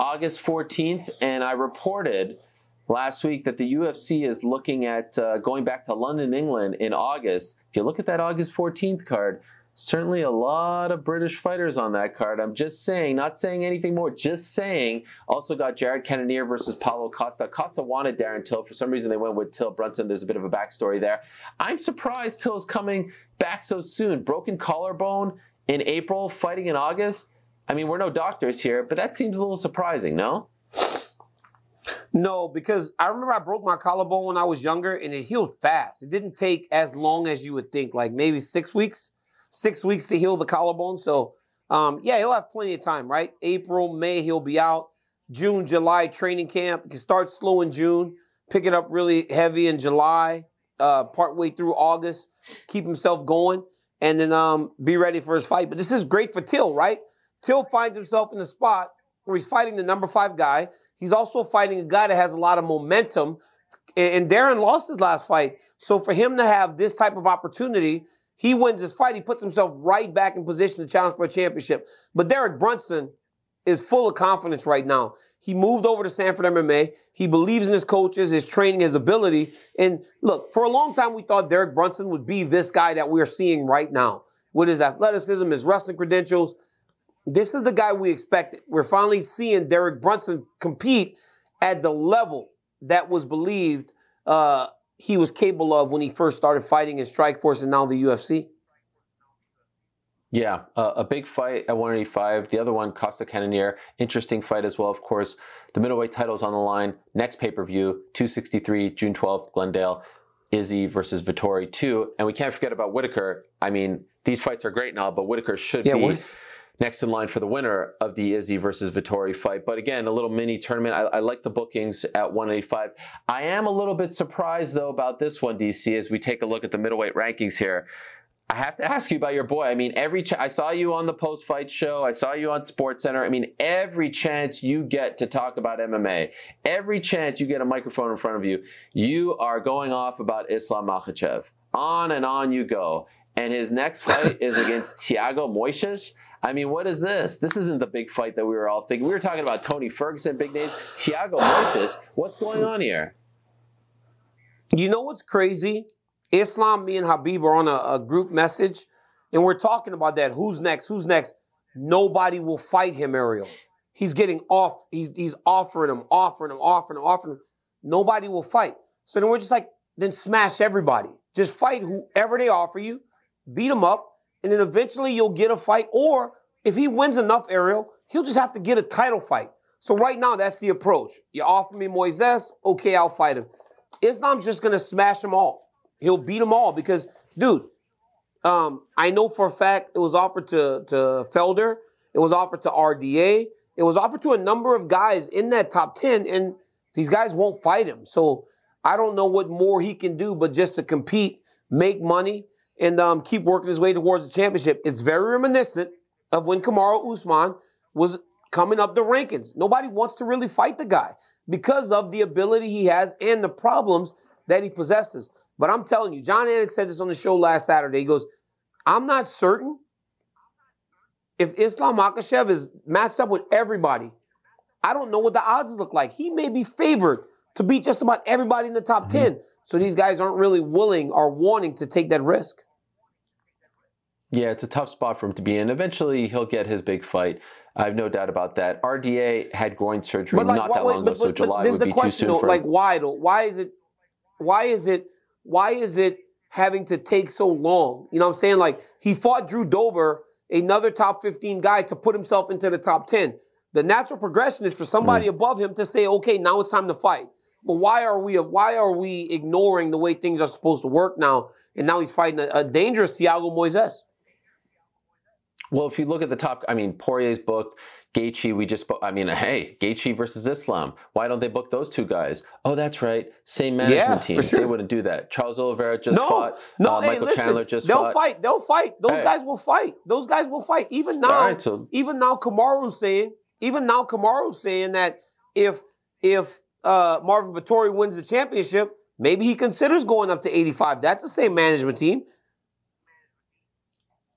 August 0.00 0.42
14th, 0.42 1.10
and 1.20 1.44
I 1.44 1.52
reported 1.52 2.38
last 2.88 3.22
week 3.22 3.44
that 3.44 3.58
the 3.58 3.74
UFC 3.74 4.26
is 4.26 4.42
looking 4.42 4.86
at 4.86 5.18
uh, 5.18 5.36
going 5.36 5.62
back 5.62 5.84
to 5.84 5.94
London, 5.94 6.32
England 6.32 6.76
in 6.80 6.94
August. 6.94 7.58
If 7.68 7.76
you 7.76 7.82
look 7.82 7.98
at 7.98 8.06
that 8.06 8.18
August 8.18 8.54
14th 8.54 9.04
card, 9.04 9.42
certainly 9.74 10.22
a 10.22 10.30
lot 10.30 10.90
of 10.90 11.04
British 11.04 11.36
fighters 11.36 11.76
on 11.76 11.92
that 11.92 12.16
card. 12.16 12.40
I'm 12.40 12.54
just 12.54 12.82
saying, 12.82 13.14
not 13.14 13.36
saying 13.36 13.66
anything 13.66 13.94
more, 13.94 14.08
just 14.08 14.54
saying. 14.54 15.02
Also 15.28 15.54
got 15.54 15.76
Jared 15.76 16.04
Cannonier 16.04 16.46
versus 16.46 16.76
Paulo 16.76 17.10
Costa. 17.10 17.46
Costa 17.46 17.82
wanted 17.82 18.18
Darren 18.18 18.42
Till. 18.42 18.64
For 18.64 18.72
some 18.72 18.90
reason, 18.90 19.10
they 19.10 19.18
went 19.18 19.34
with 19.34 19.52
Till 19.52 19.70
Brunson. 19.70 20.08
There's 20.08 20.22
a 20.22 20.26
bit 20.26 20.36
of 20.36 20.44
a 20.44 20.50
backstory 20.50 20.98
there. 20.98 21.20
I'm 21.60 21.76
surprised 21.76 22.40
Till's 22.40 22.64
coming 22.64 23.12
back 23.38 23.62
so 23.62 23.82
soon. 23.82 24.22
Broken 24.22 24.56
collarbone 24.56 25.38
in 25.68 25.82
April, 25.82 26.30
fighting 26.30 26.68
in 26.68 26.76
August. 26.76 27.34
I 27.70 27.74
mean, 27.74 27.86
we're 27.86 27.98
no 27.98 28.10
doctors 28.10 28.58
here, 28.58 28.82
but 28.82 28.96
that 28.96 29.16
seems 29.16 29.36
a 29.36 29.40
little 29.40 29.56
surprising, 29.56 30.16
no? 30.16 30.48
No, 32.12 32.48
because 32.48 32.94
I 32.98 33.06
remember 33.06 33.32
I 33.32 33.38
broke 33.38 33.62
my 33.62 33.76
collarbone 33.76 34.24
when 34.24 34.36
I 34.36 34.42
was 34.42 34.64
younger 34.64 34.96
and 34.96 35.14
it 35.14 35.22
healed 35.22 35.54
fast. 35.62 36.02
It 36.02 36.10
didn't 36.10 36.36
take 36.36 36.66
as 36.72 36.96
long 36.96 37.28
as 37.28 37.44
you 37.44 37.54
would 37.54 37.70
think, 37.70 37.94
like 37.94 38.10
maybe 38.10 38.40
six 38.40 38.74
weeks, 38.74 39.12
six 39.50 39.84
weeks 39.84 40.06
to 40.06 40.18
heal 40.18 40.36
the 40.36 40.46
collarbone. 40.46 40.98
So, 40.98 41.34
um, 41.70 42.00
yeah, 42.02 42.18
he'll 42.18 42.32
have 42.32 42.50
plenty 42.50 42.74
of 42.74 42.82
time, 42.82 43.06
right? 43.06 43.34
April, 43.40 43.94
May, 43.94 44.22
he'll 44.22 44.40
be 44.40 44.58
out. 44.58 44.88
June, 45.30 45.64
July 45.64 46.08
training 46.08 46.48
camp. 46.48 46.82
He 46.82 46.88
can 46.88 46.98
start 46.98 47.30
slow 47.30 47.60
in 47.60 47.70
June, 47.70 48.16
pick 48.50 48.64
it 48.64 48.74
up 48.74 48.88
really 48.90 49.26
heavy 49.30 49.68
in 49.68 49.78
July, 49.78 50.44
uh, 50.80 51.04
partway 51.04 51.50
through 51.50 51.76
August, 51.76 52.30
keep 52.66 52.84
himself 52.84 53.24
going, 53.24 53.62
and 54.00 54.18
then 54.18 54.32
um, 54.32 54.72
be 54.82 54.96
ready 54.96 55.20
for 55.20 55.36
his 55.36 55.46
fight. 55.46 55.68
But 55.68 55.78
this 55.78 55.92
is 55.92 56.02
great 56.02 56.32
for 56.32 56.40
Till, 56.40 56.74
right? 56.74 56.98
Till 57.42 57.64
finds 57.64 57.96
himself 57.96 58.30
in 58.32 58.38
a 58.38 58.46
spot 58.46 58.90
where 59.24 59.36
he's 59.36 59.46
fighting 59.46 59.76
the 59.76 59.82
number 59.82 60.06
five 60.06 60.36
guy. 60.36 60.68
He's 60.98 61.12
also 61.12 61.44
fighting 61.44 61.80
a 61.80 61.84
guy 61.84 62.08
that 62.08 62.14
has 62.14 62.34
a 62.34 62.38
lot 62.38 62.58
of 62.58 62.64
momentum. 62.64 63.38
And 63.96 64.30
Darren 64.30 64.60
lost 64.60 64.88
his 64.88 65.00
last 65.00 65.26
fight. 65.26 65.56
So 65.78 65.98
for 65.98 66.12
him 66.12 66.36
to 66.36 66.46
have 66.46 66.76
this 66.76 66.94
type 66.94 67.16
of 67.16 67.26
opportunity, 67.26 68.04
he 68.36 68.54
wins 68.54 68.80
his 68.80 68.92
fight. 68.92 69.14
He 69.14 69.20
puts 69.20 69.42
himself 69.42 69.72
right 69.76 70.12
back 70.12 70.36
in 70.36 70.44
position 70.44 70.78
to 70.78 70.86
challenge 70.86 71.16
for 71.16 71.24
a 71.24 71.28
championship. 71.28 71.88
But 72.14 72.28
Derek 72.28 72.58
Brunson 72.58 73.10
is 73.66 73.82
full 73.82 74.08
of 74.08 74.14
confidence 74.14 74.66
right 74.66 74.86
now. 74.86 75.14
He 75.38 75.54
moved 75.54 75.86
over 75.86 76.02
to 76.02 76.10
Sanford 76.10 76.46
MMA. 76.46 76.92
He 77.12 77.26
believes 77.26 77.66
in 77.66 77.72
his 77.72 77.84
coaches, 77.84 78.30
his 78.30 78.44
training, 78.44 78.80
his 78.80 78.94
ability. 78.94 79.54
And 79.78 80.00
look, 80.22 80.52
for 80.52 80.64
a 80.64 80.68
long 80.68 80.94
time, 80.94 81.14
we 81.14 81.22
thought 81.22 81.48
Derek 81.48 81.74
Brunson 81.74 82.10
would 82.10 82.26
be 82.26 82.42
this 82.42 82.70
guy 82.70 82.94
that 82.94 83.08
we're 83.08 83.26
seeing 83.26 83.66
right 83.66 83.90
now 83.90 84.24
with 84.52 84.68
his 84.68 84.80
athleticism, 84.80 85.50
his 85.50 85.64
wrestling 85.64 85.96
credentials. 85.96 86.54
This 87.32 87.54
is 87.54 87.62
the 87.62 87.72
guy 87.72 87.92
we 87.92 88.10
expected. 88.10 88.62
We're 88.66 88.82
finally 88.82 89.22
seeing 89.22 89.68
Derek 89.68 90.00
Brunson 90.02 90.46
compete 90.58 91.16
at 91.62 91.80
the 91.80 91.90
level 91.92 92.50
that 92.82 93.08
was 93.08 93.24
believed 93.24 93.92
uh, 94.26 94.66
he 94.96 95.16
was 95.16 95.30
capable 95.30 95.72
of 95.72 95.90
when 95.90 96.02
he 96.02 96.10
first 96.10 96.36
started 96.36 96.64
fighting 96.64 96.98
in 96.98 97.06
Strikeforce 97.06 97.62
and 97.62 97.70
now 97.70 97.86
the 97.86 98.02
UFC. 98.02 98.48
Yeah, 100.32 100.62
uh, 100.76 100.92
a 100.96 101.04
big 101.04 101.26
fight 101.26 101.66
at 101.68 101.76
185. 101.76 102.48
The 102.48 102.58
other 102.58 102.72
one, 102.72 102.92
Costa 102.92 103.24
Cannonier, 103.24 103.78
interesting 103.98 104.42
fight 104.42 104.64
as 104.64 104.76
well. 104.78 104.90
Of 104.90 105.00
course, 105.00 105.36
the 105.74 105.80
middleweight 105.80 106.12
title 106.12 106.34
is 106.34 106.42
on 106.42 106.52
the 106.52 106.58
line. 106.58 106.94
Next 107.14 107.38
pay 107.38 107.50
per 107.52 107.64
view, 107.64 108.02
263, 108.14 108.90
June 108.90 109.14
12th, 109.14 109.52
Glendale, 109.52 110.02
Izzy 110.50 110.86
versus 110.86 111.22
Vettori 111.22 111.70
2. 111.70 112.12
And 112.18 112.26
we 112.26 112.32
can't 112.32 112.52
forget 112.52 112.72
about 112.72 112.92
Whitaker. 112.92 113.44
I 113.62 113.70
mean, 113.70 114.04
these 114.24 114.40
fights 114.40 114.64
are 114.64 114.70
great 114.70 114.94
now, 114.94 115.10
but 115.12 115.24
Whitaker 115.28 115.56
should 115.56 115.86
Yeah, 115.86 115.94
be 115.94 116.00
what- 116.00 116.28
next 116.80 117.02
in 117.02 117.10
line 117.10 117.28
for 117.28 117.40
the 117.40 117.46
winner 117.46 117.94
of 118.00 118.14
the 118.14 118.34
Izzy 118.34 118.56
versus 118.56 118.90
Vettori 118.90 119.36
fight. 119.36 119.64
But 119.64 119.78
again, 119.78 120.06
a 120.06 120.10
little 120.10 120.30
mini 120.30 120.58
tournament. 120.58 120.94
I, 120.94 121.02
I 121.02 121.20
like 121.20 121.42
the 121.42 121.50
bookings 121.50 122.04
at 122.14 122.32
185. 122.32 122.90
I 123.28 123.42
am 123.42 123.66
a 123.66 123.70
little 123.70 123.94
bit 123.94 124.14
surprised 124.14 124.74
though 124.74 124.88
about 124.88 125.18
this 125.18 125.40
one, 125.40 125.58
DC, 125.58 125.96
as 125.96 126.10
we 126.10 126.18
take 126.18 126.42
a 126.42 126.46
look 126.46 126.64
at 126.64 126.72
the 126.72 126.78
middleweight 126.78 127.14
rankings 127.14 127.58
here. 127.58 127.86
I 128.48 128.54
have 128.54 128.74
to 128.78 128.90
ask 128.90 129.12
you 129.12 129.16
about 129.16 129.34
your 129.34 129.44
boy. 129.44 129.66
I 129.66 129.76
mean, 129.76 129.92
every 129.94 130.24
ch- 130.24 130.32
I 130.32 130.48
saw 130.48 130.70
you 130.70 130.92
on 130.92 131.06
the 131.06 131.12
post 131.12 131.44
fight 131.44 131.70
show. 131.70 132.02
I 132.02 132.10
saw 132.10 132.32
you 132.32 132.50
on 132.50 132.64
Sports 132.64 133.04
Center. 133.04 133.24
I 133.24 133.28
mean, 133.28 133.52
every 133.60 134.10
chance 134.10 134.60
you 134.60 134.82
get 134.82 135.18
to 135.18 135.26
talk 135.26 135.56
about 135.56 135.78
MMA, 135.78 136.30
every 136.64 136.98
chance 136.98 137.38
you 137.38 137.46
get 137.46 137.60
a 137.60 137.64
microphone 137.64 138.10
in 138.10 138.16
front 138.16 138.38
of 138.38 138.44
you, 138.44 138.64
you 138.92 139.36
are 139.36 139.60
going 139.60 139.92
off 139.92 140.18
about 140.18 140.50
Islam 140.50 140.86
Makhachev. 140.86 141.44
On 141.74 142.10
and 142.10 142.24
on 142.24 142.50
you 142.50 142.64
go. 142.64 143.06
And 143.36 143.52
his 143.52 143.70
next 143.70 144.02
fight 144.02 144.38
is 144.40 144.58
against 144.58 144.96
Thiago 144.96 145.48
Moises. 145.48 146.10
I 146.42 146.52
mean, 146.54 146.70
what 146.70 146.86
is 146.86 147.00
this? 147.00 147.38
This 147.38 147.56
isn't 147.56 147.80
the 147.80 147.86
big 147.86 148.10
fight 148.10 148.36
that 148.36 148.46
we 148.46 148.54
were 148.54 148.68
all 148.68 148.86
thinking. 148.86 149.06
We 149.06 149.12
were 149.12 149.20
talking 149.20 149.40
about 149.40 149.62
Tony 149.62 149.90
Ferguson, 149.90 150.38
big 150.38 150.54
name. 150.54 150.70
Thiago 150.94 151.38
Moises. 151.38 151.94
What's 152.14 152.38
going 152.38 152.64
on 152.64 152.80
here? 152.80 153.14
You 154.74 154.88
know 154.88 155.02
what's 155.02 155.22
crazy? 155.22 155.86
Islam, 156.32 156.84
me 156.84 156.96
and 156.96 157.06
Khabib 157.06 157.42
are 157.42 157.56
on 157.56 157.68
a, 157.68 157.94
a 157.94 157.98
group 157.98 158.30
message, 158.30 158.86
and 159.32 159.42
we're 159.42 159.58
talking 159.58 159.92
about 159.92 160.16
that. 160.16 160.32
Who's 160.32 160.60
next? 160.60 160.86
Who's 160.86 161.04
next? 161.04 161.34
Nobody 161.74 162.40
will 162.40 162.58
fight 162.58 162.94
him, 162.94 163.14
Ariel. 163.14 163.48
He's 163.92 164.14
getting 164.14 164.40
off. 164.48 164.82
He's, 164.90 165.10
he's 165.14 165.34
offering 165.44 165.90
him, 165.90 166.04
offering 166.10 166.52
him, 166.52 166.58
offering 166.58 166.98
him, 166.98 167.04
offering 167.04 167.34
him. 167.34 167.40
Nobody 167.82 168.28
will 168.28 168.42
fight. 168.42 168.76
So 169.04 169.20
then 169.20 169.28
we're 169.28 169.38
just 169.38 169.50
like, 169.50 169.68
then 169.96 170.12
smash 170.12 170.60
everybody. 170.60 171.10
Just 171.34 171.54
fight 171.54 171.82
whoever 171.82 172.38
they 172.38 172.48
offer 172.48 172.78
you, 172.78 173.00
beat 173.52 173.68
them 173.68 173.84
up, 173.84 174.09
and 174.42 174.52
then 174.52 174.60
eventually 174.60 175.14
you'll 175.14 175.30
get 175.30 175.50
a 175.50 175.56
fight. 175.56 175.86
Or 175.92 176.32
if 176.64 176.76
he 176.76 176.88
wins 176.88 177.16
enough, 177.16 177.46
Ariel, 177.50 177.88
he'll 178.08 178.22
just 178.22 178.38
have 178.38 178.52
to 178.54 178.60
get 178.60 178.78
a 178.78 178.82
title 178.82 179.20
fight. 179.20 179.50
So 179.80 179.96
right 179.96 180.18
now, 180.18 180.36
that's 180.36 180.58
the 180.58 180.68
approach. 180.68 181.12
You 181.32 181.42
offer 181.42 181.74
me 181.74 181.86
Moises, 181.86 182.50
okay, 182.64 182.96
I'll 182.96 183.08
fight 183.08 183.38
him. 183.38 183.46
Islam's 184.02 184.44
just 184.44 184.62
gonna 184.62 184.78
smash 184.78 185.20
them 185.20 185.34
all. 185.34 185.68
He'll 185.98 186.18
beat 186.18 186.38
them 186.38 186.52
all 186.52 186.72
because, 186.72 187.06
dude, 187.36 187.62
um, 188.44 188.82
I 188.96 189.10
know 189.10 189.28
for 189.28 189.46
a 189.46 189.50
fact 189.50 189.90
it 189.94 189.98
was 189.98 190.14
offered 190.14 190.48
to, 190.48 190.84
to 190.88 191.26
Felder, 191.32 191.76
it 192.14 192.18
was 192.18 192.32
offered 192.32 192.62
to 192.62 192.70
RDA, 192.70 193.46
it 193.76 193.82
was 193.82 193.96
offered 193.96 194.22
to 194.22 194.32
a 194.32 194.38
number 194.38 194.74
of 194.74 194.88
guys 194.88 195.28
in 195.28 195.50
that 195.50 195.70
top 195.70 195.98
10, 195.98 196.26
and 196.26 196.54
these 196.94 197.08
guys 197.08 197.34
won't 197.34 197.62
fight 197.62 197.86
him. 197.86 198.04
So 198.04 198.46
I 198.84 198.96
don't 198.96 199.14
know 199.14 199.26
what 199.26 199.48
more 199.48 199.80
he 199.80 199.94
can 199.94 200.16
do 200.16 200.34
but 200.34 200.52
just 200.52 200.74
to 200.76 200.82
compete, 200.82 201.40
make 201.70 202.02
money, 202.02 202.46
and 202.80 202.98
um, 202.98 203.20
keep 203.20 203.42
working 203.42 203.68
his 203.68 203.78
way 203.78 203.92
towards 203.92 204.26
the 204.26 204.32
championship. 204.32 204.80
It's 204.84 205.02
very 205.02 205.32
reminiscent 205.32 205.90
of 206.32 206.46
when 206.46 206.62
Kamaru 206.62 207.12
Usman 207.12 207.54
was 207.94 208.18
coming 208.50 208.80
up 208.80 208.94
the 208.94 209.04
rankings. 209.04 209.54
Nobody 209.54 209.86
wants 209.86 210.14
to 210.16 210.24
really 210.24 210.48
fight 210.48 210.78
the 210.78 210.86
guy 210.86 211.12
because 211.48 211.92
of 211.92 212.10
the 212.10 212.22
ability 212.22 212.70
he 212.70 212.86
has 212.86 213.14
and 213.20 213.44
the 213.44 213.48
problems 213.48 214.12
that 214.46 214.62
he 214.62 214.70
possesses. 214.70 215.28
But 215.58 215.70
I'm 215.70 215.84
telling 215.84 216.14
you, 216.14 216.22
Jon 216.22 216.46
Anik 216.46 216.70
said 216.70 216.88
this 216.88 217.00
on 217.00 217.08
the 217.08 217.14
show 217.14 217.36
last 217.36 217.66
Saturday. 217.66 217.98
He 217.98 218.04
goes, 218.04 218.24
I'm 218.86 219.06
not 219.06 219.28
certain 219.28 219.78
if 221.38 221.58
Islam 221.58 221.98
Makhachev 221.98 222.48
is 222.48 222.70
matched 222.86 223.20
up 223.20 223.28
with 223.28 223.42
everybody. 223.52 224.10
I 224.82 224.94
don't 224.94 225.10
know 225.10 225.18
what 225.18 225.34
the 225.34 225.42
odds 225.44 225.74
look 225.74 225.92
like. 225.92 226.14
He 226.14 226.30
may 226.30 226.48
be 226.48 226.64
favored 226.64 227.24
to 227.56 227.62
beat 227.62 227.84
just 227.84 228.00
about 228.00 228.22
everybody 228.26 228.68
in 228.68 228.74
the 228.74 228.80
top 228.80 229.10
10. 229.10 229.38
So 229.66 229.78
these 229.78 229.94
guys 229.94 230.20
aren't 230.20 230.36
really 230.36 230.60
willing 230.60 231.10
or 231.10 231.30
wanting 231.30 231.74
to 231.76 231.86
take 231.86 232.08
that 232.10 232.22
risk. 232.22 232.56
Yeah, 234.30 234.50
it's 234.50 234.62
a 234.62 234.68
tough 234.68 234.90
spot 234.90 235.18
for 235.18 235.26
him 235.26 235.32
to 235.34 235.42
be 235.42 235.56
in. 235.56 235.70
Eventually, 235.70 236.28
he'll 236.28 236.46
get 236.46 236.66
his 236.66 236.82
big 236.82 237.04
fight. 237.04 237.40
I 237.76 237.84
have 237.84 237.96
no 237.96 238.08
doubt 238.08 238.28
about 238.28 238.54
that. 238.56 238.80
RDA 238.82 239.52
had 239.54 239.76
groin 239.76 240.02
surgery 240.02 240.38
not 240.44 240.46
why- 240.70 240.76
that 240.78 240.84
long 240.84 240.94
ago, 240.96 241.02
but- 241.04 241.16
so 241.16 241.24
but- 241.26 241.28
but 241.30 241.36
July 241.36 241.62
this 241.62 241.68
is 241.70 241.78
would 241.78 241.80
the 241.82 241.86
be 241.86 241.92
question, 241.92 242.28
too 242.28 242.32
soon 242.34 242.40
though, 242.42 242.46
like 242.48 242.62
why 242.62 242.98
though? 242.98 243.10
Why 243.10 243.44
is 243.44 243.58
it? 243.58 243.72
Why 244.38 244.64
is 244.64 244.86
it? 244.86 245.06
Why 245.42 245.70
is 245.72 245.96
it 245.96 246.18
having 246.48 246.84
to 246.86 246.98
take 246.98 247.30
so 247.30 247.48
long? 247.48 248.08
You 248.12 248.18
know 248.20 248.26
what 248.26 248.34
I'm 248.36 248.38
saying? 248.38 248.58
Like 248.58 248.80
he 249.00 249.14
fought 249.14 249.48
Drew 249.48 249.64
Dober, 249.64 250.24
another 250.50 250.90
top 250.90 251.22
15 251.22 251.60
guy, 251.60 251.82
to 251.82 251.96
put 251.96 252.14
himself 252.14 252.50
into 252.50 252.70
the 252.70 252.78
top 252.78 253.06
10. 253.08 253.34
The 253.72 253.82
natural 253.82 254.18
progression 254.18 254.66
is 254.66 254.76
for 254.76 254.84
somebody 254.84 255.26
Mm. 255.26 255.30
above 255.30 255.60
him 255.60 255.74
to 255.74 255.84
say, 255.84 256.06
okay, 256.06 256.38
now 256.38 256.60
it's 256.60 256.70
time 256.70 256.88
to 256.88 256.94
fight. 256.94 257.28
But 257.64 257.74
why 257.74 258.04
are 258.04 258.18
we? 258.18 258.36
Why 258.38 258.76
are 258.76 258.92
we 258.92 259.28
ignoring 259.30 259.90
the 259.90 259.98
way 259.98 260.14
things 260.14 260.40
are 260.40 260.46
supposed 260.48 260.82
to 260.82 260.88
work 260.88 261.18
now? 261.18 261.50
And 261.76 261.86
now 261.86 262.00
he's 262.00 262.10
fighting 262.12 262.40
a, 262.40 262.48
a 262.52 262.64
dangerous 262.64 263.12
Thiago 263.20 263.52
Moises. 263.56 263.94
Well, 265.70 265.86
if 265.86 265.98
you 265.98 266.04
look 266.04 266.22
at 266.22 266.30
the 266.30 266.36
top, 266.36 266.64
I 266.68 266.74
mean, 266.74 266.92
Poirier's 266.94 267.38
booked. 267.38 267.78
Gaethje, 268.12 268.56
we 268.56 268.66
just, 268.66 268.90
I 269.02 269.12
mean, 269.12 269.28
hey, 269.28 269.76
Gaethje 269.80 270.16
versus 270.16 270.44
Islam. 270.44 270.94
Why 271.12 271.28
don't 271.28 271.38
they 271.38 271.46
book 271.46 271.70
those 271.70 271.88
two 271.88 272.04
guys? 272.04 272.42
Oh, 272.64 272.74
that's 272.74 273.02
right, 273.02 273.28
same 273.44 273.76
management 273.76 274.22
Yeah, 274.22 274.26
team. 274.26 274.42
sure. 274.42 274.58
They 274.58 274.66
wouldn't 274.66 274.88
do 274.88 275.02
that. 275.02 275.30
Charles 275.30 275.60
Oliveira 275.60 275.96
just 276.00 276.16
no, 276.16 276.28
fought. 276.28 276.58
no, 276.80 276.96
uh, 276.96 277.00
hey, 277.02 277.06
Michael 277.06 277.26
listen, 277.26 277.44
Chandler 277.44 277.64
just 277.64 277.86
they'll 277.86 277.98
fought. 278.06 278.14
fight. 278.14 278.42
They'll 278.42 278.58
fight. 278.58 279.00
Those 279.00 279.18
Hey. 279.20 279.22
guys 279.24 279.42
will 279.44 279.56
fight. 279.56 279.94
Those 280.06 280.26
guys 280.26 280.48
will 280.48 280.60
fight. 280.60 280.88
Even 280.90 281.20
now, 281.20 281.28
right, 281.40 281.60
so 281.62 281.86
even 281.92 282.18
now, 282.18 282.34
Kamaru's 282.34 282.98
saying, 282.98 283.30
even 283.60 283.86
now, 283.86 284.02
Kamaru's 284.02 284.60
saying 284.60 284.90
that 284.92 285.20
if 285.54 285.80
if 286.20 286.58
uh, 286.82 287.20
Marvin 287.22 287.52
Vettori 287.54 287.94
wins 287.94 288.16
the 288.16 288.22
championship, 288.24 288.90
maybe 289.20 289.44
he 289.44 289.54
considers 289.54 290.04
going 290.04 290.32
up 290.32 290.42
to 290.42 290.50
85. 290.50 291.00
That's 291.00 291.22
the 291.22 291.28
same 291.28 291.54
management 291.54 291.98
team. 291.98 292.22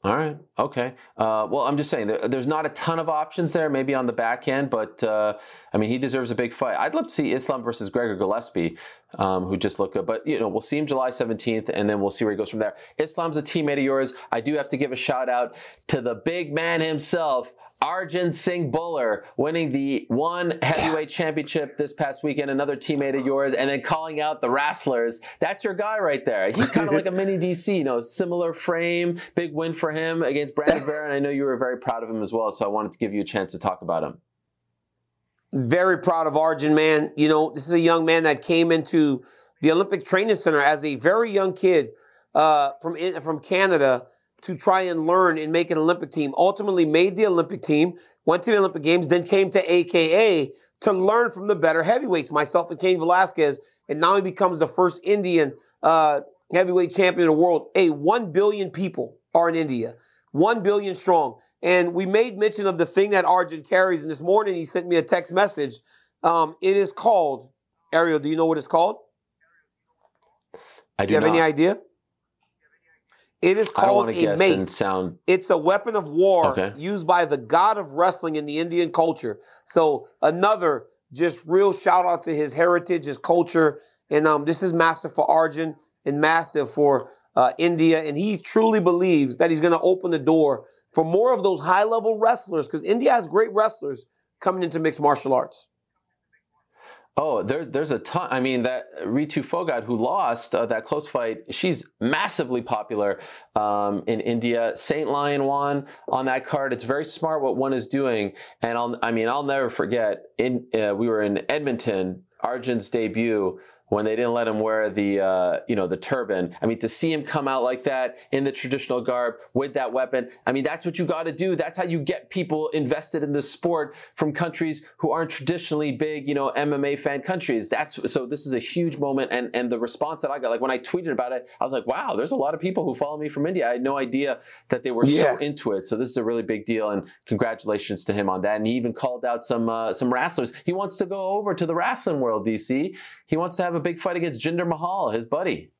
All 0.03 0.17
right. 0.17 0.37
Okay. 0.59 0.95
Uh, 1.17 1.47
well, 1.49 1.61
I'm 1.61 1.77
just 1.77 1.89
saying 1.89 2.07
there, 2.07 2.27
there's 2.27 2.47
not 2.47 2.65
a 2.65 2.69
ton 2.69 2.99
of 2.99 3.07
options 3.07 3.53
there, 3.53 3.69
maybe 3.69 3.93
on 3.93 4.05
the 4.05 4.11
back 4.11 4.49
end, 4.49 4.69
but 4.69 5.01
uh, 5.01 5.35
I 5.71 5.77
mean, 5.77 5.89
he 5.89 5.97
deserves 5.97 6.29
a 6.29 6.35
big 6.35 6.53
fight. 6.53 6.75
I'd 6.75 6.93
love 6.93 7.07
to 7.07 7.13
see 7.13 7.31
Islam 7.31 7.63
versus 7.63 7.89
Gregor 7.89 8.17
Gillespie, 8.17 8.77
um, 9.17 9.45
who 9.45 9.55
just 9.55 9.79
looked 9.79 9.93
good. 9.93 10.05
But 10.05 10.27
you 10.27 10.41
know, 10.41 10.49
we'll 10.49 10.59
see 10.59 10.77
him 10.77 10.87
July 10.87 11.09
17th, 11.09 11.69
and 11.73 11.89
then 11.89 12.01
we'll 12.01 12.09
see 12.09 12.25
where 12.25 12.33
he 12.33 12.37
goes 12.37 12.49
from 12.49 12.59
there. 12.59 12.75
Islam's 12.97 13.37
a 13.37 13.41
teammate 13.41 13.77
of 13.77 13.83
yours. 13.85 14.11
I 14.29 14.41
do 14.41 14.55
have 14.55 14.67
to 14.69 14.77
give 14.77 14.91
a 14.91 14.97
shout 14.97 15.29
out 15.29 15.55
to 15.87 16.01
the 16.01 16.15
big 16.15 16.53
man 16.53 16.81
himself. 16.81 17.53
Arjan 17.84 18.31
Singh 18.34 18.71
Bhullar 18.71 19.23
winning 19.36 19.71
the 19.73 20.05
one 20.07 20.57
heavyweight 20.61 21.01
Yes. 21.03 21.11
championship 21.11 21.77
this 21.77 21.91
past 21.91 22.23
weekend, 22.23 22.49
another 22.49 22.77
teammate 22.77 23.19
of 23.19 23.25
yours, 23.25 23.53
and 23.53 23.69
then 23.69 23.81
calling 23.81 24.21
out 24.21 24.39
the 24.39 24.49
wrestlers. 24.49 25.19
That's 25.41 25.65
your 25.65 25.73
guy 25.73 25.99
right 25.99 26.25
there. 26.25 26.49
He's 26.55 26.71
kind 26.71 26.88
of 26.88 26.93
like 26.93 27.05
a 27.07 27.11
mini 27.19 27.38
DC, 27.38 27.75
you 27.77 27.84
know, 27.84 27.99
similar 27.99 28.53
frame, 28.53 29.19
big 29.36 29.57
win 29.57 29.73
for 29.73 29.91
him 29.91 30.23
against 30.23 30.55
Brandon 30.55 30.86
Vera, 30.86 31.03
and 31.03 31.13
I 31.13 31.19
know 31.19 31.29
you 31.29 31.43
were 31.43 31.57
very 31.57 31.77
proud 31.77 32.03
of 32.03 32.09
him 32.09 32.21
as 32.21 32.31
well, 32.31 32.51
so 32.53 32.63
I 32.63 32.69
wanted 32.69 32.93
to 32.93 32.97
give 32.97 33.13
you 33.13 33.19
a 33.21 33.25
chance 33.25 33.51
to 33.51 33.59
talk 33.59 33.81
about 33.81 34.03
him. 34.03 34.19
Very 35.51 35.97
proud 35.99 36.25
of 36.25 36.38
Arjun, 36.38 36.73
man. 36.73 37.11
You 37.17 37.27
know, 37.27 37.51
this 37.53 37.67
is 37.67 37.73
a 37.73 37.79
young 37.79 38.05
man 38.05 38.23
that 38.23 38.41
came 38.41 38.71
into 38.71 39.23
the 39.61 39.71
Olympic 39.71 40.05
Training 40.05 40.36
Center 40.38 40.59
as 40.61 40.84
a 40.84 40.95
very 40.95 41.31
young 41.31 41.53
kid 41.53 41.89
uh, 42.34 42.71
from 42.81 42.95
from 43.21 43.39
Canada 43.39 44.07
to 44.43 44.55
try 44.55 44.81
and 44.81 45.07
learn 45.07 45.37
and 45.37 45.51
make 45.51 45.71
an 45.71 45.77
Olympic 45.77 46.11
team. 46.11 46.33
Ultimately, 46.37 46.85
made 46.85 47.15
the 47.15 47.25
Olympic 47.25 47.61
team, 47.61 47.93
went 48.25 48.43
to 48.43 48.51
the 48.51 48.57
Olympic 48.57 48.83
Games, 48.83 49.07
then 49.07 49.23
came 49.23 49.49
to 49.51 49.73
AKA 49.73 50.51
to 50.81 50.91
learn 50.91 51.31
from 51.31 51.47
the 51.47 51.55
better 51.55 51.81
heavyweights, 51.81 52.29
myself 52.29 52.69
and 52.69 52.79
Cain 52.79 52.99
Velasquez, 52.99 53.57
and 53.89 53.99
now 53.99 54.15
he 54.15 54.21
becomes 54.21 54.59
the 54.59 54.67
first 54.67 54.99
Indian 55.03 55.53
uh, 55.81 56.21
heavyweight 56.53 56.91
champion 56.91 57.27
of 57.29 57.35
the 57.35 57.41
world. 57.41 57.67
Hey, 57.73 57.89
one 57.89 58.31
billion 58.31 58.69
people 58.69 59.17
are 59.33 59.49
in 59.49 59.55
India, 59.55 59.95
one 60.31 60.61
billion 60.61 60.95
strong. 60.95 61.39
And 61.61 61.93
we 61.93 62.05
made 62.05 62.37
mention 62.37 62.67
of 62.67 62.77
the 62.77 62.85
thing 62.85 63.11
that 63.11 63.23
Arjan 63.23 63.67
carries. 63.67 64.01
And 64.01 64.11
this 64.11 64.21
morning 64.21 64.55
he 64.55 64.65
sent 64.65 64.85
me 64.85 64.97
a 64.97 65.01
text 65.01 65.31
message. 65.31 65.79
Um, 66.21 66.55
it 66.61 66.75
is 66.75 66.91
called, 66.91 67.49
Ariel, 67.93 68.19
do 68.19 68.27
you 68.27 68.35
know 68.35 68.45
what 68.45 68.57
it's 68.57 68.67
called? 68.67 68.97
I 70.99 71.05
Do 71.05 71.07
do 71.07 71.13
you 71.13 71.15
have 71.15 71.23
not. 71.23 71.29
any 71.33 71.41
idea? 71.41 71.77
It 73.43 73.57
is 73.57 73.69
called 73.69 74.09
a 74.09 74.37
mace. 74.37 74.73
sound. 74.73 75.17
It's 75.27 75.49
a 75.49 75.57
weapon 75.57 75.97
of 75.97 76.09
war 76.09 76.47
Okay. 76.57 76.71
used 76.77 77.05
by 77.05 77.25
the 77.25 77.37
god 77.37 77.77
of 77.77 77.91
wrestling 77.91 78.37
in 78.37 78.45
the 78.45 78.57
Indian 78.59 78.89
culture. 78.91 79.39
So 79.65 80.07
another 80.21 80.85
just 81.11 81.43
real 81.45 81.73
shout 81.73 82.05
out 82.05 82.23
to 82.23 82.35
his 82.35 82.53
heritage, 82.53 83.05
his 83.05 83.17
culture, 83.17 83.81
and 84.09 84.25
um, 84.27 84.45
this 84.45 84.63
is 84.63 84.71
massive 84.71 85.13
for 85.13 85.27
Arjan 85.27 85.75
and 86.05 86.21
massive 86.21 86.71
for 86.71 87.09
uh, 87.35 87.51
India. 87.57 88.01
And 88.01 88.17
he 88.17 88.37
truly 88.37 88.79
believes 88.79 89.37
that 89.37 89.49
he's 89.49 89.59
going 89.59 89.73
to 89.73 89.79
open 89.81 90.11
the 90.11 90.19
door 90.19 90.65
for 90.93 91.03
more 91.03 91.33
of 91.33 91.43
those 91.43 91.59
high 91.59 91.83
level 91.83 92.17
wrestlers 92.17 92.67
because 92.67 92.83
India 92.83 93.11
has 93.11 93.27
great 93.27 93.51
wrestlers 93.51 94.05
coming 94.39 94.63
into 94.63 94.79
mixed 94.79 95.01
martial 95.01 95.33
arts. 95.33 95.67
Oh, 97.16 97.43
there, 97.43 97.64
there's 97.64 97.91
a 97.91 97.99
ton. 97.99 98.28
I 98.32 98.39
mean, 98.39 98.64
that 98.64 98.86
Ritu 99.05 99.45
Phogat 99.45 99.84
who 99.84 99.95
lost 99.95 100.55
uh, 100.55 100.66
that 100.66 100.84
close 100.84 101.07
fight, 101.07 101.41
she's 101.51 101.88
massively 102.01 102.61
popular 102.61 103.20
um, 103.55 104.03
in 104.07 104.20
India. 104.20 104.72
Saint 104.76 105.07
Lion 105.09 105.43
won 105.43 105.86
on 106.09 106.26
that 106.26 106.47
card. 106.47 106.74
It's 106.74 106.84
very 106.84 107.05
smart 107.05 107.43
what 107.43 107.55
one 107.55 107.72
is 107.72 107.88
doing, 107.88 108.34
and 108.64 108.78
I'll, 108.78 108.97
I 109.03 109.11
mean, 109.11 109.30
I'll 109.30 109.43
never 109.43 109.70
forget. 109.70 110.24
In 110.39 110.66
uh, 110.74 110.95
we 110.95 111.07
were 111.07 111.22
in 111.22 111.43
Edmonton, 111.49 112.24
Arjan's 112.43 112.89
debut 112.89 113.59
when 113.89 114.05
they 114.05 114.15
didn't 114.15 114.34
let 114.34 114.47
him 114.47 114.59
wear 114.59 114.89
the 114.89 115.19
uh, 115.19 115.59
you 115.67 115.75
know 115.75 115.88
the 115.88 115.97
turban. 115.97 116.55
I 116.61 116.65
mean, 116.65 116.79
to 116.79 116.89
see 116.89 117.11
him 117.11 117.23
come 117.23 117.47
out 117.47 117.63
like 117.63 117.84
that 117.84 118.17
in 118.31 118.43
the 118.43 118.51
traditional 118.51 119.01
garb 119.01 119.36
with 119.53 119.73
that 119.75 119.91
weapon. 119.91 120.29
I 120.47 120.51
mean, 120.51 120.63
that's 120.63 120.86
what 120.86 120.97
you 120.97 121.05
got 121.05 121.23
to 121.23 121.31
do. 121.31 121.55
That's 121.55 121.77
how 121.77 121.84
you 121.84 121.99
get 121.99 122.29
people 122.29 122.69
invested 122.69 123.23
in 123.23 123.31
this 123.31 123.51
sport 123.51 123.95
from 124.15 124.34
countries 124.34 124.84
who 124.97 125.11
aren't 125.11 125.29
traditionally 125.29 125.91
big, 125.91 126.27
you 126.27 126.34
know, 126.34 126.51
MMA 126.55 126.99
fan 126.99 127.21
countries. 127.21 127.67
That's 127.69 128.11
so. 128.11 128.25
This 128.25 128.45
is 128.45 128.53
a 128.53 128.59
huge 128.59 128.97
moment, 128.97 129.31
and 129.31 129.49
and 129.53 129.71
the 129.71 129.79
response 129.79 130.21
that 130.21 130.31
I 130.31 130.39
got, 130.39 130.49
like 130.49 130.61
when 130.61 130.71
I 130.71 130.79
tweeted 130.79 131.11
about 131.11 131.31
it, 131.31 131.47
I 131.59 131.63
was 131.63 131.73
like, 131.73 131.86
wow, 131.86 132.15
there's 132.15 132.31
a 132.31 132.36
lot 132.36 132.53
of 132.53 132.59
people 132.59 132.84
who 132.86 132.95
follow 132.95 133.17
me 133.17 133.29
from 133.29 133.45
India. 133.45 133.67
I 133.69 133.73
had 133.73 133.84
no 133.84 133.97
idea 133.97 134.39
that 134.69 134.84
they 134.84 134.91
were 134.91 135.05
Yeah. 135.05 135.21
so 135.23 135.38
into 135.38 135.73
it. 135.73 135.86
So 135.86 135.95
this 135.97 136.09
is 136.09 136.17
a 136.17 136.23
really 136.23 136.41
big 136.43 136.65
deal, 136.65 136.89
and 136.89 137.07
congratulations 137.27 138.05
to 138.05 138.13
him 138.13 138.29
on 138.29 138.41
that. 138.41 138.55
And 138.57 138.65
he 138.65 138.73
even 138.73 138.93
called 138.93 139.25
out 139.25 139.45
some 139.45 139.69
uh, 139.69 139.93
some 139.93 140.11
wrestlers. 140.11 140.53
He 140.65 140.73
wants 140.73 140.97
to 140.97 141.05
go 141.05 141.21
over 141.38 141.53
to 141.53 141.65
the 141.65 141.75
wrestling 141.75 142.19
world, 142.19 142.47
DC. 142.47 142.95
He 143.34 143.38
wants 143.38 143.57
to 143.57 143.63
have 143.63 143.73
a 143.73 143.79
big 143.79 143.99
fight 143.99 144.15
against 144.15 144.39
Jinder 144.39 144.67
Mahal, 144.67 145.09
his 145.09 145.25
buddy. 145.25 145.71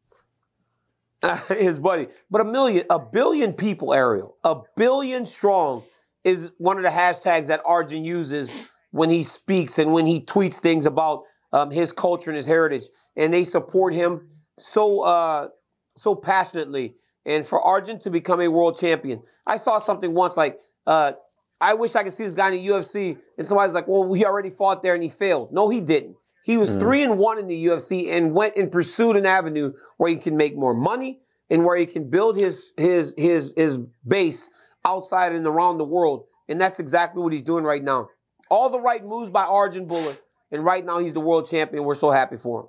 his 1.50 1.78
buddy. 1.78 2.08
But 2.32 2.42
a 2.42 2.46
million, 2.46 2.88
a 2.90 2.98
billion 2.98 3.54
people, 3.54 3.94
Ariel, 3.94 4.38
a 4.44 4.56
billion 4.76 5.28
strong 5.28 5.84
is 6.24 6.52
one 6.58 6.78
of 6.78 6.84
the 6.84 6.90
hashtags 6.90 7.46
that 7.50 7.64
Arjan 7.64 8.04
uses 8.04 8.52
when 8.90 9.12
he 9.12 9.22
speaks 9.22 9.78
and 9.78 9.94
when 9.94 10.08
he 10.08 10.20
tweets 10.20 10.58
things 10.58 10.88
about 10.88 11.26
um, 11.52 11.70
his 11.70 11.92
culture 11.92 12.32
and 12.32 12.38
his 12.38 12.48
heritage. 12.48 12.86
And 13.16 13.32
they 13.32 13.44
support 13.44 13.94
him 13.94 14.30
so 14.58 15.02
uh, 15.02 15.50
so 15.96 16.16
passionately. 16.16 16.96
And 17.24 17.46
for 17.46 17.62
Arjan 17.62 18.02
to 18.02 18.10
become 18.10 18.42
a 18.42 18.48
world 18.48 18.80
champion, 18.80 19.22
I 19.46 19.58
saw 19.58 19.78
something 19.78 20.16
once 20.16 20.38
like, 20.38 20.58
uh, 20.88 21.12
I 21.62 21.76
wish 21.76 21.94
I 21.94 22.02
could 22.02 22.14
see 22.14 22.24
this 22.24 22.34
guy 22.34 22.48
in 22.48 22.54
the 22.56 22.68
UFC. 22.68 23.16
And 23.38 23.48
somebody's 23.48 23.76
like, 23.76 23.88
well, 23.88 24.12
he 24.12 24.26
already 24.26 24.50
fought 24.50 24.82
there 24.82 24.96
and 24.96 25.04
he 25.04 25.10
failed. 25.10 25.54
No, 25.54 25.70
he 25.70 25.82
didn't. 25.82 26.16
He 26.44 26.58
was 26.58 26.72
three 26.72 27.04
and 27.04 27.18
one 27.18 27.40
in 27.40 27.48
the 27.48 27.66
UFC 27.66 28.12
and 28.12 28.34
went 28.34 28.58
and 28.58 28.70
pursued 28.72 29.16
an 29.16 29.26
avenue 29.26 29.72
where 29.98 30.10
he 30.10 30.18
can 30.18 30.36
make 30.36 30.58
more 30.58 30.74
money 30.74 31.22
and 31.50 31.64
where 31.64 31.78
he 31.78 31.86
can 31.86 32.10
build 32.10 32.36
his 32.36 32.74
his 32.78 33.14
his 33.18 33.54
his 33.56 33.80
base 34.06 34.50
outside 34.84 35.34
and 35.34 35.48
around 35.48 35.78
the 35.78 35.86
world. 35.86 36.26
And 36.50 36.60
that's 36.60 36.80
exactly 36.80 37.24
what 37.24 37.32
he's 37.32 37.44
doing 37.44 37.64
right 37.64 37.82
now. 37.82 38.10
All 38.50 38.70
the 38.70 38.82
right 38.82 39.04
moves 39.04 39.30
by 39.30 39.46
Arjan 39.46 39.88
Bhullar. 39.88 40.18
And 40.52 40.64
right 40.64 40.86
now 40.86 41.00
he's 41.00 41.14
the 41.14 41.22
world 41.22 41.48
champion. 41.50 41.84
We're 41.86 41.96
so 41.96 42.12
happy 42.12 42.38
for 42.38 42.62
him. 42.62 42.68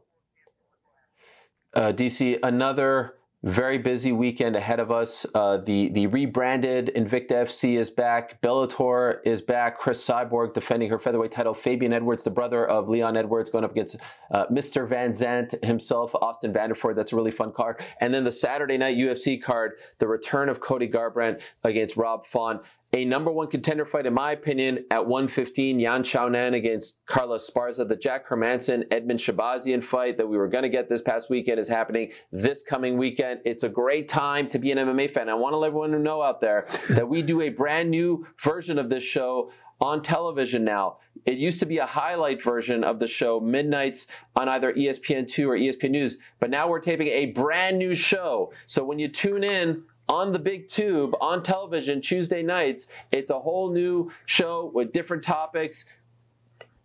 Uh, 1.75 1.93
DC, 1.93 2.39
another 2.43 3.15
very 3.45 3.77
busy 3.77 4.11
weekend 4.11 4.57
ahead 4.57 4.81
of 4.81 4.91
us. 4.91 5.27
Uh, 5.35 5.59
the 5.59 5.91
the 5.91 6.07
rebranded 6.07 6.91
Invicta 6.97 7.33
FC 7.33 7.79
is 7.79 7.91
back. 7.91 8.41
Bellator 8.41 9.19
is 9.25 9.43
back. 9.43 9.79
Cris 9.79 10.05
Cyborg 10.05 10.55
defending 10.55 10.89
her 10.89 10.99
featherweight 10.99 11.31
title. 11.31 11.53
Fabian 11.53 11.93
Edwards, 11.93 12.23
the 12.23 12.31
brother 12.31 12.67
of 12.67 12.89
Leon 12.89 13.19
Edwards, 13.19 13.51
going 13.51 13.63
up 13.63 13.73
against 13.73 13.97
uh, 14.31 14.47
Mr. 14.47 14.89
Van 14.89 15.13
Zant 15.13 15.63
himself, 15.63 16.15
Austin 16.15 16.55
Vanderford. 16.55 16.97
That's 16.97 17.13
a 17.13 17.17
really 17.17 17.31
fun 17.31 17.53
card. 17.53 17.83
And 18.01 18.15
then 18.15 18.25
the 18.25 18.33
Saturday 18.33 18.79
night 18.79 18.97
UFC 18.97 19.43
card, 19.43 19.73
the 19.99 20.09
return 20.09 20.49
of 20.49 20.61
Cody 20.61 20.89
Garbrandt 20.89 21.43
against 21.65 21.99
Rob 21.99 22.25
Font. 22.25 22.63
A 22.95 23.05
number 23.05 23.33
one 23.33 23.49
contender 23.49 23.85
fight, 23.85 24.07
in 24.07 24.15
my 24.15 24.31
opinion, 24.31 24.85
at 24.89 25.05
115, 25.05 25.81
Yan 25.81 26.05
Xiaonan 26.05 26.55
against 26.55 27.05
Carla 27.07 27.41
Esparza. 27.41 27.89
The 27.89 27.97
Jack 27.97 28.29
Hermansson 28.29 28.87
Edmen 28.87 29.19
Shahbazyan 29.19 29.83
fight 29.83 30.17
that 30.17 30.29
we 30.29 30.37
were 30.37 30.47
going 30.47 30.63
to 30.63 30.69
get 30.69 30.89
this 30.89 31.03
past 31.03 31.29
weekend 31.29 31.59
is 31.59 31.67
happening 31.67 32.13
this 32.31 32.63
coming 32.63 32.97
weekend. 32.97 33.41
It's 33.45 33.65
a 33.65 33.69
great 33.69 34.09
time 34.09 34.49
to 34.51 34.61
be 34.61 34.71
an 34.71 34.79
MMA 34.79 35.11
fan. 35.11 35.29
I 35.29 35.35
want 35.35 35.55
to 35.55 35.57
let 35.57 35.67
everyone 35.67 36.01
know 36.05 36.23
out 36.23 36.41
there 36.41 36.69
that 36.91 37.09
we 37.09 37.21
do 37.21 37.41
a 37.41 37.49
brand 37.49 37.91
new 37.91 38.29
version 38.41 38.79
of 38.79 38.89
this 38.91 39.03
show 39.03 39.51
on 39.81 40.01
television 40.01 40.63
now. 40.63 40.99
It 41.27 41.37
used 41.37 41.59
to 41.61 41.67
be 41.67 41.79
a 41.79 41.87
highlight 41.87 42.45
version 42.45 42.85
of 42.85 43.01
the 43.01 43.09
show, 43.09 43.41
midnights 43.41 44.07
on 44.37 44.49
either 44.49 44.71
E 44.71 44.87
ESPN2 44.87 45.49
or 45.49 45.59
ESPN 45.59 45.91
News, 45.91 46.19
but 46.39 46.49
now 46.49 46.69
we're 46.69 46.79
taping 46.79 47.09
a 47.09 47.27
brand 47.33 47.77
new 47.77 47.97
show. 47.97 48.53
So 48.67 48.85
when 48.85 49.01
you 49.01 49.09
tune 49.09 49.43
in 49.43 49.83
on 50.09 50.33
the 50.33 50.39
big 50.39 50.69
tube 50.69 51.15
on 51.21 51.43
television 51.43 52.01
Tuesday 52.03 52.43
nights, 52.43 52.89
it's 53.11 53.31
a 53.31 53.39
whole 53.41 53.73
new 53.73 54.11
show 54.27 54.71
with 54.75 54.93
different 54.93 55.23
topics, 55.23 55.87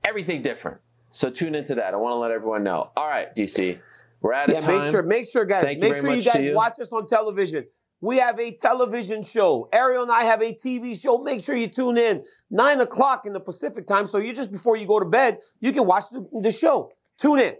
everything 0.03 0.41
different. 0.41 0.77
So 1.11 1.29
tune 1.29 1.55
into 1.55 1.75
that. 1.75 1.93
I 1.93 1.97
want 1.97 2.13
to 2.13 2.17
let 2.17 2.31
everyone 2.31 2.63
know. 2.63 2.91
All 2.95 3.07
right, 3.07 3.35
DC, 3.35 3.79
we're 4.21 4.33
out 4.33 4.49
of 4.49 4.55
Yeah, 4.55 4.61
time. 4.61 4.79
make 4.81 4.89
sure, 4.89 5.03
make 5.03 5.27
sure, 5.27 5.45
guys, 5.45 5.63
Thank 5.65 5.79
make 5.79 5.93
very 5.93 6.01
sure 6.01 6.13
you 6.13 6.23
guys 6.23 6.45
you. 6.45 6.55
watch 6.55 6.79
us 6.79 6.91
on 6.91 7.07
television. 7.07 7.65
We 8.01 8.17
have 8.19 8.39
a 8.39 8.55
television 8.55 9.23
show. 9.23 9.67
Ariel 9.73 10.03
and 10.03 10.11
I 10.11 10.23
have 10.23 10.41
a 10.41 10.53
TV 10.53 10.97
show. 10.99 11.17
Make 11.17 11.41
sure 11.41 11.55
you 11.57 11.67
tune 11.67 11.97
in 11.97 12.23
nine 12.49 12.79
o'clock 12.79 13.25
in 13.25 13.33
the 13.33 13.41
Pacific 13.41 13.87
time. 13.87 14.07
So 14.07 14.19
you 14.19 14.33
just 14.33 14.53
before 14.53 14.77
you 14.77 14.87
go 14.87 14.99
to 14.99 15.05
bed, 15.05 15.39
you 15.59 15.73
can 15.73 15.85
watch 15.85 16.05
the, 16.09 16.25
the 16.41 16.51
show. 16.51 16.93
Tune 17.17 17.39
in. 17.39 17.55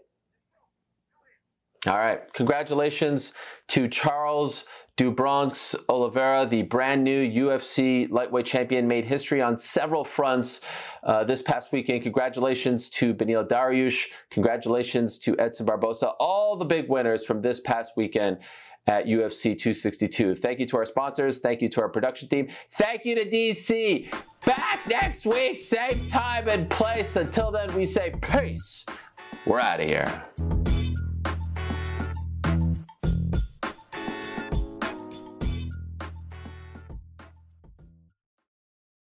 All 1.87 1.97
right. 1.97 2.21
Congratulations 2.33 3.33
to 3.69 3.87
Charles 3.89 4.65
do 4.99 5.09
Bronx 5.09 5.77
Oliveira, 5.87 6.45
the 6.45 6.63
brand 6.63 7.05
new 7.05 7.25
UFC 7.25 8.11
lightweight 8.11 8.45
champion, 8.45 8.85
made 8.85 9.05
history 9.05 9.41
on 9.41 9.55
several 9.55 10.03
fronts 10.03 10.59
uh, 11.05 11.23
this 11.23 11.41
past 11.41 11.71
weekend. 11.71 12.03
Congratulations 12.03 12.89
to 12.89 13.13
Beneil 13.13 13.47
Dariush. 13.47 14.07
Congratulations 14.29 15.17
to 15.19 15.39
Edson 15.39 15.65
Barbosa. 15.65 16.15
All 16.19 16.57
the 16.57 16.65
big 16.65 16.89
winners 16.89 17.23
from 17.23 17.41
this 17.41 17.61
past 17.61 17.93
weekend 17.95 18.39
at 18.87 19.05
UFC 19.05 19.57
262. 19.57 20.35
Thank 20.35 20.59
you 20.59 20.65
to 20.65 20.75
our 20.75 20.85
sponsors. 20.85 21.39
Thank 21.39 21.61
you 21.61 21.69
to 21.69 21.81
our 21.81 21.89
production 21.89 22.27
team. 22.27 22.49
Thank 22.71 23.05
you 23.05 23.15
to 23.15 23.23
DC. 23.25 24.13
Back 24.45 24.85
next 24.85 25.25
week, 25.25 25.61
same 25.61 26.05
time 26.07 26.49
and 26.49 26.69
place. 26.69 27.15
Until 27.15 27.51
then, 27.51 27.73
we 27.73 27.85
say 27.85 28.13
peace. 28.21 28.85
We're 29.45 29.61
out 29.61 29.79
of 29.79 29.87
here. 29.87 30.68